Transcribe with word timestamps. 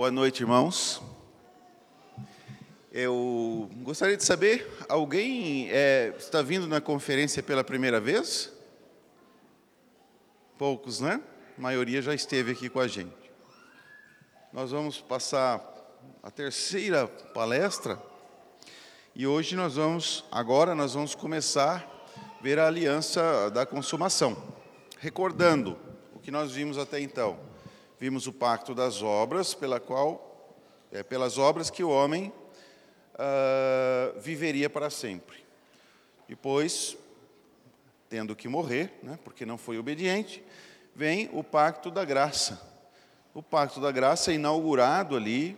Boa 0.00 0.10
noite, 0.10 0.42
irmãos. 0.42 1.02
Eu 2.90 3.68
gostaria 3.82 4.16
de 4.16 4.24
saber, 4.24 4.66
alguém 4.88 5.68
é, 5.70 6.14
está 6.16 6.40
vindo 6.40 6.66
na 6.66 6.80
conferência 6.80 7.42
pela 7.42 7.62
primeira 7.62 8.00
vez? 8.00 8.50
Poucos, 10.56 11.00
né? 11.00 11.20
A 11.58 11.60
maioria 11.60 12.00
já 12.00 12.14
esteve 12.14 12.52
aqui 12.52 12.70
com 12.70 12.80
a 12.80 12.88
gente. 12.88 13.12
Nós 14.54 14.70
vamos 14.70 15.02
passar 15.02 15.62
a 16.22 16.30
terceira 16.30 17.06
palestra 17.06 18.02
e 19.14 19.26
hoje 19.26 19.54
nós 19.54 19.76
vamos, 19.76 20.24
agora 20.32 20.74
nós 20.74 20.94
vamos 20.94 21.14
começar 21.14 21.86
a 22.16 22.42
ver 22.42 22.58
a 22.58 22.66
aliança 22.66 23.50
da 23.50 23.66
consumação, 23.66 24.34
recordando 24.98 25.76
o 26.14 26.18
que 26.18 26.30
nós 26.30 26.52
vimos 26.52 26.78
até 26.78 26.98
então 26.98 27.49
vimos 28.00 28.26
o 28.26 28.32
pacto 28.32 28.74
das 28.74 29.02
obras, 29.02 29.52
pela 29.52 29.78
qual, 29.78 30.56
é, 30.90 31.02
pelas 31.02 31.36
obras 31.36 31.68
que 31.68 31.84
o 31.84 31.90
homem 31.90 32.32
uh, 33.12 34.18
viveria 34.18 34.70
para 34.70 34.88
sempre. 34.88 35.44
Depois, 36.26 36.96
tendo 38.08 38.34
que 38.34 38.48
morrer, 38.48 38.98
né, 39.02 39.18
porque 39.22 39.44
não 39.44 39.58
foi 39.58 39.76
obediente, 39.78 40.42
vem 40.96 41.28
o 41.34 41.44
pacto 41.44 41.90
da 41.90 42.02
graça. 42.02 42.58
O 43.34 43.42
pacto 43.42 43.82
da 43.82 43.92
graça 43.92 44.32
é 44.32 44.34
inaugurado 44.34 45.14
ali 45.14 45.54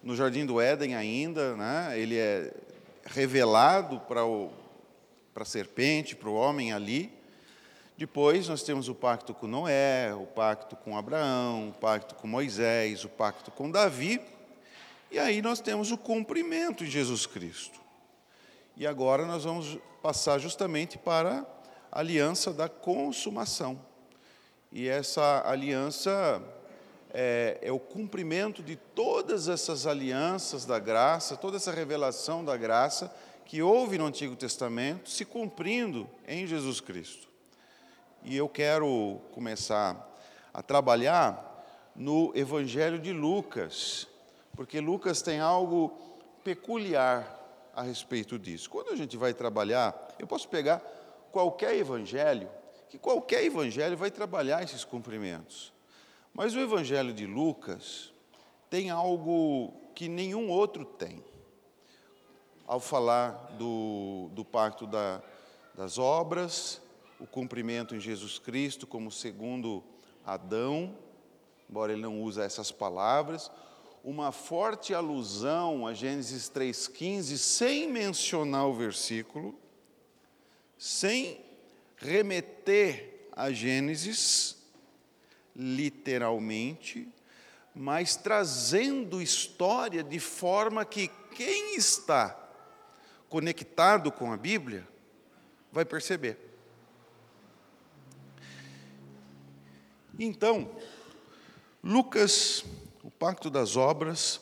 no 0.00 0.14
Jardim 0.14 0.46
do 0.46 0.60
Éden 0.60 0.94
ainda, 0.94 1.56
né, 1.56 1.98
ele 1.98 2.16
é 2.16 2.52
revelado 3.04 3.98
para, 4.00 4.24
o, 4.24 4.52
para 5.32 5.42
a 5.42 5.46
serpente, 5.46 6.14
para 6.14 6.28
o 6.28 6.34
homem 6.34 6.72
ali, 6.72 7.12
depois 7.96 8.48
nós 8.48 8.62
temos 8.62 8.88
o 8.88 8.94
pacto 8.94 9.32
com 9.32 9.46
Noé, 9.46 10.12
o 10.14 10.26
pacto 10.26 10.74
com 10.74 10.98
Abraão, 10.98 11.68
o 11.68 11.72
pacto 11.72 12.14
com 12.16 12.26
Moisés, 12.26 13.04
o 13.04 13.08
pacto 13.08 13.52
com 13.52 13.70
Davi, 13.70 14.20
e 15.10 15.18
aí 15.18 15.40
nós 15.40 15.60
temos 15.60 15.92
o 15.92 15.96
cumprimento 15.96 16.82
em 16.82 16.90
Jesus 16.90 17.24
Cristo. 17.24 17.80
E 18.76 18.84
agora 18.84 19.24
nós 19.24 19.44
vamos 19.44 19.78
passar 20.02 20.40
justamente 20.40 20.98
para 20.98 21.46
a 21.92 22.00
aliança 22.00 22.52
da 22.52 22.68
consumação. 22.68 23.80
E 24.72 24.88
essa 24.88 25.44
aliança 25.46 26.42
é, 27.10 27.58
é, 27.62 27.70
o 27.70 27.78
cumprimento 27.78 28.60
de 28.60 28.74
todas 28.74 29.46
essas 29.46 29.86
alianças 29.86 30.66
da 30.66 30.80
graça, 30.80 31.36
toda 31.36 31.58
essa 31.58 31.70
revelação 31.70 32.44
da 32.44 32.56
graça 32.56 33.14
que 33.44 33.62
houve 33.62 33.96
no 33.96 34.06
Antigo 34.06 34.34
Testamento, 34.34 35.08
se 35.08 35.24
cumprindo 35.24 36.10
em 36.26 36.44
Jesus 36.44 36.80
Cristo. 36.80 37.33
E 38.26 38.34
eu 38.34 38.48
quero 38.48 39.20
começar 39.32 40.10
a 40.52 40.62
trabalhar 40.62 41.92
no 41.94 42.32
Evangelho 42.34 42.98
de 42.98 43.12
Lucas, 43.12 44.08
porque 44.56 44.80
Lucas 44.80 45.20
tem 45.20 45.40
algo 45.40 45.92
peculiar 46.42 47.70
a 47.76 47.82
respeito 47.82 48.38
disso. 48.38 48.70
Quando 48.70 48.92
a 48.92 48.96
gente 48.96 49.14
vai 49.18 49.34
trabalhar, 49.34 50.08
eu 50.18 50.26
posso 50.26 50.48
pegar 50.48 50.82
qualquer 51.30 51.74
evangelho, 51.76 52.48
que 52.88 52.98
qualquer 52.98 53.44
evangelho 53.44 53.94
vai 53.94 54.10
trabalhar 54.10 54.62
esses 54.62 54.84
cumprimentos. 54.84 55.70
Mas 56.32 56.54
o 56.54 56.60
evangelho 56.60 57.12
de 57.12 57.26
Lucas 57.26 58.10
tem 58.70 58.88
algo 58.88 59.74
que 59.94 60.08
nenhum 60.08 60.48
outro 60.48 60.86
tem. 60.86 61.22
Ao 62.66 62.80
falar 62.80 63.32
do, 63.58 64.30
do 64.32 64.46
pacto 64.46 64.86
da, 64.86 65.20
das 65.74 65.98
obras, 65.98 66.80
o 67.18 67.26
cumprimento 67.26 67.94
em 67.94 68.00
Jesus 68.00 68.38
Cristo 68.38 68.86
como 68.86 69.10
segundo 69.10 69.82
Adão, 70.24 70.96
embora 71.68 71.92
ele 71.92 72.02
não 72.02 72.22
use 72.22 72.40
essas 72.40 72.70
palavras, 72.70 73.50
uma 74.02 74.32
forte 74.32 74.92
alusão 74.92 75.86
a 75.86 75.94
Gênesis 75.94 76.50
3,15, 76.50 77.36
sem 77.38 77.90
mencionar 77.90 78.66
o 78.66 78.74
versículo, 78.74 79.58
sem 80.76 81.40
remeter 81.96 83.28
a 83.32 83.50
Gênesis, 83.50 84.56
literalmente, 85.56 87.08
mas 87.74 88.14
trazendo 88.14 89.22
história 89.22 90.02
de 90.02 90.20
forma 90.20 90.84
que 90.84 91.08
quem 91.34 91.76
está 91.76 92.38
conectado 93.28 94.12
com 94.12 94.32
a 94.32 94.36
Bíblia 94.36 94.86
vai 95.72 95.84
perceber. 95.84 96.53
Então, 100.18 100.70
Lucas, 101.82 102.64
o 103.02 103.10
pacto 103.10 103.50
das 103.50 103.76
obras, 103.76 104.40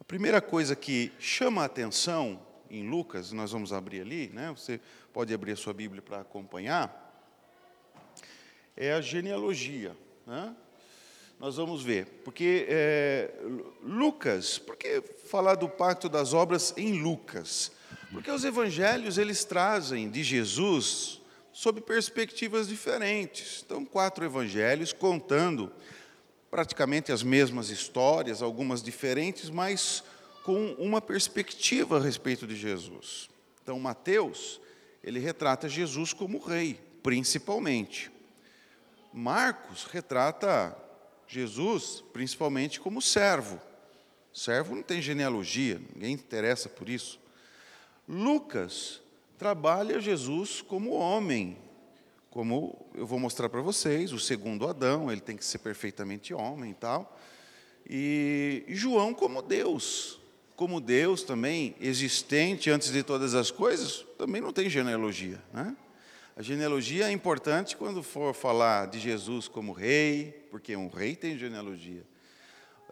a 0.00 0.04
primeira 0.04 0.40
coisa 0.40 0.74
que 0.74 1.12
chama 1.18 1.62
a 1.62 1.66
atenção 1.66 2.40
em 2.68 2.88
Lucas, 2.88 3.30
nós 3.30 3.52
vamos 3.52 3.72
abrir 3.72 4.00
ali, 4.00 4.30
né? 4.30 4.50
Você 4.50 4.80
pode 5.12 5.32
abrir 5.32 5.52
a 5.52 5.56
sua 5.56 5.72
Bíblia 5.72 6.02
para 6.02 6.20
acompanhar, 6.20 7.08
é 8.76 8.92
a 8.92 9.00
genealogia, 9.00 9.96
né? 10.26 10.56
Nós 11.38 11.56
vamos 11.56 11.82
ver, 11.82 12.06
porque 12.24 12.66
é, 12.68 13.32
Lucas, 13.82 14.58
por 14.58 14.76
que 14.76 15.00
falar 15.26 15.54
do 15.54 15.68
pacto 15.68 16.08
das 16.08 16.34
obras 16.34 16.74
em 16.76 17.00
Lucas? 17.00 17.72
Porque 18.12 18.30
os 18.30 18.44
evangelhos 18.44 19.18
eles 19.18 19.44
trazem 19.44 20.10
de 20.10 20.22
Jesus 20.22 21.19
sob 21.60 21.82
perspectivas 21.82 22.68
diferentes. 22.68 23.62
Então, 23.66 23.84
quatro 23.84 24.24
evangelhos 24.24 24.94
contando 24.94 25.70
praticamente 26.50 27.12
as 27.12 27.22
mesmas 27.22 27.68
histórias, 27.68 28.40
algumas 28.40 28.82
diferentes, 28.82 29.50
mas 29.50 30.02
com 30.42 30.72
uma 30.78 31.02
perspectiva 31.02 31.98
a 31.98 32.00
respeito 32.00 32.46
de 32.46 32.56
Jesus. 32.56 33.28
Então, 33.62 33.78
Mateus, 33.78 34.58
ele 35.04 35.18
retrata 35.18 35.68
Jesus 35.68 36.14
como 36.14 36.38
rei, 36.38 36.80
principalmente. 37.02 38.10
Marcos 39.12 39.84
retrata 39.84 40.74
Jesus 41.28 42.02
principalmente 42.10 42.80
como 42.80 43.02
servo. 43.02 43.60
Servo 44.32 44.74
não 44.74 44.82
tem 44.82 45.02
genealogia, 45.02 45.78
ninguém 45.94 46.14
interessa 46.14 46.70
por 46.70 46.88
isso. 46.88 47.20
Lucas 48.08 49.02
trabalha 49.40 49.98
Jesus 49.98 50.60
como 50.60 50.90
homem, 50.90 51.56
como 52.28 52.86
eu 52.94 53.06
vou 53.06 53.18
mostrar 53.18 53.48
para 53.48 53.62
vocês, 53.62 54.12
o 54.12 54.18
segundo 54.18 54.68
Adão, 54.68 55.10
ele 55.10 55.22
tem 55.22 55.34
que 55.34 55.44
ser 55.46 55.60
perfeitamente 55.60 56.34
homem 56.34 56.72
e 56.72 56.74
tal. 56.74 57.18
E 57.88 58.66
João 58.68 59.14
como 59.14 59.40
Deus, 59.40 60.20
como 60.54 60.78
Deus 60.78 61.22
também 61.22 61.74
existente 61.80 62.70
antes 62.70 62.92
de 62.92 63.02
todas 63.02 63.34
as 63.34 63.50
coisas, 63.50 64.04
também 64.18 64.42
não 64.42 64.52
tem 64.52 64.68
genealogia, 64.68 65.42
né? 65.54 65.74
A 66.36 66.42
genealogia 66.42 67.06
é 67.06 67.10
importante 67.10 67.78
quando 67.78 68.02
for 68.02 68.34
falar 68.34 68.88
de 68.88 69.00
Jesus 69.00 69.48
como 69.48 69.72
rei, 69.72 70.46
porque 70.50 70.76
um 70.76 70.88
rei 70.88 71.16
tem 71.16 71.38
genealogia. 71.38 72.04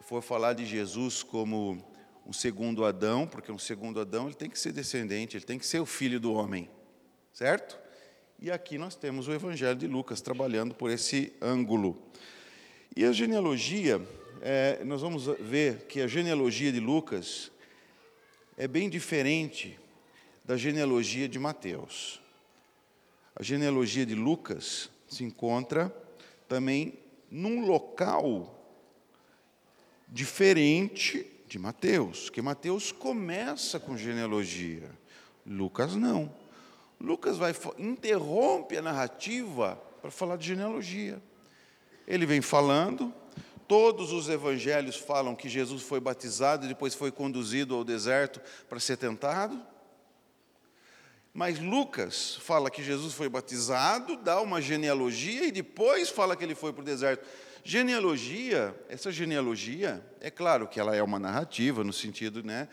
For 0.01 0.23
falar 0.23 0.55
de 0.55 0.65
Jesus 0.65 1.23
como 1.23 1.85
um 2.29 2.33
segundo 2.33 2.85
Adão, 2.85 3.27
porque 3.27 3.51
um 3.51 3.59
segundo 3.59 3.99
Adão 3.99 4.27
ele 4.27 4.35
tem 4.35 4.51
que 4.51 4.59
ser 4.59 4.71
descendente, 4.71 5.39
ele 5.39 5.47
tem 5.47 5.59
que 5.59 5.67
ser 5.67 5.81
o 5.81 5.87
filho 5.87 6.21
do 6.21 6.35
homem, 6.35 6.69
certo? 7.33 7.79
E 8.39 8.51
aqui 8.51 8.77
nós 8.77 8.95
temos 8.95 9.27
o 9.27 9.33
Evangelho 9.33 9.79
de 9.79 9.87
Lucas 9.87 10.21
trabalhando 10.21 10.75
por 10.75 10.91
esse 10.91 11.33
ângulo. 11.41 11.97
E 12.95 13.03
a 13.07 13.13
genealogia, 13.13 13.99
é, 14.43 14.85
nós 14.85 15.01
vamos 15.01 15.25
ver 15.41 15.87
que 15.87 16.03
a 16.03 16.07
genealogia 16.07 16.71
de 16.71 16.81
Lucas 16.81 17.51
é 18.59 18.69
bem 18.69 18.91
diferente 18.91 19.81
da 20.45 20.57
genealogia 20.57 21.27
de 21.27 21.39
Mateus. 21.39 22.21
A 23.35 23.43
genealogia 23.43 24.05
de 24.05 24.15
Lucas 24.15 24.91
se 25.09 25.25
encontra 25.25 25.91
também 26.47 26.99
num 27.31 27.65
local 27.67 28.55
diferente 30.07 31.27
de 31.49 31.59
Mateus, 31.59 32.29
que 32.29 32.43
Mateus 32.43 32.93
começa 32.93 33.81
com 33.81 33.97
genealogia, 33.97 34.91
Lucas 35.47 35.97
não. 35.97 36.33
Lucas 37.01 37.39
vai 37.39 37.55
interrompe 37.79 38.77
a 38.77 38.83
narrativa 38.83 39.81
para 40.03 40.11
falar 40.11 40.37
de 40.37 40.47
genealogia. 40.47 41.23
Ele 42.07 42.27
vem 42.27 42.43
falando, 42.43 43.15
todos 43.67 44.13
os 44.13 44.29
evangelhos 44.29 44.97
falam 44.97 45.35
que 45.35 45.49
Jesus 45.49 45.83
foi 45.83 46.01
batizado 46.01 46.67
e 46.67 46.69
depois 46.69 46.95
foi 46.95 47.11
conduzido 47.11 47.75
ao 47.75 47.83
deserto 47.83 48.41
para 48.69 48.79
ser 48.79 48.99
tentado. 48.99 49.59
Mas 51.33 51.59
Lucas 51.59 52.37
fala 52.43 52.71
que 52.71 52.83
Jesus 52.83 53.15
foi 53.15 53.29
batizado, 53.29 54.17
dá 54.17 54.41
uma 54.41 54.61
genealogia 54.61 55.47
e 55.47 55.53
depois 55.53 56.11
fala 56.11 56.37
que 56.37 56.45
ele 56.45 56.55
foi 56.55 56.73
para 56.73 56.83
o 56.83 56.85
deserto. 56.85 57.25
Genealogia, 57.69 58.75
essa 58.89 59.13
genealogia, 59.13 60.03
é 60.23 60.31
claro 60.31 60.67
que 60.67 60.81
ela 60.81 60.97
é 60.97 61.03
uma 61.03 61.19
narrativa, 61.19 61.85
no 61.85 61.93
sentido, 61.93 62.43
né, 62.43 62.67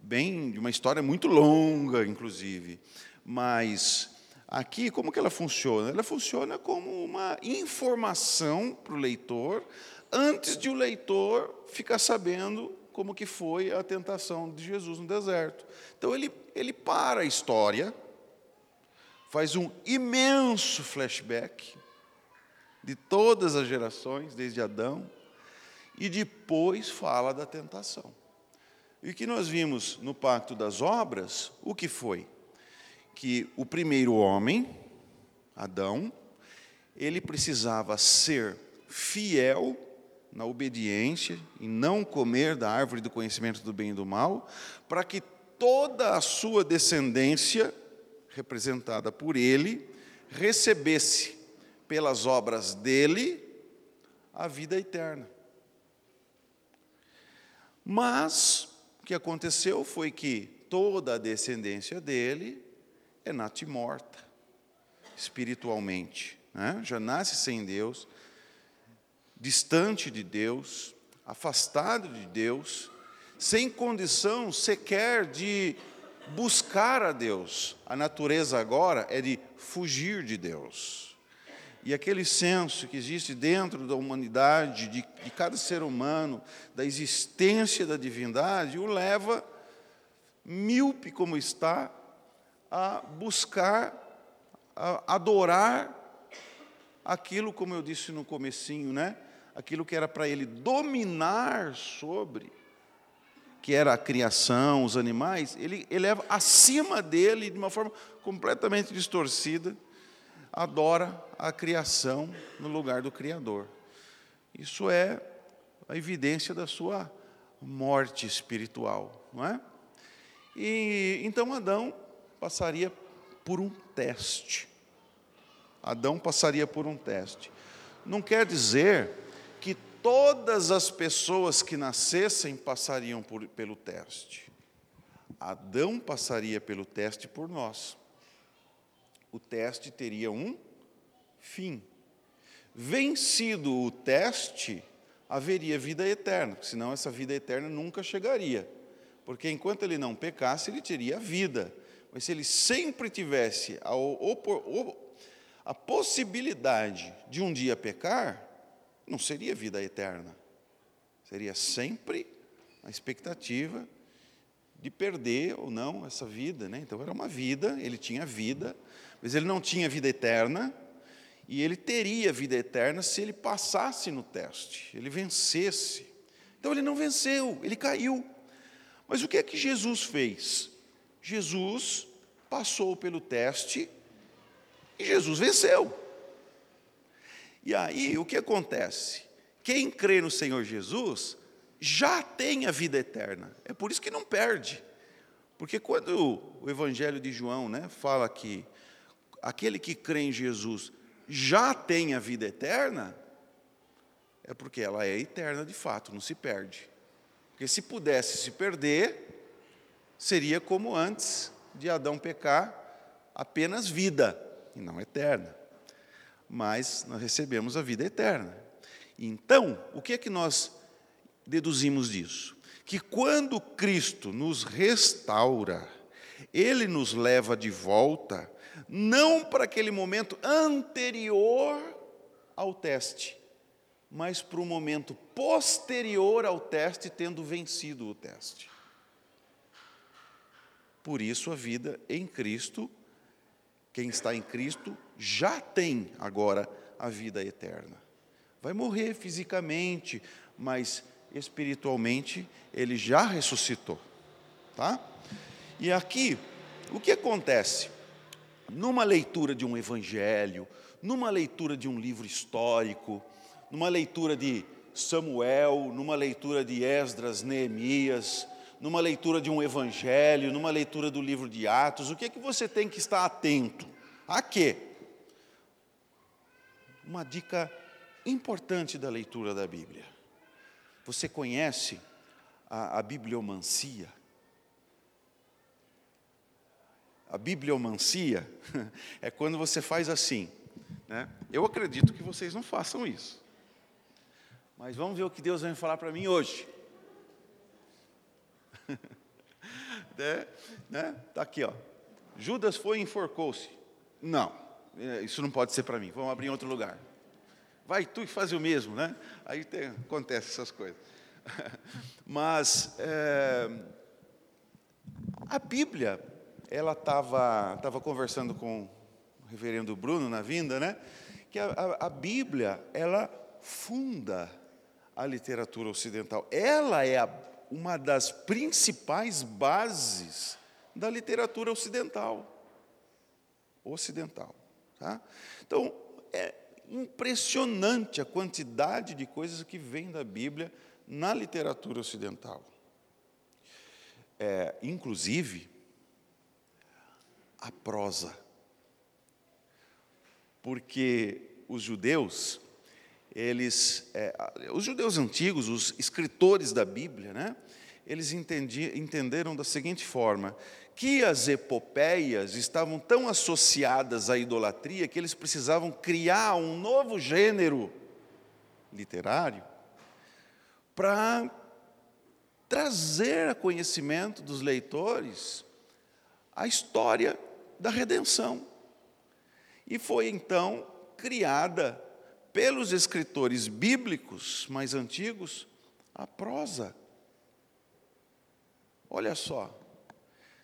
bem, 0.00 0.50
de 0.50 0.58
uma 0.58 0.68
história 0.68 1.00
muito 1.00 1.28
longa, 1.28 2.04
inclusive. 2.04 2.80
Mas 3.24 4.10
aqui, 4.48 4.90
como 4.90 5.12
que 5.12 5.20
ela 5.20 5.30
funciona? 5.30 5.90
Ela 5.90 6.02
funciona 6.02 6.58
como 6.58 7.04
uma 7.04 7.38
informação 7.44 8.76
para 8.82 8.94
o 8.94 8.96
leitor 8.96 9.64
antes 10.10 10.58
de 10.58 10.68
o 10.68 10.74
leitor 10.74 11.66
ficar 11.68 12.00
sabendo 12.00 12.76
como 12.92 13.14
que 13.14 13.26
foi 13.26 13.70
a 13.70 13.84
tentação 13.84 14.52
de 14.52 14.64
Jesus 14.64 14.98
no 14.98 15.06
deserto. 15.06 15.64
Então 15.96 16.12
ele, 16.12 16.28
ele 16.56 16.72
para 16.72 17.20
a 17.20 17.24
história, 17.24 17.94
faz 19.30 19.54
um 19.54 19.70
imenso 19.86 20.82
flashback 20.82 21.78
de 22.82 22.94
todas 22.94 23.56
as 23.56 23.68
gerações, 23.68 24.34
desde 24.34 24.60
Adão, 24.60 25.08
e 25.98 26.08
depois 26.08 26.88
fala 26.88 27.32
da 27.32 27.44
tentação. 27.44 28.12
E 29.02 29.10
o 29.10 29.14
que 29.14 29.26
nós 29.26 29.48
vimos 29.48 29.98
no 30.02 30.14
pacto 30.14 30.54
das 30.54 30.80
obras, 30.80 31.52
o 31.62 31.74
que 31.74 31.88
foi? 31.88 32.26
Que 33.14 33.50
o 33.56 33.64
primeiro 33.64 34.14
homem, 34.14 34.68
Adão, 35.54 36.12
ele 36.96 37.20
precisava 37.20 37.96
ser 37.96 38.56
fiel 38.88 39.76
na 40.32 40.44
obediência 40.44 41.38
e 41.58 41.66
não 41.66 42.04
comer 42.04 42.56
da 42.56 42.70
árvore 42.70 43.00
do 43.00 43.10
conhecimento 43.10 43.62
do 43.62 43.72
bem 43.72 43.90
e 43.90 43.94
do 43.94 44.06
mal, 44.06 44.48
para 44.88 45.02
que 45.02 45.20
toda 45.58 46.14
a 46.16 46.20
sua 46.20 46.62
descendência, 46.62 47.74
representada 48.30 49.10
por 49.10 49.36
ele, 49.36 49.88
recebesse 50.30 51.39
pelas 51.90 52.24
obras 52.24 52.72
dele 52.72 53.44
a 54.32 54.46
vida 54.46 54.78
eterna. 54.78 55.28
Mas 57.84 58.68
o 59.02 59.04
que 59.04 59.12
aconteceu 59.12 59.82
foi 59.82 60.12
que 60.12 60.46
toda 60.70 61.14
a 61.14 61.18
descendência 61.18 62.00
dele 62.00 62.64
é 63.24 63.32
natimorta, 63.32 64.24
espiritualmente, 65.16 66.38
né? 66.54 66.80
já 66.84 67.00
nasce 67.00 67.34
sem 67.34 67.64
Deus, 67.64 68.06
distante 69.36 70.12
de 70.12 70.22
Deus, 70.22 70.94
afastado 71.26 72.08
de 72.08 72.24
Deus, 72.26 72.88
sem 73.36 73.68
condição 73.68 74.52
sequer 74.52 75.26
de 75.26 75.74
buscar 76.36 77.02
a 77.02 77.10
Deus. 77.10 77.76
A 77.84 77.96
natureza 77.96 78.60
agora 78.60 79.08
é 79.10 79.20
de 79.20 79.40
fugir 79.56 80.22
de 80.22 80.36
Deus. 80.36 81.09
E 81.82 81.94
aquele 81.94 82.24
senso 82.24 82.86
que 82.86 82.96
existe 82.96 83.34
dentro 83.34 83.86
da 83.86 83.94
humanidade, 83.94 84.88
de, 84.88 85.04
de 85.24 85.30
cada 85.30 85.56
ser 85.56 85.82
humano, 85.82 86.42
da 86.74 86.84
existência 86.84 87.86
da 87.86 87.96
divindade, 87.96 88.78
o 88.78 88.86
leva, 88.86 89.42
míope 90.44 91.10
como 91.10 91.36
está, 91.36 91.90
a 92.70 93.00
buscar, 93.00 93.94
a 94.76 95.14
adorar 95.14 95.96
aquilo, 97.04 97.52
como 97.52 97.74
eu 97.74 97.82
disse 97.82 98.12
no 98.12 98.24
comecinho, 98.24 98.92
né? 98.92 99.16
aquilo 99.54 99.84
que 99.84 99.96
era 99.96 100.08
para 100.08 100.28
ele 100.28 100.46
dominar 100.46 101.74
sobre, 101.74 102.52
que 103.62 103.74
era 103.74 103.92
a 103.92 103.98
criação, 103.98 104.84
os 104.84 104.96
animais, 104.96 105.56
ele 105.58 105.86
eleva 105.90 106.24
acima 106.28 107.02
dele 107.02 107.50
de 107.50 107.58
uma 107.58 107.70
forma 107.70 107.92
completamente 108.22 108.92
distorcida, 108.92 109.76
adora 110.52 111.24
a 111.38 111.52
criação 111.52 112.28
no 112.58 112.68
lugar 112.68 113.02
do 113.02 113.10
Criador. 113.10 113.66
Isso 114.56 114.90
é 114.90 115.20
a 115.88 115.96
evidência 115.96 116.54
da 116.54 116.66
sua 116.66 117.10
morte 117.60 118.26
espiritual, 118.26 119.28
não 119.32 119.44
é? 119.44 119.60
E 120.56 121.20
então 121.24 121.52
Adão 121.52 121.94
passaria 122.38 122.92
por 123.44 123.60
um 123.60 123.70
teste. 123.94 124.68
Adão 125.82 126.18
passaria 126.18 126.66
por 126.66 126.86
um 126.86 126.96
teste. 126.96 127.50
Não 128.04 128.20
quer 128.20 128.44
dizer 128.44 129.10
que 129.60 129.74
todas 130.02 130.70
as 130.70 130.90
pessoas 130.90 131.62
que 131.62 131.76
nascessem 131.76 132.56
passariam 132.56 133.22
por, 133.22 133.46
pelo 133.48 133.76
teste. 133.76 134.50
Adão 135.38 135.98
passaria 135.98 136.60
pelo 136.60 136.84
teste 136.84 137.28
por 137.28 137.48
nós. 137.48 137.96
O 139.32 139.38
teste 139.38 139.90
teria 139.90 140.30
um 140.30 140.58
fim. 141.38 141.82
Vencido 142.74 143.74
o 143.74 143.90
teste, 143.90 144.82
haveria 145.28 145.78
vida 145.78 146.06
eterna, 146.08 146.56
senão 146.62 146.92
essa 146.92 147.10
vida 147.10 147.34
eterna 147.34 147.68
nunca 147.68 148.02
chegaria. 148.02 148.68
Porque 149.24 149.50
enquanto 149.50 149.82
ele 149.84 149.98
não 149.98 150.14
pecasse, 150.14 150.70
ele 150.70 150.82
teria 150.82 151.18
vida. 151.18 151.72
Mas 152.12 152.24
se 152.24 152.32
ele 152.32 152.44
sempre 152.44 153.08
tivesse 153.08 153.78
a, 153.82 153.92
a 155.64 155.74
possibilidade 155.74 157.14
de 157.28 157.40
um 157.40 157.52
dia 157.52 157.76
pecar, 157.76 158.48
não 159.06 159.18
seria 159.18 159.54
vida 159.54 159.82
eterna. 159.82 160.36
Seria 161.28 161.54
sempre 161.54 162.26
a 162.82 162.90
expectativa 162.90 163.86
de 164.80 164.90
perder 164.90 165.58
ou 165.58 165.70
não 165.70 166.04
essa 166.06 166.26
vida. 166.26 166.68
Né? 166.68 166.78
Então 166.78 167.00
era 167.00 167.12
uma 167.12 167.28
vida, 167.28 167.78
ele 167.80 167.98
tinha 167.98 168.24
vida, 168.26 168.76
mas 169.22 169.34
ele 169.34 169.46
não 169.46 169.60
tinha 169.60 169.88
vida 169.88 170.08
eterna, 170.08 170.74
e 171.48 171.62
ele 171.62 171.76
teria 171.76 172.32
vida 172.32 172.56
eterna 172.56 173.02
se 173.02 173.20
ele 173.20 173.32
passasse 173.32 174.10
no 174.10 174.22
teste, 174.22 174.96
ele 174.96 175.10
vencesse. 175.10 176.06
Então 176.58 176.70
ele 176.70 176.82
não 176.82 176.94
venceu, 176.94 177.58
ele 177.62 177.74
caiu. 177.74 178.24
Mas 179.08 179.22
o 179.22 179.28
que 179.28 179.36
é 179.36 179.42
que 179.42 179.56
Jesus 179.56 180.04
fez? 180.04 180.70
Jesus 181.20 182.06
passou 182.48 182.94
pelo 182.94 183.20
teste 183.20 183.90
e 184.98 185.04
Jesus 185.04 185.38
venceu. 185.40 185.92
E 187.64 187.74
aí, 187.74 188.16
o 188.16 188.24
que 188.24 188.36
acontece? 188.36 189.22
Quem 189.62 189.90
crê 189.90 190.20
no 190.20 190.30
Senhor 190.30 190.64
Jesus 190.64 191.36
já 191.80 192.22
tem 192.22 192.66
a 192.66 192.70
vida 192.70 192.98
eterna. 192.98 193.56
É 193.64 193.72
por 193.72 193.90
isso 193.90 194.00
que 194.00 194.10
não 194.10 194.24
perde. 194.24 194.82
Porque 195.58 195.80
quando 195.80 196.40
o 196.60 196.70
Evangelho 196.70 197.20
de 197.20 197.32
João 197.32 197.68
né, 197.68 197.88
fala 197.88 198.28
que 198.28 198.64
aquele 199.42 199.78
que 199.78 199.94
crê 199.94 200.20
em 200.20 200.32
Jesus 200.32 200.92
já 201.28 201.72
tem 201.72 202.14
a 202.14 202.18
vida 202.18 202.46
eterna, 202.46 203.16
é 204.44 204.52
porque 204.52 204.80
ela 204.80 205.06
é 205.06 205.18
eterna 205.18 205.64
de 205.64 205.72
fato, 205.72 206.12
não 206.12 206.20
se 206.20 206.34
perde. 206.34 206.88
Porque 207.50 207.68
se 207.68 207.82
pudesse 207.82 208.38
se 208.38 208.50
perder, 208.50 209.44
seria 210.18 210.60
como 210.60 210.96
antes 210.96 211.52
de 211.74 211.88
Adão 211.88 212.18
pecar, 212.18 212.76
apenas 213.34 213.88
vida, 213.88 214.36
e 214.74 214.80
não 214.80 215.00
eterna 215.00 215.60
mas 216.50 217.06
nós 217.08 217.22
recebemos 217.22 217.76
a 217.76 217.82
vida 217.82 218.04
eterna. 218.04 218.56
Então, 219.16 219.78
o 219.94 220.02
que 220.02 220.14
é 220.14 220.18
que 220.18 220.28
nós 220.28 220.72
deduzimos 221.46 222.10
disso? 222.10 222.56
Que 222.84 222.98
quando 222.98 223.60
Cristo 223.60 224.32
nos 224.32 224.64
restaura, 224.64 225.88
Ele 226.52 226.88
nos 226.88 227.14
leva 227.14 227.56
de 227.56 227.70
volta, 227.70 228.50
não 228.88 229.44
para 229.44 229.64
aquele 229.64 229.90
momento 229.90 230.38
anterior 230.42 231.78
ao 232.56 232.74
teste, 232.74 233.36
mas 234.10 234.42
para 234.42 234.60
o 234.60 234.66
momento 234.66 235.14
posterior 235.34 236.44
ao 236.44 236.58
teste, 236.58 237.08
tendo 237.08 237.44
vencido 237.44 238.08
o 238.08 238.14
teste. 238.14 238.70
Por 241.02 241.22
isso, 241.22 241.50
a 241.50 241.54
vida 241.54 241.98
em 242.08 242.26
Cristo, 242.26 242.90
quem 243.92 244.08
está 244.08 244.34
em 244.34 244.42
Cristo, 244.42 244.96
já 245.18 245.60
tem 245.60 246.12
agora 246.18 246.68
a 246.98 247.08
vida 247.08 247.42
eterna. 247.44 247.96
Vai 248.60 248.72
morrer 248.72 249.14
fisicamente, 249.14 250.22
mas 250.58 251.02
espiritualmente 251.34 252.46
ele 252.74 252.96
já 252.96 253.22
ressuscitou, 253.22 253.98
tá? 254.76 255.00
E 255.78 255.90
aqui, 255.90 256.36
o 256.92 257.00
que 257.00 257.12
acontece? 257.12 257.88
Numa 258.72 259.04
leitura 259.04 259.54
de 259.54 259.64
um 259.64 259.76
evangelho, 259.76 260.66
numa 261.02 261.30
leitura 261.30 261.76
de 261.76 261.88
um 261.88 261.98
livro 261.98 262.26
histórico, 262.26 263.22
numa 263.70 263.88
leitura 263.88 264.36
de 264.36 264.64
Samuel, 264.94 265.90
numa 265.94 266.14
leitura 266.14 266.64
de 266.64 266.84
Esdras, 266.84 267.42
Neemias, 267.42 268.46
numa 268.80 269.00
leitura 269.00 269.40
de 269.40 269.50
um 269.50 269.62
evangelho, 269.62 270.52
numa 270.52 270.70
leitura 270.70 271.10
do 271.10 271.20
livro 271.20 271.48
de 271.48 271.66
Atos, 271.66 272.10
o 272.10 272.16
que 272.16 272.24
é 272.24 272.28
que 272.28 272.38
você 272.38 272.68
tem 272.68 272.88
que 272.88 272.98
estar 272.98 273.24
atento? 273.24 273.86
A 274.26 274.40
quê? 274.40 274.90
uma 277.10 277.24
dica 277.24 277.68
importante 278.24 278.96
da 278.96 279.10
leitura 279.10 279.52
da 279.52 279.66
Bíblia. 279.66 280.04
Você 281.04 281.28
conhece 281.28 282.00
a, 282.68 283.00
a 283.00 283.02
bibliomancia? 283.02 284.08
A 287.30 287.38
bibliomancia 287.38 288.48
é 289.22 289.30
quando 289.30 289.56
você 289.56 289.80
faz 289.80 290.08
assim. 290.08 290.50
Né? 291.06 291.28
Eu 291.52 291.64
acredito 291.64 292.12
que 292.12 292.22
vocês 292.22 292.52
não 292.52 292.62
façam 292.62 293.06
isso. 293.06 293.40
Mas 294.76 294.96
vamos 294.96 295.16
ver 295.16 295.22
o 295.22 295.30
que 295.30 295.40
Deus 295.40 295.62
vai 295.62 295.74
falar 295.74 295.96
para 295.96 296.10
mim 296.10 296.26
hoje. 296.26 296.68
né? 300.18 300.46
Né? 300.88 301.14
Tá 301.32 301.42
aqui, 301.42 301.62
ó. 301.62 301.72
Judas 302.36 302.74
foi 302.76 302.98
e 302.98 303.02
enforcou-se. 303.02 303.70
Não. 304.20 304.52
É, 304.98 305.22
isso 305.22 305.40
não 305.40 305.50
pode 305.50 305.72
ser 305.72 305.84
para 305.84 305.98
mim, 306.00 306.10
vamos 306.10 306.32
abrir 306.32 306.46
em 306.46 306.50
outro 306.50 306.68
lugar. 306.68 306.98
vai 307.86 308.04
tu 308.04 308.22
e 308.22 308.26
faz 308.26 308.52
o 308.52 308.58
mesmo, 308.58 308.94
né? 308.94 309.14
Aí 309.44 309.64
tem, 309.64 309.88
acontece 309.88 310.48
essas 310.48 310.70
coisas. 310.70 310.96
Mas 312.26 312.94
é, 312.98 313.70
a 315.48 315.58
Bíblia, 315.58 316.20
ela 316.70 316.92
estava 316.92 317.76
tava 317.82 318.00
conversando 318.00 318.54
com 318.54 318.82
o 318.82 318.90
reverendo 319.50 319.96
Bruno 319.96 320.28
na 320.28 320.40
vinda, 320.40 320.78
né? 320.78 320.96
Que 321.50 321.58
a, 321.58 321.66
a, 321.66 322.06
a 322.06 322.08
Bíblia, 322.08 322.82
ela 322.94 323.28
funda 323.60 324.50
a 325.16 325.26
literatura 325.26 325.88
ocidental. 325.88 326.46
Ela 326.50 327.04
é 327.04 327.18
a, 327.18 327.28
uma 327.70 327.96
das 327.96 328.30
principais 328.30 329.42
bases 329.42 330.56
da 330.94 331.10
literatura 331.10 331.72
ocidental. 331.72 332.64
Ocidental. 333.84 334.54
Tá? 334.98 335.20
Então, 335.66 335.92
é 336.32 336.54
impressionante 336.88 338.20
a 338.20 338.24
quantidade 338.24 339.14
de 339.14 339.26
coisas 339.26 339.62
que 339.62 339.78
vem 339.78 340.10
da 340.10 340.22
Bíblia 340.22 340.72
na 341.06 341.34
literatura 341.34 342.00
ocidental. 342.00 342.62
É, 344.38 344.74
inclusive, 344.82 345.69
a 347.60 347.70
prosa. 347.70 348.36
Porque 350.62 351.42
os 351.68 351.82
judeus, 351.82 352.60
eles, 353.34 354.10
é, 354.14 354.34
os 354.72 354.84
judeus 354.84 355.18
antigos, 355.18 355.68
os 355.68 355.94
escritores 355.98 356.72
da 356.72 356.84
Bíblia, 356.84 357.32
né, 357.32 357.56
eles 358.06 358.32
entendi, 358.32 358.90
entenderam 358.98 359.54
da 359.54 359.64
seguinte 359.64 360.04
forma: 360.04 360.56
que 360.94 361.24
as 361.24 361.48
epopeias 361.48 362.54
estavam 362.54 362.98
tão 362.98 363.28
associadas 363.28 364.28
à 364.28 364.36
idolatria 364.36 365.08
que 365.08 365.18
eles 365.18 365.34
precisavam 365.34 365.90
criar 365.90 366.56
um 366.56 366.78
novo 366.78 367.18
gênero 367.18 367.92
literário 368.92 369.62
para 370.94 371.50
trazer 372.68 373.48
a 373.48 373.54
conhecimento 373.54 374.42
dos 374.42 374.60
leitores 374.60 375.64
a 376.54 376.66
história 376.66 377.38
da 377.80 377.90
redenção. 377.90 378.66
E 379.86 379.98
foi 379.98 380.28
então 380.28 380.86
criada 381.16 381.92
pelos 382.52 382.92
escritores 382.92 383.66
bíblicos 383.66 384.66
mais 384.68 384.94
antigos 384.94 385.66
a 386.14 386.26
prosa. 386.26 386.94
Olha 389.08 389.34
só, 389.34 389.76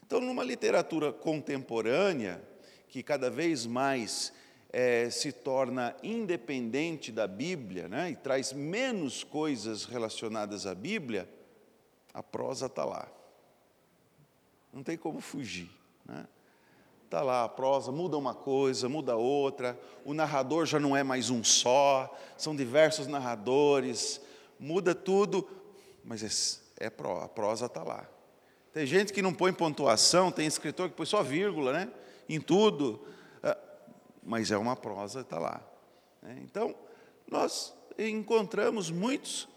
então, 0.06 0.20
numa 0.20 0.44
literatura 0.44 1.12
contemporânea, 1.12 2.40
que 2.88 3.02
cada 3.02 3.28
vez 3.28 3.66
mais 3.66 4.32
é, 4.72 5.10
se 5.10 5.32
torna 5.32 5.96
independente 6.00 7.10
da 7.10 7.26
Bíblia 7.26 7.88
né, 7.88 8.12
e 8.12 8.16
traz 8.16 8.52
menos 8.52 9.24
coisas 9.24 9.84
relacionadas 9.84 10.64
à 10.64 10.76
Bíblia, 10.76 11.28
a 12.14 12.22
prosa 12.22 12.66
está 12.66 12.84
lá. 12.84 13.10
Não 14.72 14.84
tem 14.84 14.96
como 14.96 15.20
fugir. 15.20 15.68
Né? 16.04 16.24
Está 17.06 17.22
lá 17.22 17.44
a 17.44 17.48
prosa, 17.48 17.92
muda 17.92 18.18
uma 18.18 18.34
coisa, 18.34 18.88
muda 18.88 19.14
outra, 19.14 19.78
o 20.04 20.12
narrador 20.12 20.66
já 20.66 20.80
não 20.80 20.96
é 20.96 21.04
mais 21.04 21.30
um 21.30 21.44
só, 21.44 22.12
são 22.36 22.54
diversos 22.54 23.06
narradores, 23.06 24.20
muda 24.58 24.92
tudo, 24.92 25.48
mas 26.04 26.60
é, 26.80 26.86
é 26.86 26.88
a 26.88 27.28
prosa 27.28 27.66
está 27.66 27.84
lá. 27.84 28.08
Tem 28.72 28.84
gente 28.84 29.12
que 29.12 29.22
não 29.22 29.32
põe 29.32 29.52
pontuação, 29.52 30.32
tem 30.32 30.48
escritor 30.48 30.88
que 30.88 30.96
põe 30.96 31.06
só 31.06 31.22
vírgula, 31.22 31.72
né? 31.72 31.92
Em 32.28 32.40
tudo. 32.40 33.06
Ah, 33.40 33.56
mas 34.20 34.50
é 34.50 34.58
uma 34.58 34.74
prosa, 34.74 35.20
está 35.20 35.38
lá. 35.38 35.62
Né? 36.20 36.40
Então, 36.42 36.74
nós 37.30 37.72
encontramos 37.96 38.90
muitos 38.90 39.48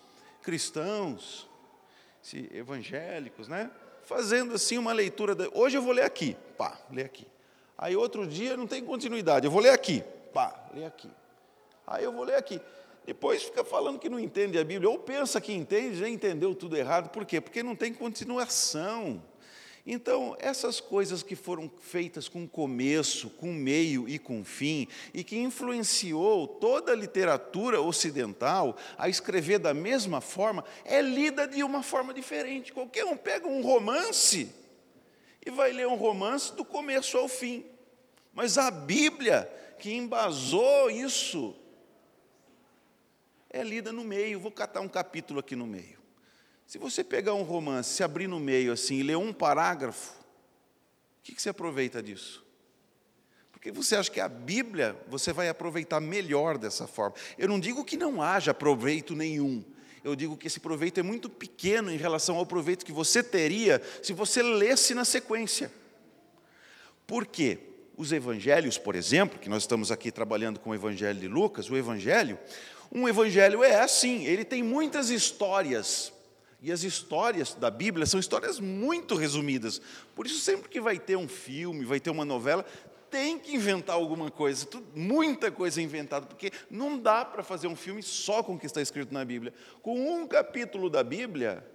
cristãos, 0.43 1.49
evangélicos, 2.53 3.47
né? 3.47 3.71
Fazendo 4.03 4.53
assim 4.53 4.77
uma 4.77 4.93
leitura. 4.93 5.33
De... 5.33 5.49
Hoje 5.51 5.75
eu 5.77 5.81
vou 5.81 5.93
ler 5.93 6.03
aqui, 6.03 6.37
pá, 6.55 6.79
ler 6.91 7.05
aqui. 7.05 7.27
Aí 7.81 7.95
outro 7.95 8.27
dia 8.27 8.57
não 8.57 8.67
tem 8.67 8.83
continuidade, 8.83 9.45
eu 9.45 9.51
vou 9.51 9.61
ler 9.61 9.69
aqui, 9.69 10.03
pá, 10.33 10.53
ler 10.73 10.83
aqui. 10.83 11.09
Aí 11.87 12.03
eu 12.03 12.11
vou 12.11 12.25
ler 12.25 12.35
aqui. 12.35 12.59
Depois 13.05 13.41
fica 13.41 13.63
falando 13.63 13.97
que 13.97 14.09
não 14.09 14.19
entende 14.19 14.59
a 14.59 14.63
Bíblia, 14.65 14.89
ou 14.89 14.99
pensa 14.99 15.39
que 15.39 15.53
entende, 15.53 15.95
já 15.97 16.09
entendeu 16.09 16.53
tudo 16.53 16.75
errado. 16.75 17.09
Por 17.09 17.25
quê? 17.25 17.39
Porque 17.39 17.63
não 17.63 17.77
tem 17.77 17.93
continuação. 17.93 19.23
Então, 19.87 20.35
essas 20.39 20.81
coisas 20.81 21.23
que 21.23 21.37
foram 21.37 21.71
feitas 21.79 22.27
com 22.27 22.45
começo, 22.45 23.29
com 23.29 23.53
meio 23.53 24.09
e 24.09 24.19
com 24.19 24.43
fim, 24.43 24.85
e 25.13 25.23
que 25.23 25.37
influenciou 25.37 26.49
toda 26.49 26.91
a 26.91 26.95
literatura 26.95 27.81
ocidental 27.81 28.75
a 28.97 29.07
escrever 29.07 29.57
da 29.57 29.73
mesma 29.73 30.19
forma, 30.19 30.65
é 30.83 31.01
lida 31.01 31.47
de 31.47 31.63
uma 31.63 31.81
forma 31.81 32.13
diferente. 32.13 32.73
Qualquer 32.73 33.05
um 33.05 33.15
pega 33.15 33.47
um 33.47 33.61
romance 33.61 34.53
e 35.49 35.51
vai 35.51 35.71
ler 35.71 35.87
um 35.87 35.95
romance 35.95 36.53
do 36.53 36.63
começo 36.63 37.17
ao 37.17 37.27
fim. 37.27 37.65
Mas 38.33 38.57
a 38.57 38.71
Bíblia, 38.71 39.51
que 39.79 39.93
embasou 39.93 40.89
isso, 40.89 41.55
é 43.49 43.63
lida 43.63 43.91
no 43.91 44.03
meio. 44.03 44.39
Vou 44.39 44.51
catar 44.51 44.79
um 44.81 44.87
capítulo 44.87 45.39
aqui 45.39 45.55
no 45.55 45.67
meio. 45.67 45.99
Se 46.65 46.77
você 46.77 47.03
pegar 47.03 47.33
um 47.33 47.41
romance, 47.41 47.95
se 47.95 48.03
abrir 48.03 48.27
no 48.27 48.39
meio 48.39 48.71
assim 48.71 48.97
e 48.97 49.03
ler 49.03 49.17
um 49.17 49.33
parágrafo, 49.33 50.13
o 51.19 51.23
que, 51.23 51.41
você 51.41 51.49
aproveita 51.49 52.01
disso? 52.01 52.45
Porque 53.51 53.71
você 53.71 53.95
acha 53.95 54.09
que 54.09 54.21
a 54.21 54.29
Bíblia 54.29 54.95
você 55.07 55.33
vai 55.33 55.49
aproveitar 55.49 55.99
melhor 55.99 56.57
dessa 56.57 56.87
forma. 56.87 57.15
Eu 57.37 57.47
não 57.47 57.59
digo 57.59 57.83
que 57.83 57.97
não 57.97 58.21
haja 58.21 58.53
proveito 58.53 59.15
nenhum. 59.15 59.65
Eu 60.03 60.15
digo 60.15 60.37
que 60.37 60.47
esse 60.47 60.59
proveito 60.59 60.99
é 60.99 61.03
muito 61.03 61.29
pequeno 61.29 61.91
em 61.91 61.97
relação 61.97 62.37
ao 62.37 62.45
proveito 62.45 62.85
que 62.85 62.91
você 62.91 63.21
teria 63.21 63.81
se 64.01 64.13
você 64.13 64.41
lesse 64.41 64.93
na 64.93 65.03
sequência. 65.03 65.71
Por 67.05 67.25
quê? 67.25 67.57
Os 67.97 68.11
evangelhos, 68.11 68.77
por 68.77 68.95
exemplo, 68.95 69.39
que 69.39 69.49
nós 69.49 69.63
estamos 69.63 69.91
aqui 69.91 70.11
trabalhando 70.11 70.59
com 70.59 70.69
o 70.69 70.75
evangelho 70.75 71.19
de 71.19 71.27
Lucas, 71.27 71.69
o 71.69 71.75
evangelho, 71.75 72.39
um 72.91 73.07
evangelho 73.07 73.63
é 73.63 73.81
assim, 73.81 74.25
ele 74.25 74.45
tem 74.45 74.63
muitas 74.63 75.09
histórias. 75.09 76.13
E 76.61 76.71
as 76.71 76.83
histórias 76.83 77.53
da 77.53 77.71
Bíblia 77.71 78.05
são 78.05 78.19
histórias 78.19 78.59
muito 78.59 79.15
resumidas. 79.15 79.81
Por 80.13 80.25
isso, 80.25 80.39
sempre 80.39 80.69
que 80.69 80.81
vai 80.81 80.99
ter 80.99 81.15
um 81.15 81.27
filme, 81.27 81.85
vai 81.85 82.01
ter 82.01 82.09
uma 82.09 82.25
novela, 82.25 82.65
tem 83.09 83.39
que 83.39 83.55
inventar 83.55 83.95
alguma 83.95 84.29
coisa, 84.29 84.67
muita 84.95 85.51
coisa 85.51 85.81
inventada, 85.81 86.25
porque 86.25 86.51
não 86.69 86.97
dá 86.97 87.25
para 87.25 87.43
fazer 87.43 87.67
um 87.67 87.75
filme 87.75 88.03
só 88.03 88.43
com 88.43 88.55
o 88.55 88.59
que 88.59 88.65
está 88.65 88.81
escrito 88.81 89.13
na 89.13 89.23
Bíblia. 89.25 89.53
Com 89.81 90.13
um 90.13 90.27
capítulo 90.27 90.89
da 90.89 91.03
Bíblia, 91.03 91.65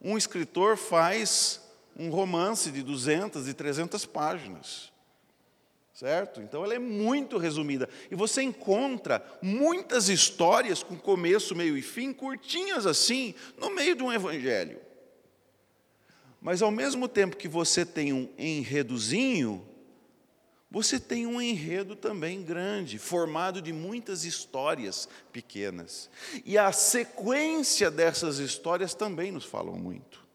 um 0.00 0.16
escritor 0.16 0.76
faz 0.76 1.60
um 1.96 2.10
romance 2.10 2.70
de 2.70 2.82
200 2.82 3.48
e 3.48 3.54
300 3.54 4.04
páginas 4.06 4.92
certo? 5.96 6.42
Então 6.42 6.62
ela 6.62 6.74
é 6.74 6.78
muito 6.78 7.38
resumida. 7.38 7.88
E 8.10 8.14
você 8.14 8.42
encontra 8.42 9.24
muitas 9.40 10.10
histórias 10.10 10.82
com 10.82 10.94
começo, 10.94 11.54
meio 11.54 11.76
e 11.76 11.80
fim, 11.80 12.12
curtinhas 12.12 12.86
assim, 12.86 13.34
no 13.56 13.74
meio 13.74 13.96
de 13.96 14.02
um 14.02 14.12
evangelho. 14.12 14.78
Mas 16.38 16.60
ao 16.60 16.70
mesmo 16.70 17.08
tempo 17.08 17.36
que 17.36 17.48
você 17.48 17.84
tem 17.84 18.12
um 18.12 18.28
enredozinho, 18.36 19.66
você 20.70 20.98
tem 20.98 21.26
um 21.26 21.40
enredo 21.40 21.94
também 21.94 22.42
grande, 22.42 22.98
formado 22.98 23.62
de 23.62 23.72
muitas 23.72 24.24
histórias 24.24 25.08
pequenas. 25.32 26.10
E 26.44 26.58
a 26.58 26.72
sequência 26.72 27.90
dessas 27.90 28.38
histórias 28.38 28.92
também 28.92 29.30
nos 29.30 29.44
falam 29.44 29.76
muito. 29.76 30.26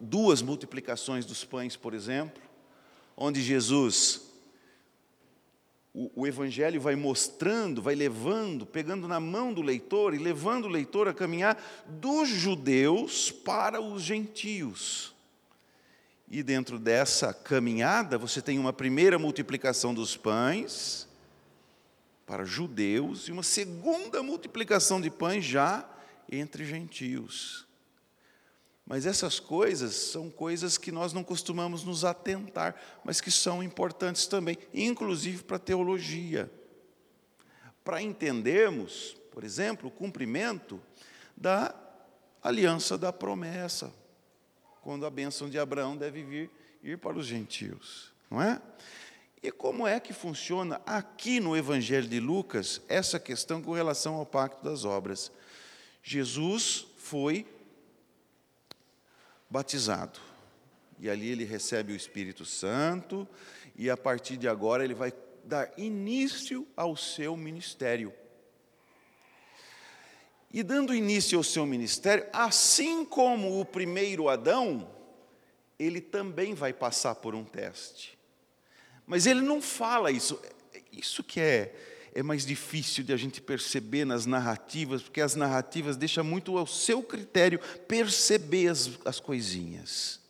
Duas 0.00 0.42
multiplicações 0.42 1.24
dos 1.24 1.44
pães, 1.44 1.76
por 1.76 1.94
exemplo, 1.94 2.42
onde 3.16 3.40
Jesus, 3.40 4.22
o, 5.94 6.10
o, 6.22 6.26
Evangelho 6.26 6.80
vai 6.80 6.96
mostrando, 6.96 7.80
vai 7.80 7.94
levando, 7.94 8.66
pegando 8.66 9.08
na 9.08 9.20
mão 9.20 9.54
do 9.54 9.62
leitor 9.62 10.12
e 10.12 10.18
levando 10.18 10.64
o 10.64 10.68
leitor 10.68 11.08
a 11.08 11.14
caminhar 11.14 11.56
dos 11.86 12.28
judeus 12.28 13.30
para 13.30 13.80
os 13.80 14.02
gentios. 14.02 15.13
E 16.28 16.42
dentro 16.42 16.78
dessa 16.78 17.32
caminhada, 17.32 18.16
você 18.16 18.40
tem 18.40 18.58
uma 18.58 18.72
primeira 18.72 19.18
multiplicação 19.18 19.94
dos 19.94 20.16
pães 20.16 21.06
para 22.26 22.44
judeus 22.44 23.28
e 23.28 23.32
uma 23.32 23.42
segunda 23.42 24.22
multiplicação 24.22 25.00
de 25.00 25.10
pães 25.10 25.44
já 25.44 25.88
entre 26.30 26.64
gentios. 26.64 27.66
Mas 28.86 29.06
essas 29.06 29.40
coisas 29.40 29.94
são 29.94 30.30
coisas 30.30 30.76
que 30.76 30.92
nós 30.92 31.12
não 31.12 31.24
costumamos 31.24 31.84
nos 31.84 32.04
atentar, 32.04 32.74
mas 33.02 33.20
que 33.20 33.30
são 33.30 33.62
importantes 33.62 34.26
também, 34.26 34.58
inclusive 34.74 35.42
para 35.42 35.56
a 35.56 35.60
teologia. 35.60 36.50
Para 37.82 38.02
entendermos, 38.02 39.16
por 39.30 39.42
exemplo, 39.42 39.88
o 39.88 39.92
cumprimento 39.92 40.80
da 41.36 41.74
aliança 42.42 42.98
da 42.98 43.12
promessa, 43.12 43.92
quando 44.84 45.06
a 45.06 45.10
bênção 45.10 45.48
de 45.48 45.58
Abraão 45.58 45.96
deve 45.96 46.22
vir 46.22 46.50
ir 46.82 46.98
para 46.98 47.18
os 47.18 47.26
gentios, 47.26 48.12
não 48.30 48.40
é? 48.40 48.60
E 49.42 49.50
como 49.50 49.86
é 49.86 49.98
que 49.98 50.12
funciona 50.12 50.80
aqui 50.84 51.40
no 51.40 51.56
Evangelho 51.56 52.06
de 52.06 52.20
Lucas 52.20 52.82
essa 52.86 53.18
questão 53.18 53.62
com 53.62 53.72
relação 53.72 54.14
ao 54.14 54.26
pacto 54.26 54.62
das 54.62 54.84
obras? 54.84 55.32
Jesus 56.02 56.86
foi 56.98 57.46
batizado. 59.48 60.20
E 61.00 61.08
ali 61.08 61.28
ele 61.28 61.44
recebe 61.44 61.92
o 61.94 61.96
Espírito 61.96 62.44
Santo, 62.44 63.26
e 63.74 63.88
a 63.88 63.96
partir 63.96 64.36
de 64.36 64.46
agora 64.46 64.84
ele 64.84 64.94
vai 64.94 65.12
dar 65.44 65.72
início 65.78 66.66
ao 66.76 66.94
seu 66.94 67.36
ministério. 67.36 68.12
E 70.54 70.62
dando 70.62 70.94
início 70.94 71.36
ao 71.36 71.42
seu 71.42 71.66
ministério, 71.66 72.24
assim 72.32 73.04
como 73.04 73.60
o 73.60 73.64
primeiro 73.64 74.28
Adão, 74.28 74.88
ele 75.76 76.00
também 76.00 76.54
vai 76.54 76.72
passar 76.72 77.16
por 77.16 77.34
um 77.34 77.42
teste. 77.42 78.16
Mas 79.04 79.26
ele 79.26 79.40
não 79.40 79.60
fala 79.60 80.12
isso. 80.12 80.40
Isso 80.92 81.24
que 81.24 81.40
é, 81.40 81.74
é 82.14 82.22
mais 82.22 82.46
difícil 82.46 83.02
de 83.02 83.12
a 83.12 83.16
gente 83.16 83.40
perceber 83.40 84.04
nas 84.04 84.26
narrativas, 84.26 85.02
porque 85.02 85.20
as 85.20 85.34
narrativas 85.34 85.96
deixam 85.96 86.22
muito 86.22 86.56
ao 86.56 86.68
seu 86.68 87.02
critério 87.02 87.58
perceber 87.88 88.68
as, 88.68 88.90
as 89.04 89.18
coisinhas. 89.18 90.20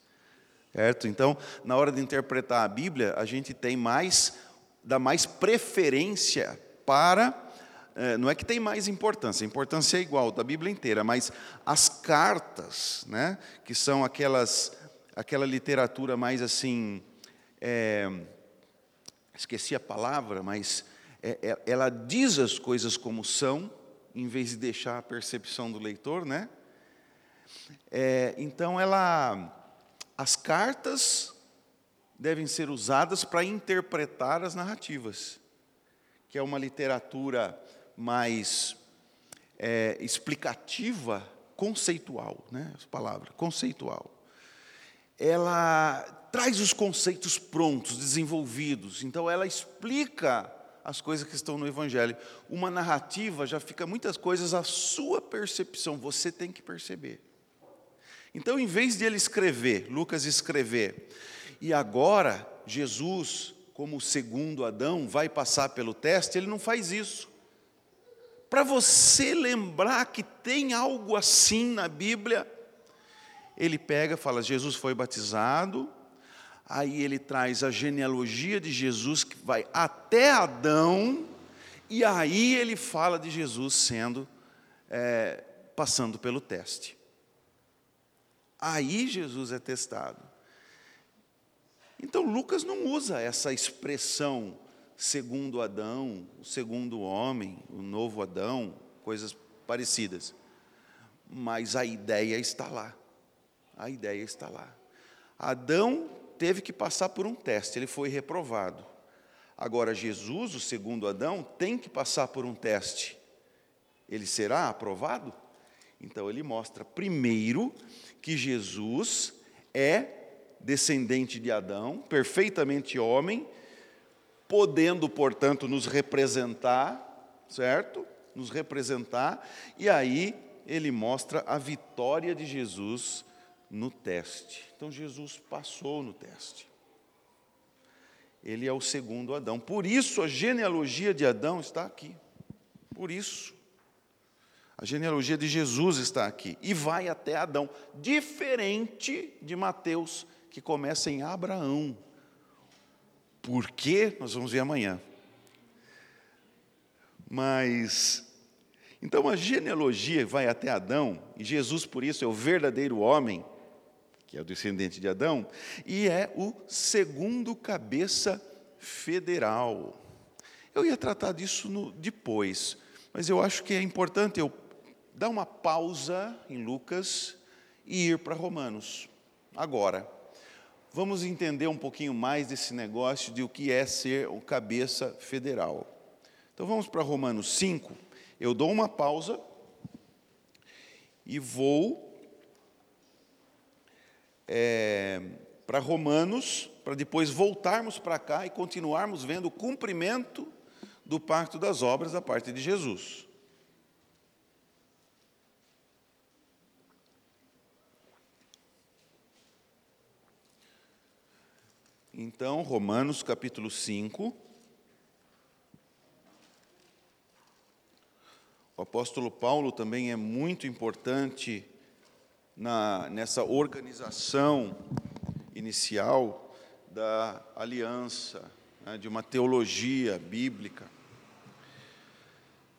Certo? 0.72 1.06
Então, 1.06 1.36
na 1.62 1.76
hora 1.76 1.92
de 1.92 2.00
interpretar 2.00 2.64
a 2.64 2.68
Bíblia, 2.68 3.12
a 3.18 3.26
gente 3.26 3.52
tem 3.52 3.76
mais, 3.76 4.38
dá 4.82 4.98
mais 4.98 5.26
preferência 5.26 6.58
para 6.86 7.43
não 8.18 8.28
é 8.28 8.34
que 8.34 8.44
tem 8.44 8.58
mais 8.58 8.88
importância, 8.88 9.44
a 9.44 9.48
importância 9.48 9.98
é 9.98 10.00
igual 10.00 10.32
da 10.32 10.42
Bíblia 10.42 10.72
inteira, 10.72 11.04
mas 11.04 11.30
as 11.64 11.88
cartas, 11.88 13.04
né, 13.08 13.38
que 13.64 13.74
são 13.74 14.04
aquelas, 14.04 14.72
aquela 15.14 15.46
literatura 15.46 16.16
mais 16.16 16.42
assim, 16.42 17.02
é, 17.60 18.10
esqueci 19.34 19.74
a 19.74 19.80
palavra, 19.80 20.42
mas 20.42 20.84
é, 21.22 21.38
é, 21.42 21.62
ela 21.64 21.88
diz 21.88 22.38
as 22.38 22.58
coisas 22.58 22.96
como 22.96 23.24
são, 23.24 23.72
em 24.14 24.28
vez 24.28 24.50
de 24.50 24.56
deixar 24.56 24.98
a 24.98 25.02
percepção 25.02 25.72
do 25.72 25.78
leitor, 25.78 26.26
né? 26.26 26.48
É, 27.90 28.34
então 28.36 28.78
ela, 28.78 29.50
as 30.18 30.36
cartas 30.36 31.34
devem 32.18 32.46
ser 32.46 32.70
usadas 32.70 33.24
para 33.24 33.42
interpretar 33.42 34.42
as 34.42 34.54
narrativas, 34.54 35.40
que 36.28 36.38
é 36.38 36.42
uma 36.42 36.58
literatura 36.58 37.58
mais 37.96 38.76
é, 39.58 39.96
explicativa, 40.00 41.26
conceitual, 41.56 42.44
né? 42.50 42.72
Essa 42.76 42.86
palavra, 42.88 43.32
conceitual. 43.32 44.10
Ela 45.18 46.02
traz 46.32 46.60
os 46.60 46.72
conceitos 46.72 47.38
prontos, 47.38 47.96
desenvolvidos. 47.96 49.04
Então 49.04 49.30
ela 49.30 49.46
explica 49.46 50.52
as 50.84 51.00
coisas 51.00 51.26
que 51.26 51.34
estão 51.34 51.56
no 51.56 51.66
Evangelho. 51.66 52.16
Uma 52.50 52.70
narrativa 52.70 53.46
já 53.46 53.58
fica 53.58 53.86
muitas 53.86 54.16
coisas 54.16 54.52
à 54.52 54.62
sua 54.62 55.22
percepção, 55.22 55.96
você 55.96 56.30
tem 56.30 56.52
que 56.52 56.60
perceber. 56.60 57.20
Então, 58.34 58.58
em 58.58 58.66
vez 58.66 58.98
de 58.98 59.04
ele 59.04 59.16
escrever, 59.16 59.86
Lucas 59.88 60.24
escrever, 60.24 61.08
e 61.60 61.72
agora 61.72 62.46
Jesus, 62.66 63.54
como 63.72 63.96
o 63.96 64.00
segundo 64.00 64.64
Adão, 64.64 65.08
vai 65.08 65.28
passar 65.28 65.68
pelo 65.68 65.94
teste, 65.94 66.36
ele 66.36 66.48
não 66.48 66.58
faz 66.58 66.90
isso 66.90 67.32
para 68.54 68.62
você 68.62 69.34
lembrar 69.34 70.06
que 70.06 70.22
tem 70.22 70.74
algo 70.74 71.16
assim 71.16 71.72
na 71.72 71.88
Bíblia, 71.88 72.46
ele 73.56 73.76
pega, 73.76 74.16
fala: 74.16 74.44
Jesus 74.44 74.76
foi 74.76 74.94
batizado, 74.94 75.92
aí 76.64 77.02
ele 77.02 77.18
traz 77.18 77.64
a 77.64 77.70
genealogia 77.72 78.60
de 78.60 78.70
Jesus 78.70 79.24
que 79.24 79.36
vai 79.36 79.66
até 79.74 80.30
Adão, 80.30 81.26
e 81.90 82.04
aí 82.04 82.54
ele 82.54 82.76
fala 82.76 83.18
de 83.18 83.28
Jesus 83.28 83.74
sendo, 83.74 84.28
é, 84.88 85.42
passando 85.74 86.16
pelo 86.16 86.40
teste. 86.40 86.96
Aí 88.60 89.08
Jesus 89.08 89.50
é 89.50 89.58
testado. 89.58 90.22
Então 92.00 92.22
Lucas 92.22 92.62
não 92.62 92.86
usa 92.86 93.18
essa 93.18 93.52
expressão 93.52 94.56
segundo 94.96 95.60
Adão, 95.60 96.28
o 96.40 96.44
segundo 96.44 97.00
homem, 97.00 97.58
o 97.68 97.82
novo 97.82 98.22
Adão, 98.22 98.74
coisas 99.02 99.36
parecidas. 99.66 100.34
Mas 101.28 101.74
a 101.76 101.84
ideia 101.84 102.38
está 102.38 102.68
lá. 102.68 102.94
A 103.76 103.90
ideia 103.90 104.22
está 104.22 104.48
lá. 104.48 104.74
Adão 105.38 106.08
teve 106.38 106.60
que 106.60 106.72
passar 106.72 107.08
por 107.08 107.26
um 107.26 107.34
teste, 107.34 107.78
ele 107.78 107.86
foi 107.86 108.08
reprovado. 108.08 108.84
Agora, 109.56 109.94
Jesus, 109.94 110.54
o 110.54 110.60
segundo 110.60 111.06
Adão, 111.06 111.46
tem 111.56 111.78
que 111.78 111.88
passar 111.88 112.28
por 112.28 112.44
um 112.44 112.54
teste. 112.54 113.16
Ele 114.08 114.26
será 114.26 114.68
aprovado? 114.68 115.32
Então, 116.00 116.28
ele 116.28 116.42
mostra 116.42 116.84
primeiro 116.84 117.72
que 118.20 118.36
Jesus 118.36 119.32
é 119.72 120.08
descendente 120.60 121.38
de 121.38 121.50
Adão, 121.50 121.98
perfeitamente 122.08 122.98
homem, 122.98 123.46
podendo, 124.48 125.08
portanto, 125.08 125.68
nos 125.68 125.86
representar, 125.86 127.44
certo? 127.48 128.06
Nos 128.34 128.50
representar, 128.50 129.46
e 129.78 129.88
aí 129.88 130.34
ele 130.66 130.90
mostra 130.90 131.44
a 131.46 131.58
vitória 131.58 132.34
de 132.34 132.44
Jesus 132.44 133.24
no 133.70 133.90
teste. 133.90 134.64
Então 134.76 134.90
Jesus 134.90 135.40
passou 135.50 136.02
no 136.02 136.12
teste. 136.12 136.68
Ele 138.42 138.66
é 138.66 138.72
o 138.72 138.80
segundo 138.80 139.34
Adão. 139.34 139.58
Por 139.58 139.86
isso 139.86 140.22
a 140.22 140.28
genealogia 140.28 141.14
de 141.14 141.24
Adão 141.24 141.60
está 141.60 141.86
aqui. 141.86 142.14
Por 142.94 143.10
isso. 143.10 143.54
A 144.76 144.84
genealogia 144.84 145.38
de 145.38 145.46
Jesus 145.46 145.98
está 145.98 146.26
aqui 146.26 146.58
e 146.60 146.74
vai 146.74 147.08
até 147.08 147.36
Adão, 147.36 147.70
diferente 147.94 149.32
de 149.40 149.54
Mateus, 149.54 150.26
que 150.50 150.60
começa 150.60 151.10
em 151.10 151.22
Abraão. 151.22 151.96
Por 153.44 153.70
quê? 153.70 154.16
Nós 154.18 154.32
vamos 154.32 154.52
ver 154.52 154.60
amanhã. 154.60 154.98
Mas, 157.28 158.26
então 159.02 159.28
a 159.28 159.36
genealogia 159.36 160.24
vai 160.24 160.48
até 160.48 160.70
Adão, 160.70 161.22
e 161.36 161.44
Jesus, 161.44 161.84
por 161.84 162.02
isso, 162.02 162.24
é 162.24 162.26
o 162.26 162.32
verdadeiro 162.32 163.00
homem, 163.00 163.44
que 164.26 164.38
é 164.38 164.40
o 164.40 164.44
descendente 164.46 164.98
de 164.98 165.06
Adão, 165.06 165.46
e 165.84 166.08
é 166.08 166.32
o 166.34 166.54
segundo 166.66 167.54
cabeça 167.54 168.40
federal. 168.78 170.02
Eu 170.74 170.86
ia 170.86 170.96
tratar 170.96 171.32
disso 171.32 171.68
no, 171.68 171.92
depois, 171.92 172.78
mas 173.12 173.28
eu 173.28 173.42
acho 173.42 173.62
que 173.62 173.74
é 173.74 173.82
importante 173.82 174.40
eu 174.40 174.50
dar 175.14 175.28
uma 175.28 175.44
pausa 175.44 176.34
em 176.48 176.64
Lucas 176.64 177.36
e 177.84 178.08
ir 178.08 178.18
para 178.18 178.34
Romanos, 178.34 179.06
agora 179.54 180.13
vamos 180.94 181.24
entender 181.24 181.66
um 181.66 181.76
pouquinho 181.76 182.14
mais 182.14 182.46
desse 182.46 182.72
negócio 182.72 183.34
de 183.34 183.42
o 183.42 183.48
que 183.48 183.72
é 183.72 183.84
ser 183.84 184.28
o 184.28 184.40
cabeça 184.40 185.12
federal. 185.18 185.84
Então 186.54 186.68
vamos 186.68 186.86
para 186.86 187.02
Romanos 187.02 187.52
5. 187.56 187.96
Eu 188.38 188.54
dou 188.54 188.70
uma 188.70 188.88
pausa 188.88 189.40
e 191.26 191.40
vou 191.40 192.16
é, 194.46 195.20
para 195.66 195.80
Romanos, 195.80 196.70
para 196.84 196.94
depois 196.94 197.28
voltarmos 197.28 197.98
para 197.98 198.16
cá 198.16 198.46
e 198.46 198.50
continuarmos 198.50 199.24
vendo 199.24 199.46
o 199.46 199.50
cumprimento 199.50 200.46
do 201.04 201.18
pacto 201.18 201.58
das 201.58 201.82
obras 201.82 202.12
da 202.12 202.22
parte 202.22 202.52
de 202.52 202.60
Jesus. 202.60 203.26
Então, 212.16 212.62
Romanos 212.62 213.24
capítulo 213.24 213.68
5. 213.68 214.32
O 218.76 218.82
apóstolo 218.82 219.32
Paulo 219.32 219.72
também 219.72 220.12
é 220.12 220.16
muito 220.16 220.64
importante 220.64 221.64
na, 222.56 223.10
nessa 223.10 223.42
organização 223.42 224.76
inicial 225.56 226.56
da 226.92 227.44
aliança, 227.56 228.48
né, 228.86 228.96
de 228.96 229.08
uma 229.08 229.24
teologia 229.24 230.16
bíblica. 230.16 230.88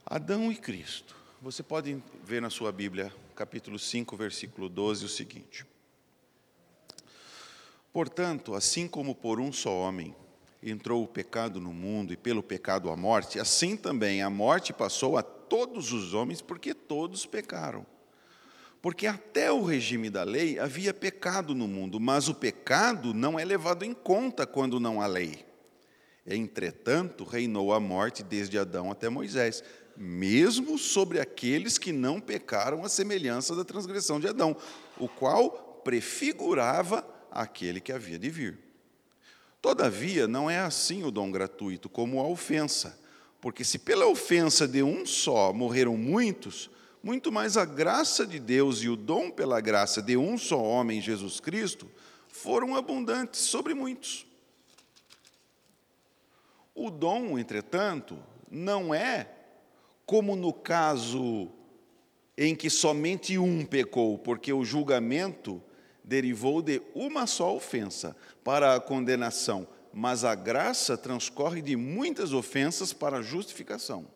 Adão 0.05 0.49
e 0.49 0.55
Cristo. 0.55 1.13
Você 1.41 1.61
pode 1.61 2.01
ver 2.23 2.41
na 2.41 2.49
sua 2.49 2.71
Bíblia, 2.71 3.13
capítulo 3.35 3.77
5, 3.77 4.15
versículo 4.15 4.69
12, 4.69 5.03
o 5.03 5.09
seguinte. 5.09 5.65
Portanto, 7.95 8.55
assim 8.55 8.89
como 8.89 9.15
por 9.15 9.39
um 9.39 9.53
só 9.53 9.73
homem 9.73 10.13
entrou 10.61 11.01
o 11.01 11.07
pecado 11.07 11.61
no 11.61 11.71
mundo 11.71 12.11
e 12.11 12.17
pelo 12.17 12.43
pecado 12.43 12.89
a 12.89 12.97
morte, 12.97 13.39
assim 13.39 13.77
também 13.77 14.21
a 14.21 14.29
morte 14.29 14.73
passou 14.73 15.17
a 15.17 15.23
todos 15.23 15.93
os 15.93 16.13
homens 16.13 16.41
porque 16.41 16.73
todos 16.73 17.25
pecaram. 17.25 17.85
Porque 18.81 19.07
até 19.07 19.49
o 19.49 19.63
regime 19.63 20.09
da 20.09 20.25
lei 20.25 20.59
havia 20.59 20.93
pecado 20.93 21.55
no 21.55 21.69
mundo, 21.69 21.97
mas 21.97 22.27
o 22.27 22.35
pecado 22.35 23.13
não 23.13 23.39
é 23.39 23.45
levado 23.45 23.85
em 23.85 23.93
conta 23.93 24.45
quando 24.45 24.77
não 24.77 24.99
há 24.99 25.07
lei. 25.07 25.45
Entretanto, 26.27 27.23
reinou 27.23 27.73
a 27.73 27.79
morte 27.79 28.23
desde 28.23 28.59
Adão 28.59 28.91
até 28.91 29.07
Moisés, 29.07 29.63
mesmo 29.95 30.77
sobre 30.77 31.21
aqueles 31.21 31.77
que 31.77 31.93
não 31.93 32.19
pecaram 32.19 32.83
à 32.83 32.89
semelhança 32.89 33.55
da 33.55 33.63
transgressão 33.63 34.19
de 34.19 34.27
Adão, 34.27 34.53
o 34.99 35.07
qual 35.07 35.81
prefigurava 35.85 37.14
aquele 37.35 37.81
que 37.81 37.91
havia 37.91 38.17
de 38.17 38.29
vir. 38.29 38.57
Todavia, 39.61 40.27
não 40.27 40.49
é 40.49 40.59
assim 40.59 41.03
o 41.03 41.11
dom 41.11 41.29
gratuito, 41.29 41.89
como 41.89 42.19
a 42.19 42.27
ofensa, 42.27 42.99
porque 43.41 43.63
se 43.63 43.77
pela 43.77 44.07
ofensa 44.07 44.67
de 44.67 44.81
um 44.81 45.05
só 45.05 45.51
morreram 45.51 45.97
muitos, 45.97 46.69
muito 47.03 47.31
mais 47.31 47.57
a 47.57 47.65
graça 47.65 48.25
de 48.25 48.39
Deus 48.39 48.81
e 48.81 48.89
o 48.89 48.95
dom 48.95 49.29
pela 49.29 49.59
graça 49.59 50.01
de 50.01 50.15
um 50.15 50.37
só 50.37 50.61
homem, 50.61 51.01
Jesus 51.01 51.39
Cristo, 51.39 51.89
foram 52.27 52.75
abundantes 52.75 53.41
sobre 53.41 53.73
muitos. 53.73 54.25
O 56.73 56.89
dom, 56.89 57.37
entretanto, 57.37 58.17
não 58.49 58.93
é 58.93 59.29
como 60.05 60.35
no 60.35 60.53
caso 60.53 61.49
em 62.37 62.55
que 62.55 62.69
somente 62.69 63.37
um 63.37 63.65
pecou, 63.65 64.17
porque 64.17 64.51
o 64.51 64.65
julgamento 64.65 65.61
derivou 66.05 66.61
de 66.61 66.81
uma 66.93 67.25
só 67.25 67.55
ofensa 67.55 68.15
para 68.43 68.75
a 68.75 68.79
condenação, 68.79 69.67
mas 69.91 70.23
a 70.23 70.35
graça 70.35 70.97
transcorre 70.97 71.61
de 71.61 71.75
muitas 71.75 72.33
ofensas 72.33 72.93
para 72.93 73.17
a 73.17 73.21
justificação. 73.21 74.07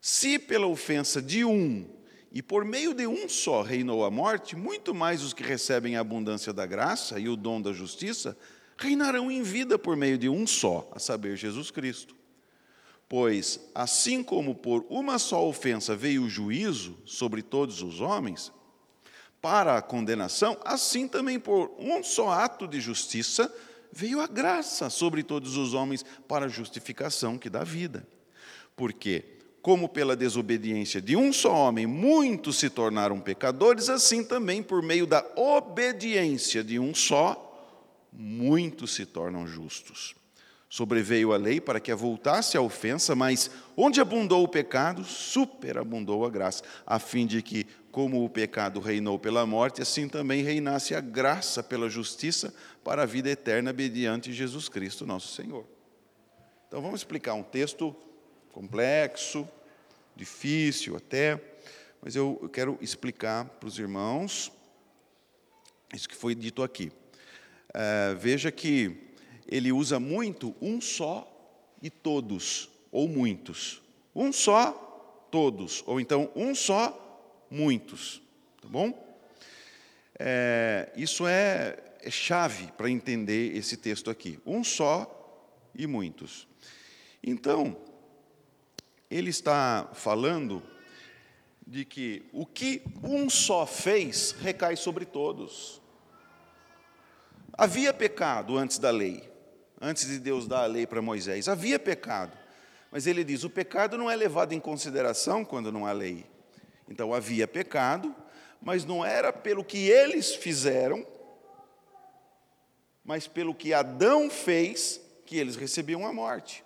Se 0.00 0.38
pela 0.38 0.66
ofensa 0.66 1.22
de 1.22 1.44
um 1.44 1.88
e 2.30 2.42
por 2.42 2.64
meio 2.64 2.92
de 2.92 3.06
um 3.06 3.28
só 3.28 3.62
reinou 3.62 4.04
a 4.04 4.10
morte, 4.10 4.54
muito 4.54 4.94
mais 4.94 5.22
os 5.22 5.32
que 5.32 5.42
recebem 5.42 5.96
a 5.96 6.00
abundância 6.00 6.52
da 6.52 6.66
graça 6.66 7.18
e 7.18 7.28
o 7.28 7.36
dom 7.36 7.62
da 7.62 7.72
justiça 7.72 8.36
reinarão 8.76 9.30
em 9.30 9.42
vida 9.42 9.78
por 9.78 9.96
meio 9.96 10.18
de 10.18 10.28
um 10.28 10.46
só, 10.46 10.88
a 10.92 10.98
saber, 10.98 11.36
Jesus 11.36 11.70
Cristo. 11.70 12.14
Pois, 13.08 13.60
assim 13.74 14.22
como 14.22 14.54
por 14.54 14.84
uma 14.90 15.18
só 15.18 15.48
ofensa 15.48 15.96
veio 15.96 16.24
o 16.24 16.28
juízo 16.28 16.98
sobre 17.06 17.40
todos 17.40 17.80
os 17.80 18.00
homens, 18.00 18.52
para 19.46 19.76
a 19.76 19.80
condenação, 19.82 20.58
assim 20.64 21.06
também 21.06 21.38
por 21.38 21.70
um 21.78 22.02
só 22.02 22.30
ato 22.30 22.66
de 22.66 22.80
justiça 22.80 23.48
veio 23.92 24.20
a 24.20 24.26
graça 24.26 24.90
sobre 24.90 25.22
todos 25.22 25.56
os 25.56 25.72
homens 25.72 26.04
para 26.26 26.46
a 26.46 26.48
justificação 26.48 27.38
que 27.38 27.48
dá 27.48 27.62
vida. 27.62 28.04
Porque, 28.74 29.24
como 29.62 29.88
pela 29.88 30.16
desobediência 30.16 31.00
de 31.00 31.14
um 31.14 31.32
só 31.32 31.54
homem 31.54 31.86
muitos 31.86 32.58
se 32.58 32.68
tornaram 32.68 33.20
pecadores, 33.20 33.88
assim 33.88 34.24
também 34.24 34.64
por 34.64 34.82
meio 34.82 35.06
da 35.06 35.24
obediência 35.36 36.64
de 36.64 36.80
um 36.80 36.92
só 36.92 37.44
muitos 38.12 38.96
se 38.96 39.06
tornam 39.06 39.46
justos. 39.46 40.16
Sobreveio 40.68 41.32
a 41.32 41.36
lei 41.36 41.60
para 41.60 41.78
que 41.78 41.92
avultasse 41.92 42.56
a 42.56 42.60
ofensa, 42.60 43.14
mas 43.14 43.48
onde 43.76 44.00
abundou 44.00 44.42
o 44.42 44.48
pecado, 44.48 45.04
superabundou 45.04 46.26
a 46.26 46.30
graça, 46.30 46.64
a 46.84 46.98
fim 46.98 47.24
de 47.26 47.40
que, 47.40 47.64
como 47.96 48.22
o 48.22 48.28
pecado 48.28 48.78
reinou 48.78 49.18
pela 49.18 49.46
morte, 49.46 49.80
assim 49.80 50.06
também 50.06 50.42
reinasse 50.42 50.94
a 50.94 51.00
graça 51.00 51.62
pela 51.62 51.88
justiça 51.88 52.54
para 52.84 53.04
a 53.04 53.06
vida 53.06 53.30
eterna 53.30 53.72
mediante 53.72 54.34
Jesus 54.34 54.68
Cristo, 54.68 55.06
nosso 55.06 55.32
Senhor. 55.32 55.66
Então 56.68 56.82
vamos 56.82 57.00
explicar 57.00 57.32
um 57.32 57.42
texto 57.42 57.96
complexo, 58.52 59.48
difícil 60.14 60.94
até, 60.94 61.40
mas 62.02 62.14
eu 62.14 62.50
quero 62.52 62.76
explicar 62.82 63.46
para 63.46 63.66
os 63.66 63.78
irmãos 63.78 64.52
isso 65.94 66.06
que 66.06 66.16
foi 66.16 66.34
dito 66.34 66.62
aqui. 66.62 66.92
É, 67.72 68.14
veja 68.14 68.52
que 68.52 69.14
ele 69.48 69.72
usa 69.72 69.98
muito 69.98 70.54
um 70.60 70.82
só 70.82 71.26
e 71.80 71.88
todos, 71.88 72.68
ou 72.92 73.08
muitos. 73.08 73.80
Um 74.14 74.34
só, 74.34 75.28
todos, 75.30 75.82
ou 75.86 75.98
então 75.98 76.30
um 76.36 76.54
só, 76.54 77.05
muitos. 77.50 78.22
Tá 78.60 78.68
bom? 78.68 79.06
É, 80.18 80.90
isso 80.96 81.26
é, 81.26 81.76
é 82.00 82.10
chave 82.10 82.72
para 82.72 82.90
entender 82.90 83.56
esse 83.56 83.76
texto 83.76 84.10
aqui. 84.10 84.38
Um 84.46 84.64
só 84.64 85.12
e 85.74 85.86
muitos. 85.86 86.48
Então, 87.22 87.76
ele 89.10 89.30
está 89.30 89.90
falando 89.92 90.62
de 91.66 91.84
que 91.84 92.24
o 92.32 92.46
que 92.46 92.82
um 93.02 93.28
só 93.28 93.66
fez 93.66 94.32
recai 94.40 94.76
sobre 94.76 95.04
todos. 95.04 95.82
Havia 97.52 97.92
pecado 97.92 98.56
antes 98.56 98.78
da 98.78 98.90
lei, 98.90 99.28
antes 99.80 100.06
de 100.06 100.18
Deus 100.18 100.46
dar 100.46 100.62
a 100.62 100.66
lei 100.66 100.86
para 100.86 101.02
Moisés. 101.02 101.48
Havia 101.48 101.78
pecado. 101.78 102.36
Mas 102.90 103.06
ele 103.06 103.24
diz: 103.24 103.44
o 103.44 103.50
pecado 103.50 103.98
não 103.98 104.10
é 104.10 104.14
levado 104.14 104.52
em 104.52 104.60
consideração 104.60 105.44
quando 105.44 105.72
não 105.72 105.86
há 105.86 105.92
lei. 105.92 106.26
Então 106.88 107.12
havia 107.12 107.48
pecado, 107.48 108.14
mas 108.60 108.84
não 108.84 109.04
era 109.04 109.32
pelo 109.32 109.64
que 109.64 109.88
eles 109.88 110.34
fizeram, 110.34 111.06
mas 113.04 113.26
pelo 113.26 113.54
que 113.54 113.72
Adão 113.72 114.28
fez 114.28 115.00
que 115.24 115.36
eles 115.36 115.56
recebiam 115.56 116.06
a 116.06 116.12
morte. 116.12 116.64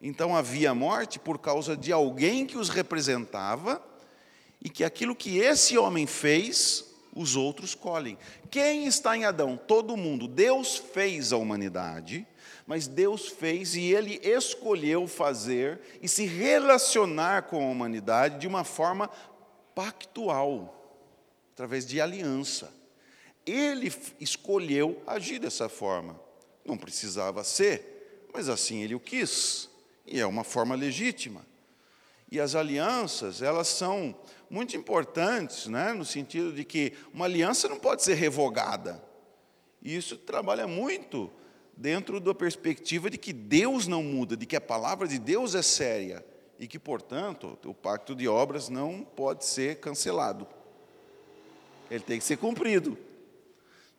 Então 0.00 0.34
havia 0.34 0.74
morte 0.74 1.18
por 1.18 1.38
causa 1.38 1.76
de 1.76 1.92
alguém 1.92 2.46
que 2.46 2.56
os 2.56 2.70
representava 2.70 3.82
e 4.62 4.70
que 4.70 4.82
aquilo 4.82 5.14
que 5.14 5.38
esse 5.38 5.76
homem 5.76 6.06
fez 6.06 6.86
os 7.14 7.36
outros 7.36 7.74
colhem. 7.74 8.16
Quem 8.50 8.86
está 8.86 9.16
em 9.16 9.24
Adão? 9.24 9.56
Todo 9.56 9.96
mundo. 9.96 10.26
Deus 10.26 10.76
fez 10.76 11.32
a 11.32 11.36
humanidade, 11.36 12.26
mas 12.70 12.86
Deus 12.86 13.26
fez 13.26 13.74
e 13.74 13.92
ele 13.92 14.20
escolheu 14.22 15.08
fazer 15.08 15.80
e 16.00 16.06
se 16.06 16.24
relacionar 16.24 17.42
com 17.48 17.60
a 17.60 17.68
humanidade 17.68 18.38
de 18.38 18.46
uma 18.46 18.62
forma 18.62 19.10
pactual, 19.74 21.02
através 21.52 21.84
de 21.84 22.00
aliança. 22.00 22.72
Ele 23.44 23.92
escolheu 24.20 25.02
agir 25.04 25.40
dessa 25.40 25.68
forma. 25.68 26.16
Não 26.64 26.78
precisava 26.78 27.42
ser, 27.42 28.28
mas 28.32 28.48
assim 28.48 28.84
ele 28.84 28.94
o 28.94 29.00
quis, 29.00 29.68
e 30.06 30.20
é 30.20 30.26
uma 30.26 30.44
forma 30.44 30.76
legítima. 30.76 31.44
E 32.30 32.38
as 32.38 32.54
alianças, 32.54 33.42
elas 33.42 33.66
são 33.66 34.14
muito 34.48 34.76
importantes, 34.76 35.66
né, 35.66 35.92
no 35.92 36.04
sentido 36.04 36.52
de 36.52 36.64
que 36.64 36.92
uma 37.12 37.24
aliança 37.24 37.68
não 37.68 37.80
pode 37.80 38.04
ser 38.04 38.14
revogada. 38.14 39.02
E 39.82 39.96
isso 39.96 40.16
trabalha 40.16 40.68
muito 40.68 41.32
dentro 41.80 42.20
da 42.20 42.34
perspectiva 42.34 43.08
de 43.08 43.16
que 43.16 43.32
Deus 43.32 43.86
não 43.86 44.02
muda, 44.02 44.36
de 44.36 44.44
que 44.44 44.54
a 44.54 44.60
palavra 44.60 45.08
de 45.08 45.18
Deus 45.18 45.54
é 45.54 45.62
séria 45.62 46.22
e 46.58 46.66
que, 46.66 46.78
portanto, 46.78 47.58
o 47.64 47.72
pacto 47.72 48.14
de 48.14 48.28
obras 48.28 48.68
não 48.68 49.02
pode 49.02 49.46
ser 49.46 49.80
cancelado. 49.80 50.46
Ele 51.90 52.04
tem 52.04 52.18
que 52.18 52.24
ser 52.24 52.36
cumprido. 52.36 52.98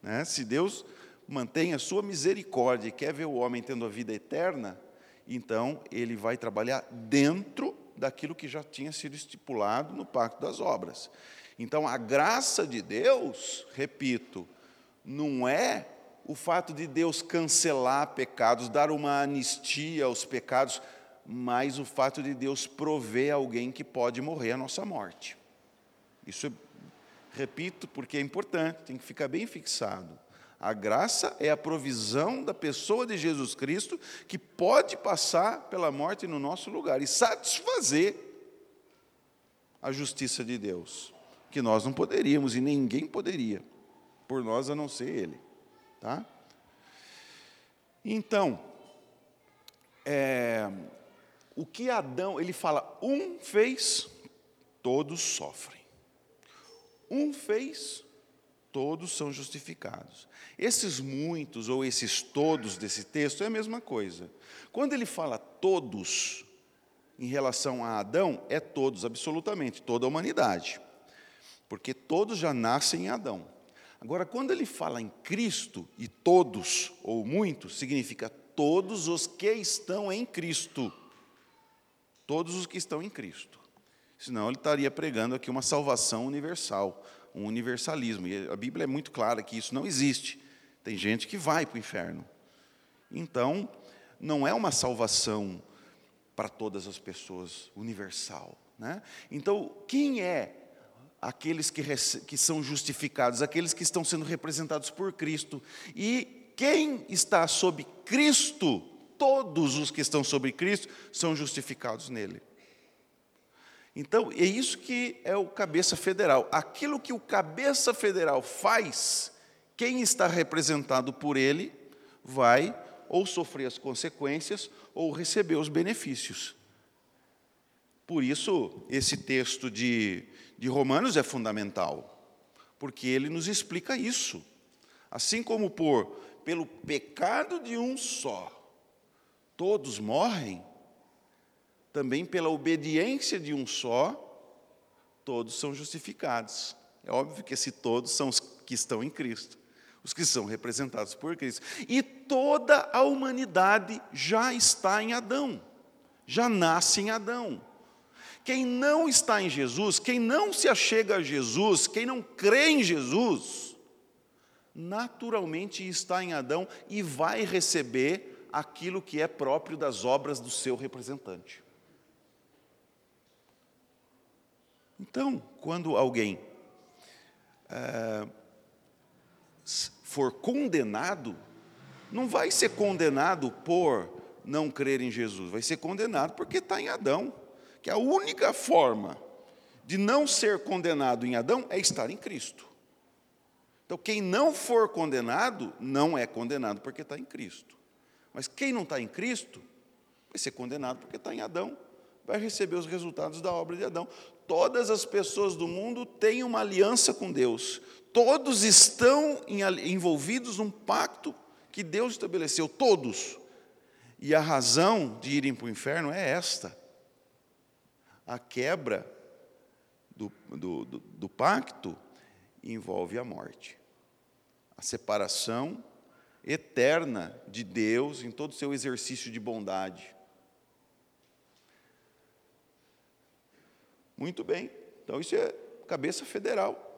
Né? 0.00 0.24
Se 0.24 0.44
Deus 0.44 0.84
mantém 1.26 1.74
a 1.74 1.78
sua 1.78 2.02
misericórdia 2.02 2.86
e 2.86 2.92
quer 2.92 3.12
ver 3.12 3.24
o 3.24 3.34
homem 3.34 3.60
tendo 3.60 3.84
a 3.84 3.88
vida 3.88 4.14
eterna, 4.14 4.80
então 5.26 5.80
ele 5.90 6.14
vai 6.14 6.36
trabalhar 6.36 6.86
dentro 6.88 7.76
daquilo 7.96 8.34
que 8.34 8.46
já 8.46 8.62
tinha 8.62 8.92
sido 8.92 9.16
estipulado 9.16 9.92
no 9.92 10.06
pacto 10.06 10.40
das 10.40 10.60
obras. 10.60 11.10
Então, 11.58 11.86
a 11.88 11.96
graça 11.96 12.64
de 12.64 12.80
Deus, 12.80 13.66
repito, 13.74 14.46
não 15.04 15.48
é 15.48 15.88
o 16.24 16.34
fato 16.34 16.72
de 16.72 16.86
Deus 16.86 17.20
cancelar 17.20 18.08
pecados, 18.08 18.68
dar 18.68 18.90
uma 18.90 19.22
anistia 19.22 20.04
aos 20.04 20.24
pecados, 20.24 20.80
mas 21.26 21.78
o 21.78 21.84
fato 21.84 22.22
de 22.22 22.34
Deus 22.34 22.66
prover 22.66 23.34
alguém 23.34 23.72
que 23.72 23.84
pode 23.84 24.20
morrer 24.20 24.52
a 24.52 24.56
nossa 24.56 24.84
morte. 24.84 25.36
Isso, 26.26 26.52
repito, 27.32 27.88
porque 27.88 28.16
é 28.16 28.20
importante, 28.20 28.84
tem 28.84 28.96
que 28.96 29.04
ficar 29.04 29.28
bem 29.28 29.46
fixado. 29.46 30.18
A 30.60 30.72
graça 30.72 31.36
é 31.40 31.50
a 31.50 31.56
provisão 31.56 32.44
da 32.44 32.54
pessoa 32.54 33.04
de 33.04 33.18
Jesus 33.18 33.52
Cristo 33.52 33.98
que 34.28 34.38
pode 34.38 34.96
passar 34.96 35.62
pela 35.62 35.90
morte 35.90 36.28
no 36.28 36.38
nosso 36.38 36.70
lugar 36.70 37.02
e 37.02 37.06
satisfazer 37.06 38.14
a 39.82 39.90
justiça 39.90 40.44
de 40.44 40.56
Deus, 40.56 41.12
que 41.50 41.60
nós 41.60 41.84
não 41.84 41.92
poderíamos 41.92 42.54
e 42.54 42.60
ninguém 42.60 43.08
poderia, 43.08 43.60
por 44.28 44.44
nós 44.44 44.70
a 44.70 44.76
não 44.76 44.88
ser 44.88 45.08
Ele. 45.08 45.51
Tá? 46.02 46.26
Então, 48.04 48.58
é, 50.04 50.68
o 51.54 51.64
que 51.64 51.88
Adão, 51.88 52.40
ele 52.40 52.52
fala, 52.52 52.98
um 53.00 53.38
fez, 53.38 54.08
todos 54.82 55.20
sofrem. 55.20 55.80
Um 57.08 57.32
fez, 57.32 58.02
todos 58.72 59.12
são 59.12 59.32
justificados. 59.32 60.26
Esses 60.58 60.98
muitos 60.98 61.68
ou 61.68 61.84
esses 61.84 62.20
todos 62.20 62.76
desse 62.76 63.04
texto 63.04 63.44
é 63.44 63.46
a 63.46 63.50
mesma 63.50 63.80
coisa. 63.80 64.28
Quando 64.72 64.94
ele 64.94 65.06
fala 65.06 65.38
todos 65.38 66.44
em 67.16 67.28
relação 67.28 67.84
a 67.84 68.00
Adão, 68.00 68.42
é 68.48 68.58
todos, 68.58 69.04
absolutamente, 69.04 69.80
toda 69.80 70.04
a 70.04 70.08
humanidade. 70.08 70.80
Porque 71.68 71.94
todos 71.94 72.38
já 72.38 72.52
nascem 72.52 73.04
em 73.04 73.08
Adão. 73.08 73.46
Agora, 74.02 74.26
quando 74.26 74.50
ele 74.50 74.66
fala 74.66 75.00
em 75.00 75.08
Cristo, 75.22 75.88
e 75.96 76.08
todos 76.08 76.92
ou 77.04 77.24
muitos, 77.24 77.78
significa 77.78 78.28
todos 78.28 79.06
os 79.06 79.28
que 79.28 79.52
estão 79.52 80.12
em 80.12 80.26
Cristo. 80.26 80.92
Todos 82.26 82.56
os 82.56 82.66
que 82.66 82.76
estão 82.76 83.00
em 83.00 83.08
Cristo. 83.08 83.60
Senão 84.18 84.48
ele 84.48 84.56
estaria 84.56 84.90
pregando 84.90 85.36
aqui 85.36 85.48
uma 85.48 85.62
salvação 85.62 86.26
universal, 86.26 87.00
um 87.32 87.44
universalismo. 87.46 88.26
E 88.26 88.48
a 88.48 88.56
Bíblia 88.56 88.82
é 88.82 88.86
muito 88.88 89.12
clara 89.12 89.40
que 89.40 89.56
isso 89.56 89.72
não 89.72 89.86
existe. 89.86 90.42
Tem 90.82 90.96
gente 90.96 91.28
que 91.28 91.38
vai 91.38 91.64
para 91.64 91.76
o 91.76 91.78
inferno. 91.78 92.24
Então, 93.08 93.68
não 94.18 94.44
é 94.48 94.52
uma 94.52 94.72
salvação 94.72 95.62
para 96.34 96.48
todas 96.48 96.88
as 96.88 96.98
pessoas, 96.98 97.70
universal. 97.76 98.58
Né? 98.76 99.00
Então, 99.30 99.72
quem 99.86 100.22
é 100.22 100.61
aqueles 101.22 101.70
que, 101.70 101.82
que 102.26 102.36
são 102.36 102.60
justificados, 102.60 103.40
aqueles 103.40 103.72
que 103.72 103.84
estão 103.84 104.04
sendo 104.04 104.24
representados 104.24 104.90
por 104.90 105.12
Cristo? 105.12 105.62
E 105.94 106.52
quem 106.56 107.06
está 107.08 107.46
sob 107.46 107.86
Cristo, 108.04 108.80
todos 109.16 109.76
os 109.76 109.92
que 109.92 110.00
estão 110.00 110.24
sobre 110.24 110.50
Cristo, 110.50 110.88
são 111.12 111.36
justificados 111.36 112.08
nele. 112.08 112.42
Então, 113.94 114.32
é 114.32 114.44
isso 114.44 114.78
que 114.78 115.20
é 115.22 115.36
o 115.36 115.46
cabeça 115.46 115.94
federal. 115.96 116.48
Aquilo 116.50 116.98
que 116.98 117.12
o 117.12 117.20
cabeça 117.20 117.94
federal 117.94 118.42
faz, 118.42 119.30
quem 119.76 120.00
está 120.00 120.26
representado 120.26 121.12
por 121.12 121.36
ele 121.36 121.72
vai 122.24 122.74
ou 123.08 123.26
sofrer 123.26 123.66
as 123.66 123.76
consequências 123.76 124.70
ou 124.94 125.12
receber 125.12 125.56
os 125.56 125.68
benefícios. 125.68 126.56
Por 128.06 128.24
isso, 128.24 128.82
esse 128.88 129.16
texto 129.16 129.70
de, 129.70 130.24
de 130.62 130.68
Romanos 130.68 131.16
é 131.16 131.24
fundamental, 131.24 132.24
porque 132.78 133.08
ele 133.08 133.28
nos 133.28 133.48
explica 133.48 133.96
isso. 133.96 134.40
Assim 135.10 135.42
como 135.42 135.68
por 135.68 136.06
pelo 136.44 136.64
pecado 136.64 137.58
de 137.58 137.76
um 137.76 137.96
só 137.96 138.48
todos 139.56 139.98
morrem, 139.98 140.64
também 141.92 142.24
pela 142.24 142.48
obediência 142.48 143.40
de 143.40 143.52
um 143.52 143.66
só, 143.66 144.14
todos 145.24 145.58
são 145.58 145.74
justificados. 145.74 146.76
É 147.02 147.10
óbvio 147.10 147.42
que 147.42 147.54
esses 147.54 147.74
todos 147.74 148.12
são 148.12 148.28
os 148.28 148.38
que 148.38 148.74
estão 148.74 149.02
em 149.02 149.10
Cristo, 149.10 149.58
os 150.04 150.12
que 150.12 150.24
são 150.24 150.44
representados 150.44 151.12
por 151.12 151.36
Cristo. 151.36 151.60
E 151.88 152.04
toda 152.04 152.88
a 152.92 153.02
humanidade 153.02 154.00
já 154.12 154.54
está 154.54 155.02
em 155.02 155.12
Adão, 155.12 155.60
já 156.24 156.48
nasce 156.48 157.00
em 157.00 157.10
Adão. 157.10 157.60
Quem 158.44 158.64
não 158.64 159.08
está 159.08 159.40
em 159.40 159.48
Jesus, 159.48 159.98
quem 159.98 160.18
não 160.18 160.52
se 160.52 160.68
achega 160.68 161.16
a 161.16 161.22
Jesus, 161.22 161.86
quem 161.86 162.04
não 162.04 162.20
crê 162.20 162.70
em 162.70 162.82
Jesus, 162.82 163.76
naturalmente 164.74 165.86
está 165.86 166.24
em 166.24 166.32
Adão 166.32 166.66
e 166.88 167.02
vai 167.02 167.44
receber 167.44 168.46
aquilo 168.52 169.00
que 169.00 169.20
é 169.20 169.26
próprio 169.26 169.76
das 169.76 170.04
obras 170.04 170.40
do 170.40 170.50
seu 170.50 170.76
representante. 170.76 171.62
Então, 174.98 175.42
quando 175.60 175.96
alguém 175.96 176.38
é, 177.68 178.26
for 180.04 180.32
condenado, 180.32 181.36
não 182.10 182.28
vai 182.28 182.50
ser 182.50 182.70
condenado 182.70 183.50
por 183.50 184.08
não 184.44 184.70
crer 184.70 185.00
em 185.00 185.10
Jesus, 185.10 185.50
vai 185.50 185.62
ser 185.62 185.78
condenado 185.78 186.34
porque 186.34 186.58
está 186.58 186.80
em 186.80 186.88
Adão. 186.88 187.32
Que 187.82 187.90
a 187.90 187.96
única 187.96 188.52
forma 188.52 189.16
de 189.84 189.98
não 189.98 190.26
ser 190.26 190.60
condenado 190.60 191.26
em 191.26 191.36
Adão 191.36 191.66
é 191.68 191.78
estar 191.78 192.08
em 192.08 192.16
Cristo. 192.16 192.66
Então, 193.84 193.98
quem 193.98 194.22
não 194.22 194.54
for 194.54 194.88
condenado, 194.88 195.72
não 195.78 196.16
é 196.16 196.26
condenado 196.26 196.80
porque 196.80 197.02
está 197.02 197.18
em 197.18 197.24
Cristo. 197.24 197.76
Mas 198.32 198.48
quem 198.48 198.72
não 198.72 198.84
está 198.84 199.00
em 199.00 199.08
Cristo, 199.08 199.60
vai 200.30 200.38
ser 200.38 200.52
condenado 200.52 200.98
porque 201.00 201.16
está 201.16 201.34
em 201.34 201.40
Adão, 201.42 201.76
vai 202.24 202.38
receber 202.38 202.76
os 202.76 202.86
resultados 202.86 203.40
da 203.42 203.52
obra 203.52 203.76
de 203.76 203.84
Adão 203.84 204.08
todas 204.46 204.90
as 204.90 205.04
pessoas 205.04 205.56
do 205.56 205.66
mundo 205.66 206.04
têm 206.04 206.44
uma 206.44 206.60
aliança 206.60 207.14
com 207.14 207.32
Deus. 207.32 207.80
Todos 208.12 208.62
estão 208.62 209.40
envolvidos 209.48 210.58
num 210.58 210.70
pacto 210.70 211.34
que 211.70 211.82
Deus 211.82 212.12
estabeleceu, 212.12 212.68
todos. 212.68 213.38
E 214.18 214.34
a 214.34 214.40
razão 214.40 215.18
de 215.22 215.30
irem 215.30 215.54
para 215.54 215.64
o 215.64 215.70
inferno 215.70 216.12
é 216.12 216.30
esta: 216.30 216.76
a 218.26 218.38
quebra 218.38 219.06
do, 220.14 220.32
do, 220.48 220.84
do, 220.84 220.98
do 220.98 221.28
pacto 221.28 221.96
envolve 222.62 223.18
a 223.18 223.24
morte, 223.24 223.78
a 224.76 224.82
separação 224.82 225.82
eterna 226.44 227.40
de 227.48 227.64
Deus 227.64 228.22
em 228.22 228.30
todo 228.30 228.50
o 228.50 228.54
seu 228.54 228.72
exercício 228.72 229.30
de 229.30 229.38
bondade. 229.38 230.14
Muito 234.16 234.44
bem. 234.44 234.70
Então 235.04 235.20
isso 235.20 235.34
é 235.34 235.52
cabeça 235.86 236.24
federal. 236.24 236.88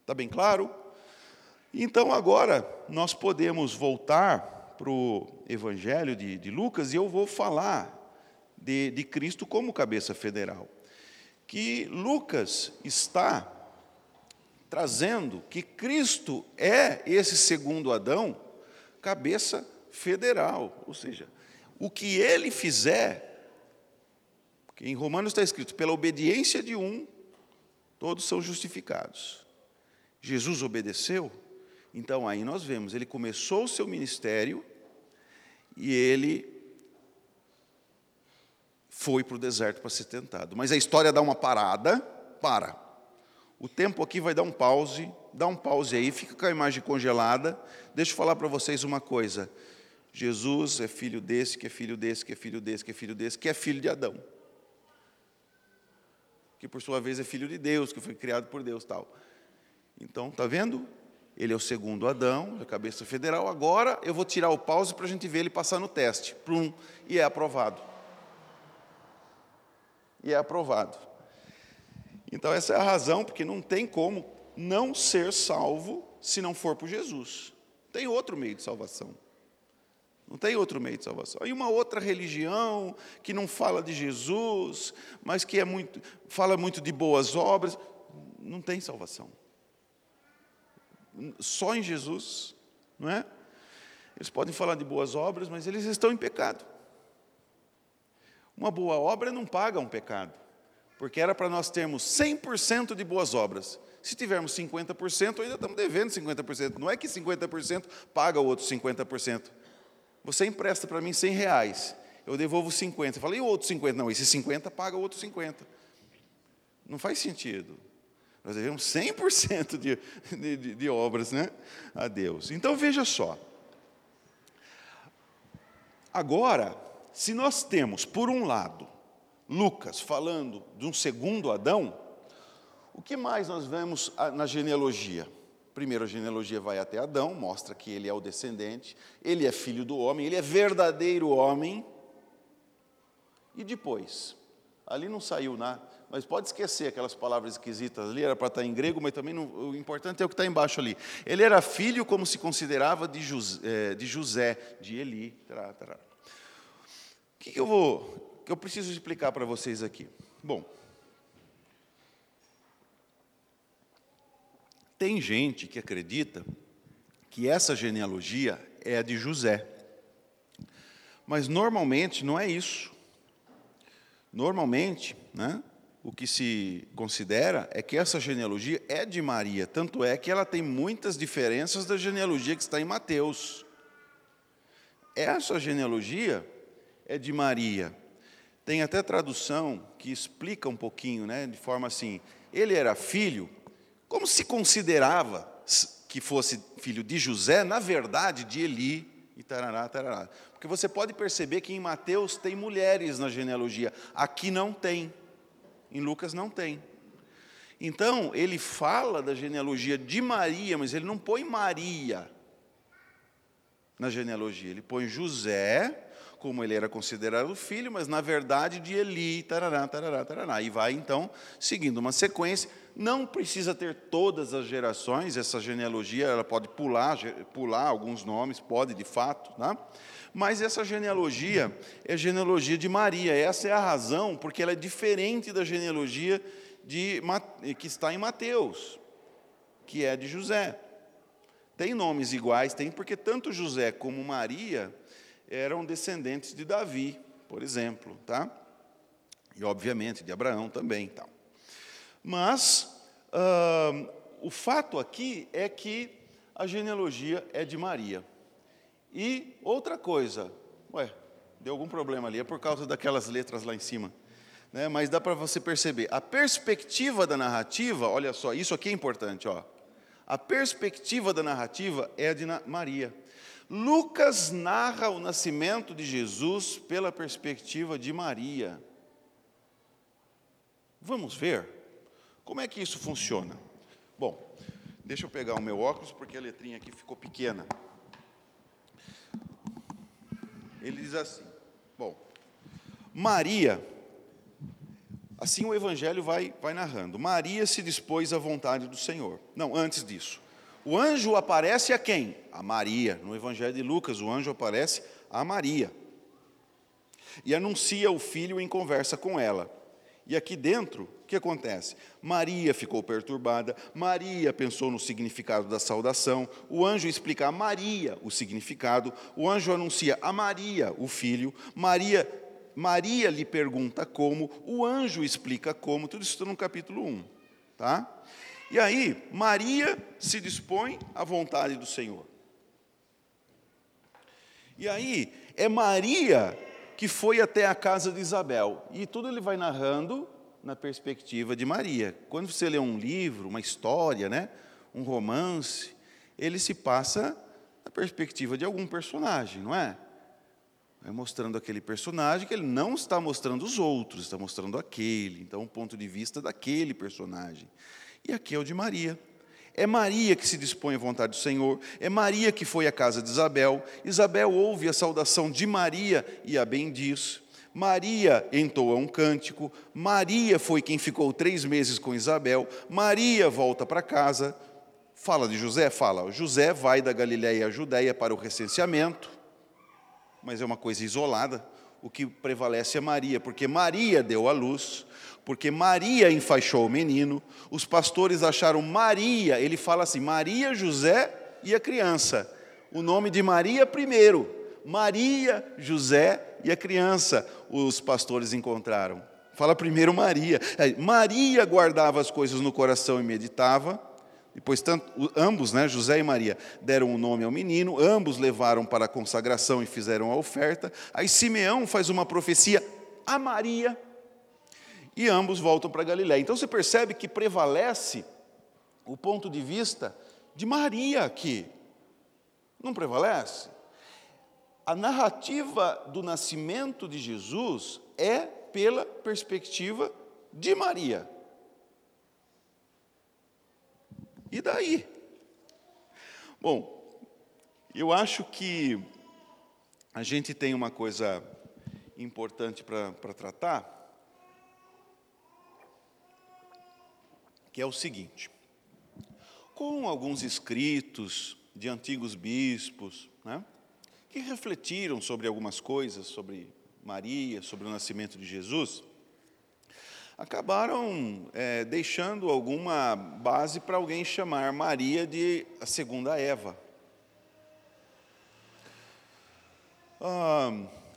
Está 0.00 0.14
bem 0.14 0.28
claro? 0.28 0.70
Então 1.72 2.12
agora 2.12 2.68
nós 2.88 3.14
podemos 3.14 3.74
voltar 3.74 4.74
para 4.76 4.90
o 4.90 5.26
Evangelho 5.48 6.14
de, 6.14 6.36
de, 6.36 6.50
Lucas 6.50 6.92
e 6.92 6.96
eu 6.96 7.08
vou 7.08 7.26
falar 7.26 8.03
de, 8.64 8.90
de 8.90 9.04
Cristo 9.04 9.46
como 9.46 9.72
cabeça 9.72 10.14
federal. 10.14 10.68
Que 11.46 11.84
Lucas 11.84 12.72
está 12.82 13.50
trazendo 14.68 15.44
que 15.50 15.62
Cristo 15.62 16.44
é 16.56 17.02
esse 17.06 17.36
segundo 17.36 17.92
Adão, 17.92 18.36
cabeça 19.00 19.64
federal, 19.92 20.82
ou 20.86 20.94
seja, 20.94 21.28
o 21.78 21.88
que 21.88 22.16
ele 22.18 22.50
fizer 22.50 23.34
porque 24.74 24.88
em 24.88 24.94
Romanos 24.94 25.30
está 25.30 25.42
escrito: 25.42 25.74
pela 25.74 25.92
obediência 25.92 26.62
de 26.62 26.74
um, 26.74 27.06
todos 27.98 28.24
são 28.24 28.42
justificados. 28.42 29.44
Jesus 30.20 30.62
obedeceu, 30.62 31.30
então 31.92 32.26
aí 32.26 32.44
nós 32.44 32.62
vemos, 32.64 32.94
ele 32.94 33.06
começou 33.06 33.64
o 33.64 33.68
seu 33.68 33.86
ministério 33.86 34.64
e 35.76 35.92
ele 35.92 36.53
foi 38.96 39.24
para 39.24 39.36
o 39.36 39.38
deserto 39.38 39.80
para 39.80 39.90
ser 39.90 40.04
tentado. 40.04 40.56
Mas 40.56 40.72
a 40.72 40.76
história 40.76 41.12
dá 41.12 41.20
uma 41.20 41.34
parada, 41.34 42.00
para. 42.40 42.76
O 43.58 43.68
tempo 43.68 44.02
aqui 44.02 44.20
vai 44.20 44.34
dar 44.34 44.42
um 44.42 44.52
pause, 44.52 45.10
dá 45.32 45.46
um 45.46 45.56
pause 45.56 45.96
aí, 45.96 46.10
fica 46.10 46.34
com 46.34 46.46
a 46.46 46.50
imagem 46.50 46.82
congelada. 46.82 47.58
Deixa 47.94 48.12
eu 48.12 48.16
falar 48.16 48.36
para 48.36 48.48
vocês 48.48 48.84
uma 48.84 49.00
coisa. 49.00 49.50
Jesus 50.12 50.80
é 50.80 50.86
filho 50.86 51.20
desse, 51.20 51.58
que 51.58 51.66
é 51.66 51.70
filho 51.70 51.96
desse, 51.96 52.24
que 52.24 52.32
é 52.32 52.36
filho 52.36 52.60
desse, 52.60 52.84
que 52.84 52.90
é 52.90 52.94
filho 52.94 53.14
desse, 53.14 53.38
que 53.38 53.48
é 53.48 53.54
filho 53.54 53.80
de 53.80 53.88
Adão 53.88 54.14
que 56.64 56.68
por 56.68 56.80
sua 56.80 56.98
vez 56.98 57.20
é 57.20 57.24
filho 57.24 57.46
de 57.46 57.58
Deus, 57.58 57.92
que 57.92 58.00
foi 58.00 58.14
criado 58.14 58.46
por 58.46 58.62
Deus, 58.62 58.86
tal. 58.86 59.06
Então, 60.00 60.30
tá 60.30 60.46
vendo? 60.46 60.88
Ele 61.36 61.52
é 61.52 61.56
o 61.56 61.60
segundo 61.60 62.08
Adão, 62.08 62.56
a 62.58 62.64
cabeça 62.64 63.04
federal. 63.04 63.48
Agora 63.48 64.00
eu 64.02 64.14
vou 64.14 64.24
tirar 64.24 64.48
o 64.48 64.56
pause 64.56 64.94
para 64.94 65.04
a 65.04 65.08
gente 65.08 65.28
ver 65.28 65.40
ele 65.40 65.50
passar 65.50 65.78
no 65.78 65.86
teste. 65.86 66.34
Plum, 66.36 66.72
e 67.06 67.18
é 67.18 67.22
aprovado. 67.22 67.82
E 70.24 70.32
é 70.32 70.36
aprovado. 70.36 70.98
Então, 72.32 72.52
essa 72.52 72.72
é 72.72 72.76
a 72.76 72.82
razão, 72.82 73.24
porque 73.24 73.44
não 73.44 73.62
tem 73.62 73.86
como 73.86 74.24
não 74.56 74.92
ser 74.94 75.32
salvo 75.32 76.04
se 76.20 76.40
não 76.40 76.54
for 76.54 76.74
por 76.74 76.88
Jesus. 76.88 77.52
Tem 77.92 78.08
outro 78.08 78.36
meio 78.36 78.54
de 78.54 78.62
salvação. 78.62 79.14
Não 80.26 80.38
tem 80.38 80.56
outro 80.56 80.80
meio 80.80 80.96
de 80.96 81.04
salvação. 81.04 81.46
E 81.46 81.52
uma 81.52 81.68
outra 81.68 82.00
religião 82.00 82.96
que 83.22 83.34
não 83.34 83.46
fala 83.46 83.82
de 83.82 83.92
Jesus, 83.92 84.94
mas 85.22 85.44
que 85.44 85.60
é 85.60 85.64
muito, 85.64 86.00
fala 86.28 86.56
muito 86.56 86.80
de 86.80 86.90
boas 86.90 87.36
obras, 87.36 87.78
não 88.40 88.60
tem 88.60 88.80
salvação. 88.80 89.30
Só 91.38 91.76
em 91.76 91.82
Jesus, 91.82 92.56
não 92.98 93.10
é? 93.10 93.24
Eles 94.16 94.30
podem 94.30 94.52
falar 94.52 94.74
de 94.74 94.84
boas 94.84 95.14
obras, 95.14 95.48
mas 95.48 95.66
eles 95.66 95.84
estão 95.84 96.10
em 96.10 96.16
pecado. 96.16 96.64
Uma 98.56 98.70
boa 98.70 98.96
obra 98.96 99.32
não 99.32 99.44
paga 99.44 99.80
um 99.80 99.86
pecado, 99.86 100.32
porque 100.98 101.20
era 101.20 101.34
para 101.34 101.48
nós 101.48 101.70
termos 101.70 102.02
100% 102.02 102.94
de 102.94 103.04
boas 103.04 103.34
obras. 103.34 103.78
Se 104.02 104.14
tivermos 104.14 104.52
50%, 104.52 105.40
ainda 105.40 105.54
estamos 105.54 105.76
devendo 105.76 106.10
50%. 106.10 106.78
Não 106.78 106.90
é 106.90 106.96
que 106.96 107.08
50% 107.08 107.84
paga 108.12 108.38
o 108.38 108.44
outro 108.44 108.64
50%. 108.64 109.44
Você 110.22 110.46
empresta 110.46 110.86
para 110.86 111.00
mim 111.00 111.12
100 111.12 111.32
reais, 111.32 111.96
eu 112.26 112.36
devolvo 112.36 112.70
50. 112.70 113.18
Eu 113.18 113.22
falei, 113.22 113.38
e 113.38 113.42
o 113.42 113.46
outro 113.46 113.66
50? 113.66 113.96
Não, 113.96 114.10
esse 114.10 114.24
50 114.24 114.70
paga 114.70 114.96
o 114.96 115.00
outro 115.00 115.18
50. 115.18 115.66
Não 116.86 116.98
faz 116.98 117.18
sentido. 117.18 117.78
Nós 118.44 118.56
devemos 118.56 118.82
100% 118.82 119.78
de, 119.78 119.98
de, 120.36 120.74
de 120.74 120.88
obras 120.90 121.32
né, 121.32 121.50
a 121.94 122.08
Deus. 122.08 122.50
Então 122.50 122.76
veja 122.76 123.04
só. 123.04 123.38
Agora, 126.12 126.76
se 127.14 127.32
nós 127.32 127.62
temos, 127.62 128.04
por 128.04 128.28
um 128.28 128.44
lado, 128.44 128.88
Lucas 129.48 130.00
falando 130.00 130.64
de 130.76 130.84
um 130.84 130.92
segundo 130.92 131.52
Adão, 131.52 131.96
O 132.92 133.02
que 133.02 133.16
mais 133.16 133.48
nós 133.48 133.66
vemos 133.66 134.12
ah, 134.16 134.30
na 134.30 134.46
genealogia? 134.46 135.26
Primeiro, 135.74 136.04
a 136.04 136.06
genealogia 136.06 136.60
vai 136.60 136.78
até 136.78 136.98
Adão, 136.98 137.34
mostra 137.34 137.74
que 137.74 137.90
ele 137.90 138.08
é 138.08 138.12
o 138.12 138.20
descendente, 138.20 138.96
ele 139.20 139.44
é 139.44 139.50
filho 139.50 139.84
do 139.84 139.98
homem, 139.98 140.26
ele 140.26 140.36
é 140.36 140.42
verdadeiro 140.42 141.28
homem. 141.28 141.84
E 143.56 143.64
depois? 143.64 144.36
Ali 144.86 145.08
não 145.08 145.20
saiu 145.20 145.56
nada, 145.56 145.82
mas 146.08 146.24
pode 146.24 146.46
esquecer 146.46 146.86
aquelas 146.86 147.14
palavras 147.14 147.54
esquisitas 147.54 148.10
ali, 148.10 148.22
era 148.22 148.36
para 148.36 148.46
estar 148.46 148.64
em 148.64 148.72
grego, 148.72 149.00
mas 149.00 149.12
também 149.12 149.34
não, 149.34 149.46
o 149.46 149.74
importante 149.74 150.22
é 150.22 150.26
o 150.26 150.28
que 150.28 150.34
está 150.34 150.46
embaixo 150.46 150.80
ali. 150.80 150.96
Ele 151.26 151.42
era 151.42 151.60
filho, 151.60 152.04
como 152.04 152.24
se 152.24 152.38
considerava, 152.38 153.08
de 153.08 153.20
José, 153.20 153.60
eh, 153.64 153.94
de, 153.96 154.06
José, 154.06 154.76
de 154.80 154.96
Eli. 154.96 155.32
Tará, 155.48 155.72
tará. 155.72 155.98
O 157.46 157.50
que 157.50 157.60
eu 157.60 157.66
vou, 157.66 158.42
que 158.44 158.52
eu 158.52 158.56
preciso 158.56 158.90
explicar 158.90 159.32
para 159.32 159.44
vocês 159.44 159.82
aqui? 159.82 160.08
Bom, 160.42 160.64
Tem 165.04 165.20
gente 165.20 165.66
que 165.66 165.78
acredita 165.78 166.46
que 167.28 167.48
essa 167.48 167.74
genealogia 167.74 168.58
é 168.82 168.96
a 168.96 169.02
de 169.02 169.18
José. 169.18 169.66
Mas 171.26 171.48
normalmente 171.48 172.24
não 172.24 172.38
é 172.38 172.48
isso. 172.48 172.90
Normalmente, 174.32 175.16
né, 175.32 175.62
o 176.02 176.12
que 176.12 176.26
se 176.26 176.86
considera 176.94 177.68
é 177.72 177.82
que 177.82 177.96
essa 177.96 178.20
genealogia 178.20 178.80
é 178.88 179.04
de 179.04 179.20
Maria, 179.20 179.66
tanto 179.66 180.04
é 180.04 180.16
que 180.16 180.30
ela 180.30 180.44
tem 180.44 180.62
muitas 180.62 181.18
diferenças 181.18 181.84
da 181.84 181.96
genealogia 181.96 182.54
que 182.56 182.62
está 182.62 182.80
em 182.80 182.84
Mateus. 182.84 183.66
Essa 185.16 185.58
genealogia 185.58 186.46
é 187.06 187.18
de 187.18 187.32
Maria. 187.32 187.94
Tem 188.64 188.82
até 188.82 189.02
tradução 189.02 189.86
que 189.98 190.10
explica 190.10 190.68
um 190.68 190.76
pouquinho, 190.76 191.26
né, 191.26 191.46
de 191.46 191.58
forma 191.58 191.86
assim: 191.86 192.20
ele 192.52 192.74
era 192.74 192.94
filho 192.94 193.48
como 194.08 194.26
se 194.26 194.44
considerava 194.44 195.52
que 196.08 196.20
fosse 196.20 196.62
filho 196.78 197.02
de 197.02 197.18
José, 197.18 197.64
na 197.64 197.80
verdade, 197.80 198.44
de 198.44 198.60
Eli 198.60 199.32
e 199.36 199.42
tarará, 199.42 199.88
tarará. 199.88 200.28
Porque 200.52 200.68
você 200.68 200.88
pode 200.88 201.12
perceber 201.12 201.60
que 201.60 201.72
em 201.72 201.80
Mateus 201.80 202.36
tem 202.36 202.54
mulheres 202.54 203.18
na 203.18 203.28
genealogia, 203.28 203.92
aqui 204.14 204.50
não 204.50 204.72
tem, 204.72 205.12
em 205.90 206.00
Lucas 206.00 206.32
não 206.32 206.48
tem. 206.48 206.80
Então, 207.80 208.30
ele 208.34 208.56
fala 208.56 209.20
da 209.20 209.34
genealogia 209.34 209.98
de 209.98 210.22
Maria, 210.22 210.78
mas 210.78 210.94
ele 210.94 211.04
não 211.04 211.18
põe 211.18 211.42
Maria 211.42 212.30
na 213.98 214.10
genealogia, 214.10 214.70
ele 214.70 214.82
põe 214.82 215.08
José, 215.08 216.06
como 216.44 216.62
ele 216.62 216.74
era 216.74 216.90
considerado 216.90 217.56
filho, 217.56 217.90
mas 217.90 218.06
na 218.06 218.20
verdade 218.20 218.78
de 218.78 218.92
Eli, 218.92 219.42
tarará, 219.44 219.88
tarará, 219.88 220.22
tarará. 220.26 220.60
E 220.60 220.68
vai 220.68 220.92
então 220.92 221.30
seguindo 221.58 221.96
uma 221.96 222.12
sequência 222.12 222.68
não 222.94 223.24
precisa 223.24 223.74
ter 223.74 223.94
todas 223.94 224.52
as 224.52 224.66
gerações, 224.66 225.38
essa 225.38 225.58
genealogia 225.58 226.26
ela 226.26 226.44
pode 226.44 226.68
pular, 226.68 227.16
pular 227.54 227.86
alguns 227.86 228.26
nomes, 228.26 228.60
pode 228.60 228.92
de 228.92 229.04
fato, 229.04 229.58
né? 229.58 229.74
mas 230.34 230.60
essa 230.60 230.84
genealogia 230.84 231.74
é 232.04 232.12
a 232.12 232.16
genealogia 232.18 232.76
de 232.76 232.90
Maria. 232.90 233.34
Essa 233.34 233.68
é 233.68 233.72
a 233.72 233.80
razão 233.80 234.36
porque 234.36 234.62
ela 234.62 234.72
é 234.72 234.76
diferente 234.76 235.50
da 235.50 235.64
genealogia 235.64 236.42
de, 236.84 237.22
que 237.78 237.86
está 237.86 238.12
em 238.12 238.18
Mateus, 238.18 239.00
que 239.86 240.04
é 240.04 240.14
de 240.14 240.28
José. 240.28 240.78
Tem 241.74 241.94
nomes 241.94 242.34
iguais, 242.34 242.74
tem, 242.74 242.90
porque 242.90 243.16
tanto 243.16 243.50
José 243.50 243.90
como 243.90 244.22
Maria 244.22 244.94
eram 245.54 245.84
descendentes 245.84 246.54
de 246.54 246.64
Davi, 246.64 247.18
por 247.48 247.62
exemplo, 247.62 248.18
tá? 248.26 248.50
E 249.56 249.64
obviamente 249.64 250.24
de 250.24 250.32
Abraão 250.32 250.68
também, 250.68 251.08
tal. 251.08 251.28
Mas 252.22 252.90
o 254.40 254.50
fato 254.50 254.98
aqui 254.98 255.48
é 255.52 255.68
que 255.68 256.10
a 256.54 256.66
genealogia 256.66 257.46
é 257.52 257.64
de 257.64 257.76
Maria. 257.76 258.24
E 259.12 259.56
outra 259.62 259.96
coisa, 259.96 260.50
ué, 260.92 261.12
deu 261.60 261.72
algum 261.72 261.88
problema 261.88 262.28
ali, 262.28 262.40
é 262.40 262.44
por 262.44 262.58
causa 262.58 262.86
daquelas 262.86 263.28
letras 263.28 263.62
lá 263.62 263.74
em 263.74 263.78
cima. 263.78 264.12
Né? 264.72 264.88
Mas 264.88 265.08
dá 265.08 265.20
para 265.20 265.34
você 265.34 265.60
perceber, 265.60 266.08
a 266.10 266.20
perspectiva 266.20 267.26
da 267.26 267.36
narrativa, 267.36 268.08
olha 268.08 268.32
só, 268.32 268.52
isso 268.52 268.74
aqui 268.74 268.88
é 268.88 268.92
importante, 268.92 269.46
ó. 269.46 269.62
A 270.26 270.38
perspectiva 270.38 271.32
da 271.34 271.42
narrativa 271.42 272.10
é 272.16 272.30
a 272.30 272.34
de 272.34 272.46
Maria. 272.66 273.14
Lucas 273.74 274.52
narra 274.52 275.10
o 275.10 275.18
nascimento 275.18 275.96
de 275.96 276.04
Jesus 276.04 276.78
pela 276.78 277.10
perspectiva 277.10 277.98
de 277.98 278.12
Maria. 278.12 278.80
Vamos 281.02 281.34
ver? 281.34 281.68
Como 282.44 282.60
é 282.60 282.68
que 282.68 282.80
isso 282.80 283.00
funciona? 283.00 283.58
Bom, 284.16 284.56
deixa 285.04 285.26
eu 285.26 285.28
pegar 285.28 285.54
o 285.56 285.60
meu 285.60 285.80
óculos, 285.80 286.12
porque 286.12 286.36
a 286.36 286.40
letrinha 286.40 286.76
aqui 286.76 286.92
ficou 286.92 287.16
pequena. 287.16 287.66
Ele 290.80 291.02
diz 291.02 291.14
assim: 291.14 291.42
Bom, 291.98 292.16
Maria, 293.12 293.84
assim 295.36 295.64
o 295.64 295.74
Evangelho 295.74 296.22
vai, 296.22 296.54
vai 296.62 296.74
narrando. 296.74 297.18
Maria 297.18 297.66
se 297.66 297.82
dispôs 297.82 298.32
à 298.32 298.38
vontade 298.38 298.86
do 298.86 298.96
Senhor. 298.96 299.40
Não, 299.56 299.74
antes 299.74 300.04
disso. 300.04 300.43
O 300.84 300.98
anjo 300.98 301.34
aparece 301.34 301.92
a 301.92 301.98
quem? 301.98 302.36
A 302.52 302.62
Maria. 302.62 303.20
No 303.22 303.34
Evangelho 303.34 303.72
de 303.72 303.82
Lucas, 303.82 304.20
o 304.20 304.30
anjo 304.30 304.50
aparece 304.50 305.02
a 305.30 305.44
Maria. 305.44 305.90
E 307.44 307.54
anuncia 307.54 308.10
o 308.10 308.18
filho 308.18 308.60
em 308.60 308.68
conversa 308.68 309.16
com 309.16 309.40
ela. 309.40 309.70
E 310.26 310.36
aqui 310.36 310.56
dentro, 310.56 311.04
o 311.04 311.26
que 311.26 311.36
acontece? 311.36 311.96
Maria 312.22 312.72
ficou 312.72 313.02
perturbada, 313.02 313.76
Maria 313.92 314.52
pensou 314.52 314.90
no 314.90 314.98
significado 314.98 315.68
da 315.68 315.78
saudação, 315.78 316.48
o 316.68 316.84
anjo 316.84 317.06
explica 317.06 317.46
a 317.46 317.52
Maria 317.52 318.16
o 318.22 318.30
significado, 318.30 319.12
o 319.36 319.48
anjo 319.48 319.72
anuncia 319.72 320.18
a 320.22 320.32
Maria 320.32 320.94
o 320.96 321.06
filho, 321.06 321.52
Maria, 321.74 322.26
Maria 322.74 323.28
lhe 323.30 323.44
pergunta 323.44 324.06
como, 324.06 324.50
o 324.64 324.84
anjo 324.84 325.22
explica 325.22 325.74
como, 325.74 326.08
tudo 326.08 326.22
isso 326.22 326.32
está 326.32 326.44
no 326.46 326.56
capítulo 326.56 327.04
1. 327.04 327.24
Tá? 327.76 328.13
E 328.74 328.78
aí, 328.80 329.28
Maria 329.30 329.96
se 330.18 330.40
dispõe 330.40 330.98
à 331.14 331.22
vontade 331.22 331.76
do 331.76 331.86
Senhor. 331.86 332.26
E 334.76 334.88
aí, 334.88 335.32
é 335.56 335.68
Maria 335.68 336.58
que 336.96 337.06
foi 337.06 337.40
até 337.40 337.66
a 337.66 337.74
casa 337.76 338.10
de 338.10 338.18
Isabel. 338.18 338.84
E 338.90 339.06
tudo 339.06 339.28
ele 339.28 339.40
vai 339.40 339.56
narrando 339.56 340.28
na 340.60 340.74
perspectiva 340.74 341.54
de 341.54 341.64
Maria. 341.64 342.18
Quando 342.28 342.50
você 342.50 342.68
lê 342.68 342.76
um 342.76 342.98
livro, 342.98 343.48
uma 343.48 343.60
história, 343.60 344.28
né, 344.28 344.48
um 344.92 345.04
romance, 345.04 345.94
ele 346.36 346.58
se 346.58 346.74
passa 346.74 347.38
na 347.84 347.92
perspectiva 347.92 348.58
de 348.58 348.64
algum 348.64 348.88
personagem, 348.88 349.62
não 349.62 349.72
é? 349.72 349.96
É 351.04 351.12
mostrando 351.12 351.56
aquele 351.56 351.80
personagem 351.80 352.48
que 352.48 352.52
ele 352.52 352.66
não 352.66 352.94
está 352.94 353.20
mostrando 353.20 353.64
os 353.64 353.78
outros, 353.78 354.24
está 354.24 354.36
mostrando 354.36 354.76
aquele. 354.76 355.42
Então, 355.42 355.62
o 355.62 355.68
ponto 355.68 355.96
de 355.96 356.08
vista 356.08 356.42
daquele 356.42 356.92
personagem. 356.92 357.70
E 358.26 358.32
aqui 358.32 358.54
é 358.54 358.58
o 358.58 358.64
de 358.64 358.72
Maria. 358.72 359.18
É 359.76 359.86
Maria 359.86 360.36
que 360.36 360.46
se 360.46 360.56
dispõe 360.56 360.94
à 360.94 360.98
vontade 360.98 361.32
do 361.32 361.36
Senhor, 361.36 361.80
é 361.98 362.08
Maria 362.08 362.52
que 362.52 362.64
foi 362.64 362.86
à 362.86 362.92
casa 362.92 363.20
de 363.20 363.28
Isabel. 363.28 363.82
Isabel 364.04 364.52
ouve 364.52 364.88
a 364.88 364.92
saudação 364.92 365.50
de 365.50 365.66
Maria 365.66 366.24
e 366.44 366.56
a 366.56 366.64
bendiz. 366.64 367.40
Maria 367.74 368.46
entoa 368.52 368.94
um 368.94 369.08
cântico, 369.08 369.72
Maria 369.92 370.60
foi 370.60 370.80
quem 370.80 370.96
ficou 370.96 371.32
três 371.32 371.64
meses 371.64 371.98
com 371.98 372.14
Isabel, 372.14 372.68
Maria 372.88 373.50
volta 373.50 373.84
para 373.84 374.00
casa. 374.00 374.56
Fala 375.12 375.48
de 375.48 375.58
José? 375.58 375.90
Fala. 375.90 376.30
José 376.30 376.72
vai 376.72 377.02
da 377.02 377.12
Galiléia 377.12 377.66
à 377.66 377.70
Judéia 377.70 378.14
para 378.14 378.32
o 378.32 378.36
recenseamento, 378.36 379.28
mas 380.40 380.60
é 380.60 380.64
uma 380.64 380.76
coisa 380.76 381.04
isolada. 381.04 381.64
O 382.00 382.08
que 382.08 382.26
prevalece 382.26 382.98
é 382.98 383.00
Maria, 383.00 383.40
porque 383.40 383.66
Maria 383.66 384.22
deu 384.22 384.48
a 384.48 384.52
luz, 384.52 385.04
porque 385.44 385.70
Maria 385.70 386.30
enfaixou 386.30 386.86
o 386.86 386.90
menino, 386.90 387.42
os 387.70 387.84
pastores 387.84 388.42
acharam 388.42 388.80
Maria, 388.80 389.60
ele 389.60 389.76
fala 389.76 390.04
assim: 390.04 390.20
Maria, 390.20 390.74
José 390.74 391.30
e 391.62 391.74
a 391.74 391.80
criança. 391.80 392.50
O 392.90 393.02
nome 393.02 393.28
de 393.28 393.42
Maria 393.42 393.84
primeiro, 393.84 394.48
Maria, 394.84 395.64
José 395.76 396.40
e 396.62 396.72
a 396.72 396.76
criança, 396.76 397.46
os 397.68 398.00
pastores 398.00 398.52
encontraram. 398.52 399.22
Fala 399.52 399.74
primeiro 399.74 400.12
Maria. 400.14 400.60
Maria 400.98 401.64
guardava 401.64 402.20
as 402.20 402.30
coisas 402.30 402.60
no 402.60 402.72
coração 402.72 403.20
e 403.20 403.22
meditava. 403.22 404.00
Depois, 404.54 404.80
tanto, 404.80 405.32
ambos, 405.36 405.72
né, 405.72 405.88
José 405.88 406.20
e 406.20 406.22
Maria, 406.22 406.56
deram 406.80 407.08
o 407.08 407.14
um 407.14 407.18
nome 407.18 407.42
ao 407.42 407.50
menino, 407.50 408.00
ambos 408.00 408.38
levaram 408.38 408.84
para 408.84 409.06
a 409.06 409.08
consagração 409.08 409.82
e 409.82 409.86
fizeram 409.86 410.30
a 410.30 410.36
oferta. 410.36 410.92
Aí 411.12 411.28
Simeão 411.28 411.88
faz 411.88 412.08
uma 412.08 412.24
profecia 412.24 412.82
a 413.26 413.36
Maria 413.36 413.98
e 415.16 415.28
ambos 415.28 415.60
voltam 415.60 415.90
para 415.90 416.04
Galiléia. 416.04 416.40
Então 416.40 416.56
você 416.56 416.66
percebe 416.66 417.14
que 417.14 417.28
prevalece 417.28 418.24
o 419.04 419.16
ponto 419.16 419.48
de 419.48 419.60
vista 419.60 420.16
de 420.56 420.66
Maria 420.66 421.24
aqui. 421.24 421.66
Não 422.82 422.92
prevalece? 422.92 423.68
A 424.84 424.94
narrativa 424.94 426.02
do 426.08 426.22
nascimento 426.22 427.08
de 427.08 427.18
Jesus 427.18 428.00
é 428.18 428.40
pela 428.40 429.04
perspectiva 429.06 430.12
de 430.52 430.74
Maria. 430.74 431.28
E 434.50 434.60
daí? 434.60 435.06
Bom, 436.60 437.02
eu 437.94 438.12
acho 438.12 438.44
que 438.44 439.02
a 440.12 440.22
gente 440.22 440.54
tem 440.54 440.74
uma 440.74 440.90
coisa 440.90 441.42
importante 442.16 442.84
para 442.84 443.34
tratar, 443.34 444.03
que 447.74 447.82
é 447.82 447.86
o 447.86 447.92
seguinte: 447.92 448.50
com 449.74 450.08
alguns 450.08 450.42
escritos 450.42 451.58
de 451.74 451.88
antigos 451.88 452.36
bispos, 452.36 453.28
né, 453.44 453.62
que 454.30 454.38
refletiram 454.38 455.20
sobre 455.20 455.48
algumas 455.48 455.80
coisas, 455.80 456.26
sobre 456.28 456.68
Maria, 457.02 457.60
sobre 457.60 457.86
o 457.86 457.90
nascimento 457.90 458.38
de 458.38 458.46
Jesus, 458.46 459.02
acabaram 460.38 461.50
é, 461.52 461.84
deixando 461.84 462.48
alguma 462.48 463.16
base 463.16 463.80
para 463.80 463.96
alguém 463.96 464.24
chamar 464.24 464.72
Maria 464.72 465.26
de 465.26 465.66
a 465.80 465.86
segunda 465.86 466.38
Eva. 466.38 466.78
Ah, 470.20 470.70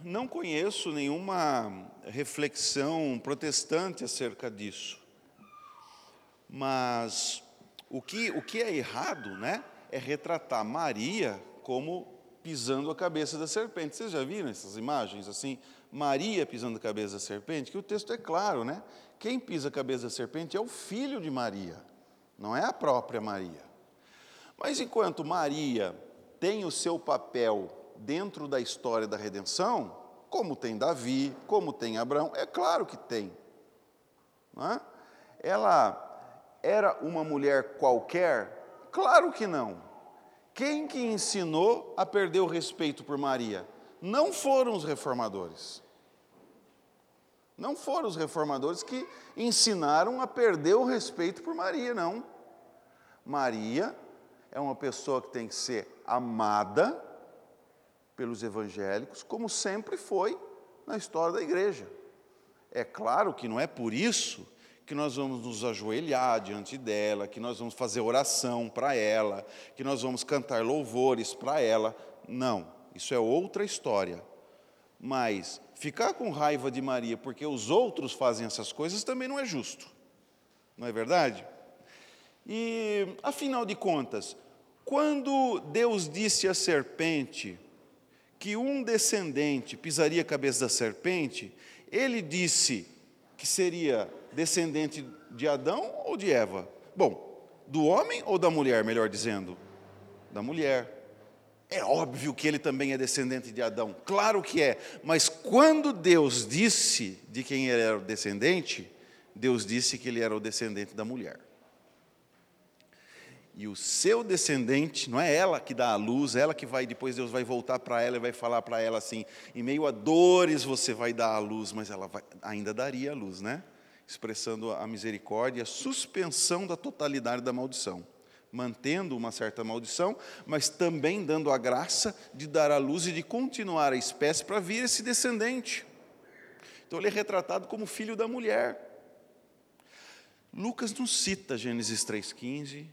não 0.04 0.28
conheço 0.28 0.92
nenhuma 0.92 1.88
reflexão 2.08 3.22
protestante 3.24 4.04
acerca 4.04 4.50
disso, 4.50 5.00
mas 6.50 7.44
o 7.90 8.02
que, 8.02 8.32
o 8.32 8.42
que 8.42 8.62
é 8.62 8.74
errado 8.74 9.30
né, 9.38 9.64
é 9.92 9.98
retratar 9.98 10.64
Maria 10.64 11.42
como 11.64 12.08
pisando 12.42 12.90
a 12.90 12.96
cabeça 12.96 13.38
da 13.38 13.48
serpente. 13.48 13.96
Vocês 13.96 14.12
já 14.12 14.24
viram 14.24 14.50
essas 14.50 14.78
imagens 14.78 15.28
assim? 15.28 15.60
Maria 15.92 16.46
pisando 16.46 16.78
a 16.78 16.80
cabeça 16.80 17.16
da 17.16 17.20
serpente? 17.20 17.72
Que 17.72 17.78
o 17.78 17.84
texto 17.84 18.14
é 18.14 18.18
claro, 18.18 18.64
né? 18.64 18.82
Quem 19.20 19.40
pisa 19.40 19.68
a 19.68 19.72
cabeça 19.72 20.04
da 20.04 20.10
serpente 20.10 20.56
é 20.56 20.60
o 20.60 20.68
filho 20.68 21.20
de 21.20 21.30
Maria, 21.30 21.82
não 22.38 22.56
é 22.56 22.64
a 22.64 22.72
própria 22.72 23.20
Maria. 23.20 23.66
Mas 24.58 24.80
enquanto 24.80 25.26
Maria 25.26 25.96
tem 26.40 26.64
o 26.64 26.72
seu 26.72 27.00
papel 27.00 27.70
dentro 27.98 28.48
da 28.48 28.60
história 28.60 29.08
da 29.08 29.18
redenção, 29.18 29.96
como 30.30 30.56
tem 30.56 30.78
Davi, 30.78 31.36
como 31.48 31.74
tem 31.74 31.98
Abraão, 31.98 32.32
é 32.36 32.46
claro 32.46 32.86
que 32.86 32.98
tem. 32.98 33.32
É? 34.58 34.80
Ela 35.50 36.07
era 36.68 36.98
uma 37.02 37.24
mulher 37.24 37.78
qualquer? 37.78 38.90
Claro 38.92 39.32
que 39.32 39.48
não. 39.48 39.82
Quem 40.54 40.86
que 40.86 41.00
ensinou 41.00 41.94
a 41.96 42.06
perder 42.06 42.42
o 42.42 42.46
respeito 42.46 43.06
por 43.06 43.18
Maria? 43.18 43.66
Não 44.02 44.34
foram 44.34 44.74
os 44.74 44.84
reformadores. 44.84 45.82
Não 47.58 47.74
foram 47.74 48.10
os 48.10 48.18
reformadores 48.18 48.84
que 48.84 49.08
ensinaram 49.38 50.22
a 50.22 50.28
perder 50.28 50.76
o 50.76 50.84
respeito 50.84 51.42
por 51.42 51.56
Maria, 51.56 51.94
não. 51.94 52.22
Maria 53.26 53.98
é 54.52 54.60
uma 54.60 54.76
pessoa 54.76 55.22
que 55.22 55.30
tem 55.30 55.48
que 55.48 55.56
ser 55.56 55.88
amada 56.06 57.02
pelos 58.14 58.44
evangélicos, 58.44 59.24
como 59.24 59.48
sempre 59.48 59.96
foi 59.96 60.38
na 60.86 60.98
história 60.98 61.34
da 61.34 61.42
igreja. 61.42 61.88
É 62.72 62.84
claro 62.84 63.34
que 63.34 63.48
não 63.48 63.58
é 63.58 63.68
por 63.68 63.94
isso 63.94 64.46
que 64.88 64.96
nós 64.96 65.18
vamos 65.18 65.46
nos 65.46 65.66
ajoelhar 65.66 66.40
diante 66.40 66.78
dela, 66.78 67.28
que 67.28 67.42
nós 67.42 67.60
vamos 67.60 67.74
fazer 67.74 68.00
oração 68.00 68.70
para 68.70 68.96
ela, 68.96 69.46
que 69.76 69.84
nós 69.84 70.02
vamos 70.02 70.24
cantar 70.24 70.64
louvores 70.64 71.34
para 71.34 71.60
ela. 71.60 71.94
Não, 72.26 72.66
isso 72.96 73.14
é 73.14 73.20
outra 73.20 73.66
história. 73.66 74.24
Mas 74.98 75.60
ficar 75.76 76.14
com 76.14 76.32
raiva 76.32 76.72
de 76.72 76.82
Maria 76.82 77.18
porque 77.18 77.46
os 77.46 77.70
outros 77.70 78.14
fazem 78.14 78.48
essas 78.48 78.72
coisas 78.72 79.04
também 79.04 79.28
não 79.28 79.38
é 79.38 79.44
justo. 79.44 79.86
Não 80.78 80.88
é 80.88 80.92
verdade? 80.94 81.46
E, 82.48 83.10
afinal 83.22 83.66
de 83.66 83.76
contas, 83.76 84.38
quando 84.86 85.60
Deus 85.66 86.08
disse 86.08 86.48
à 86.48 86.54
serpente 86.54 87.60
que 88.40 88.56
um 88.56 88.82
descendente 88.82 89.76
pisaria 89.76 90.22
a 90.22 90.26
cabeça 90.26 90.62
da 90.62 90.70
serpente, 90.70 91.54
ele 91.92 92.22
disse 92.22 92.88
que 93.36 93.46
seria 93.46 94.10
descendente 94.38 95.04
de 95.32 95.48
Adão 95.48 95.92
ou 96.06 96.16
de 96.16 96.32
Eva? 96.32 96.70
Bom, 96.96 97.44
do 97.66 97.86
homem 97.86 98.22
ou 98.24 98.38
da 98.38 98.52
mulher, 98.52 98.84
melhor 98.84 99.10
dizendo? 99.10 99.58
Da 100.32 100.44
mulher. 100.44 100.94
É 101.68 101.84
óbvio 101.84 102.36
que 102.36 102.48
ele 102.48 102.60
também 102.60 102.94
é 102.94 103.00
descendente 103.00 103.52
de 103.52 103.64
Adão, 103.64 103.96
claro 104.06 104.42
que 104.44 104.62
é, 104.62 104.78
mas 105.04 105.28
quando 105.28 105.92
Deus 105.92 106.48
disse 106.48 107.20
de 107.30 107.44
quem 107.44 107.68
ele 107.68 107.82
era 107.82 107.98
o 107.98 108.02
descendente, 108.02 108.90
Deus 109.36 109.66
disse 109.66 109.98
que 109.98 110.08
ele 110.08 110.22
era 110.22 110.34
o 110.34 110.40
descendente 110.40 110.96
da 110.96 111.04
mulher. 111.04 111.40
E 113.56 113.68
o 113.68 113.76
seu 113.76 114.24
descendente, 114.24 115.10
não 115.10 115.20
é 115.20 115.36
ela 115.36 115.60
que 115.60 115.74
dá 115.74 115.90
a 115.90 115.96
luz, 115.96 116.36
ela 116.36 116.54
que 116.54 116.66
vai, 116.66 116.86
depois 116.86 117.16
Deus 117.16 117.32
vai 117.32 117.44
voltar 117.44 117.80
para 117.80 118.04
ela 118.04 118.18
e 118.18 118.20
vai 118.20 118.32
falar 118.32 118.62
para 118.62 118.80
ela 118.80 119.00
assim: 119.00 119.26
em 119.56 119.64
meio 119.64 119.88
a 119.88 119.92
dores 119.92 120.64
você 120.64 120.94
vai 120.94 121.12
dar 121.12 121.34
a 121.34 121.40
luz, 121.40 121.74
mas 121.74 121.90
ela 121.90 122.08
vai, 122.08 122.22
ainda 122.44 122.72
daria 122.72 123.12
a 123.12 123.16
luz, 123.16 123.42
né? 123.42 123.64
Expressando 124.08 124.72
a 124.72 124.88
misericórdia, 124.88 125.64
a 125.64 125.66
suspensão 125.66 126.66
da 126.66 126.78
totalidade 126.78 127.42
da 127.42 127.52
maldição 127.52 128.06
mantendo 128.50 129.16
uma 129.16 129.32
certa 129.32 129.64
maldição, 129.64 130.18
mas 130.46 130.70
também 130.70 131.26
dando 131.26 131.52
a 131.52 131.58
graça 131.58 132.18
de 132.34 132.48
dar 132.48 132.72
a 132.72 132.78
luz 132.78 133.06
e 133.06 133.12
de 133.12 133.22
continuar 133.22 133.94
a 133.94 133.98
espécie 133.98 134.44
para 134.44 134.60
vir 134.60 134.84
esse 134.84 135.04
descendente. 135.04 135.86
Então 136.88 137.00
ele 137.00 137.08
é 137.08 137.12
retratado 137.12 137.68
como 137.68 137.86
filho 137.86 138.16
da 138.16 138.28
mulher. 138.28 138.84
Lucas 140.54 140.94
não 140.94 141.06
cita 141.06 141.58
Gênesis 141.58 142.04
3,15, 142.06 142.88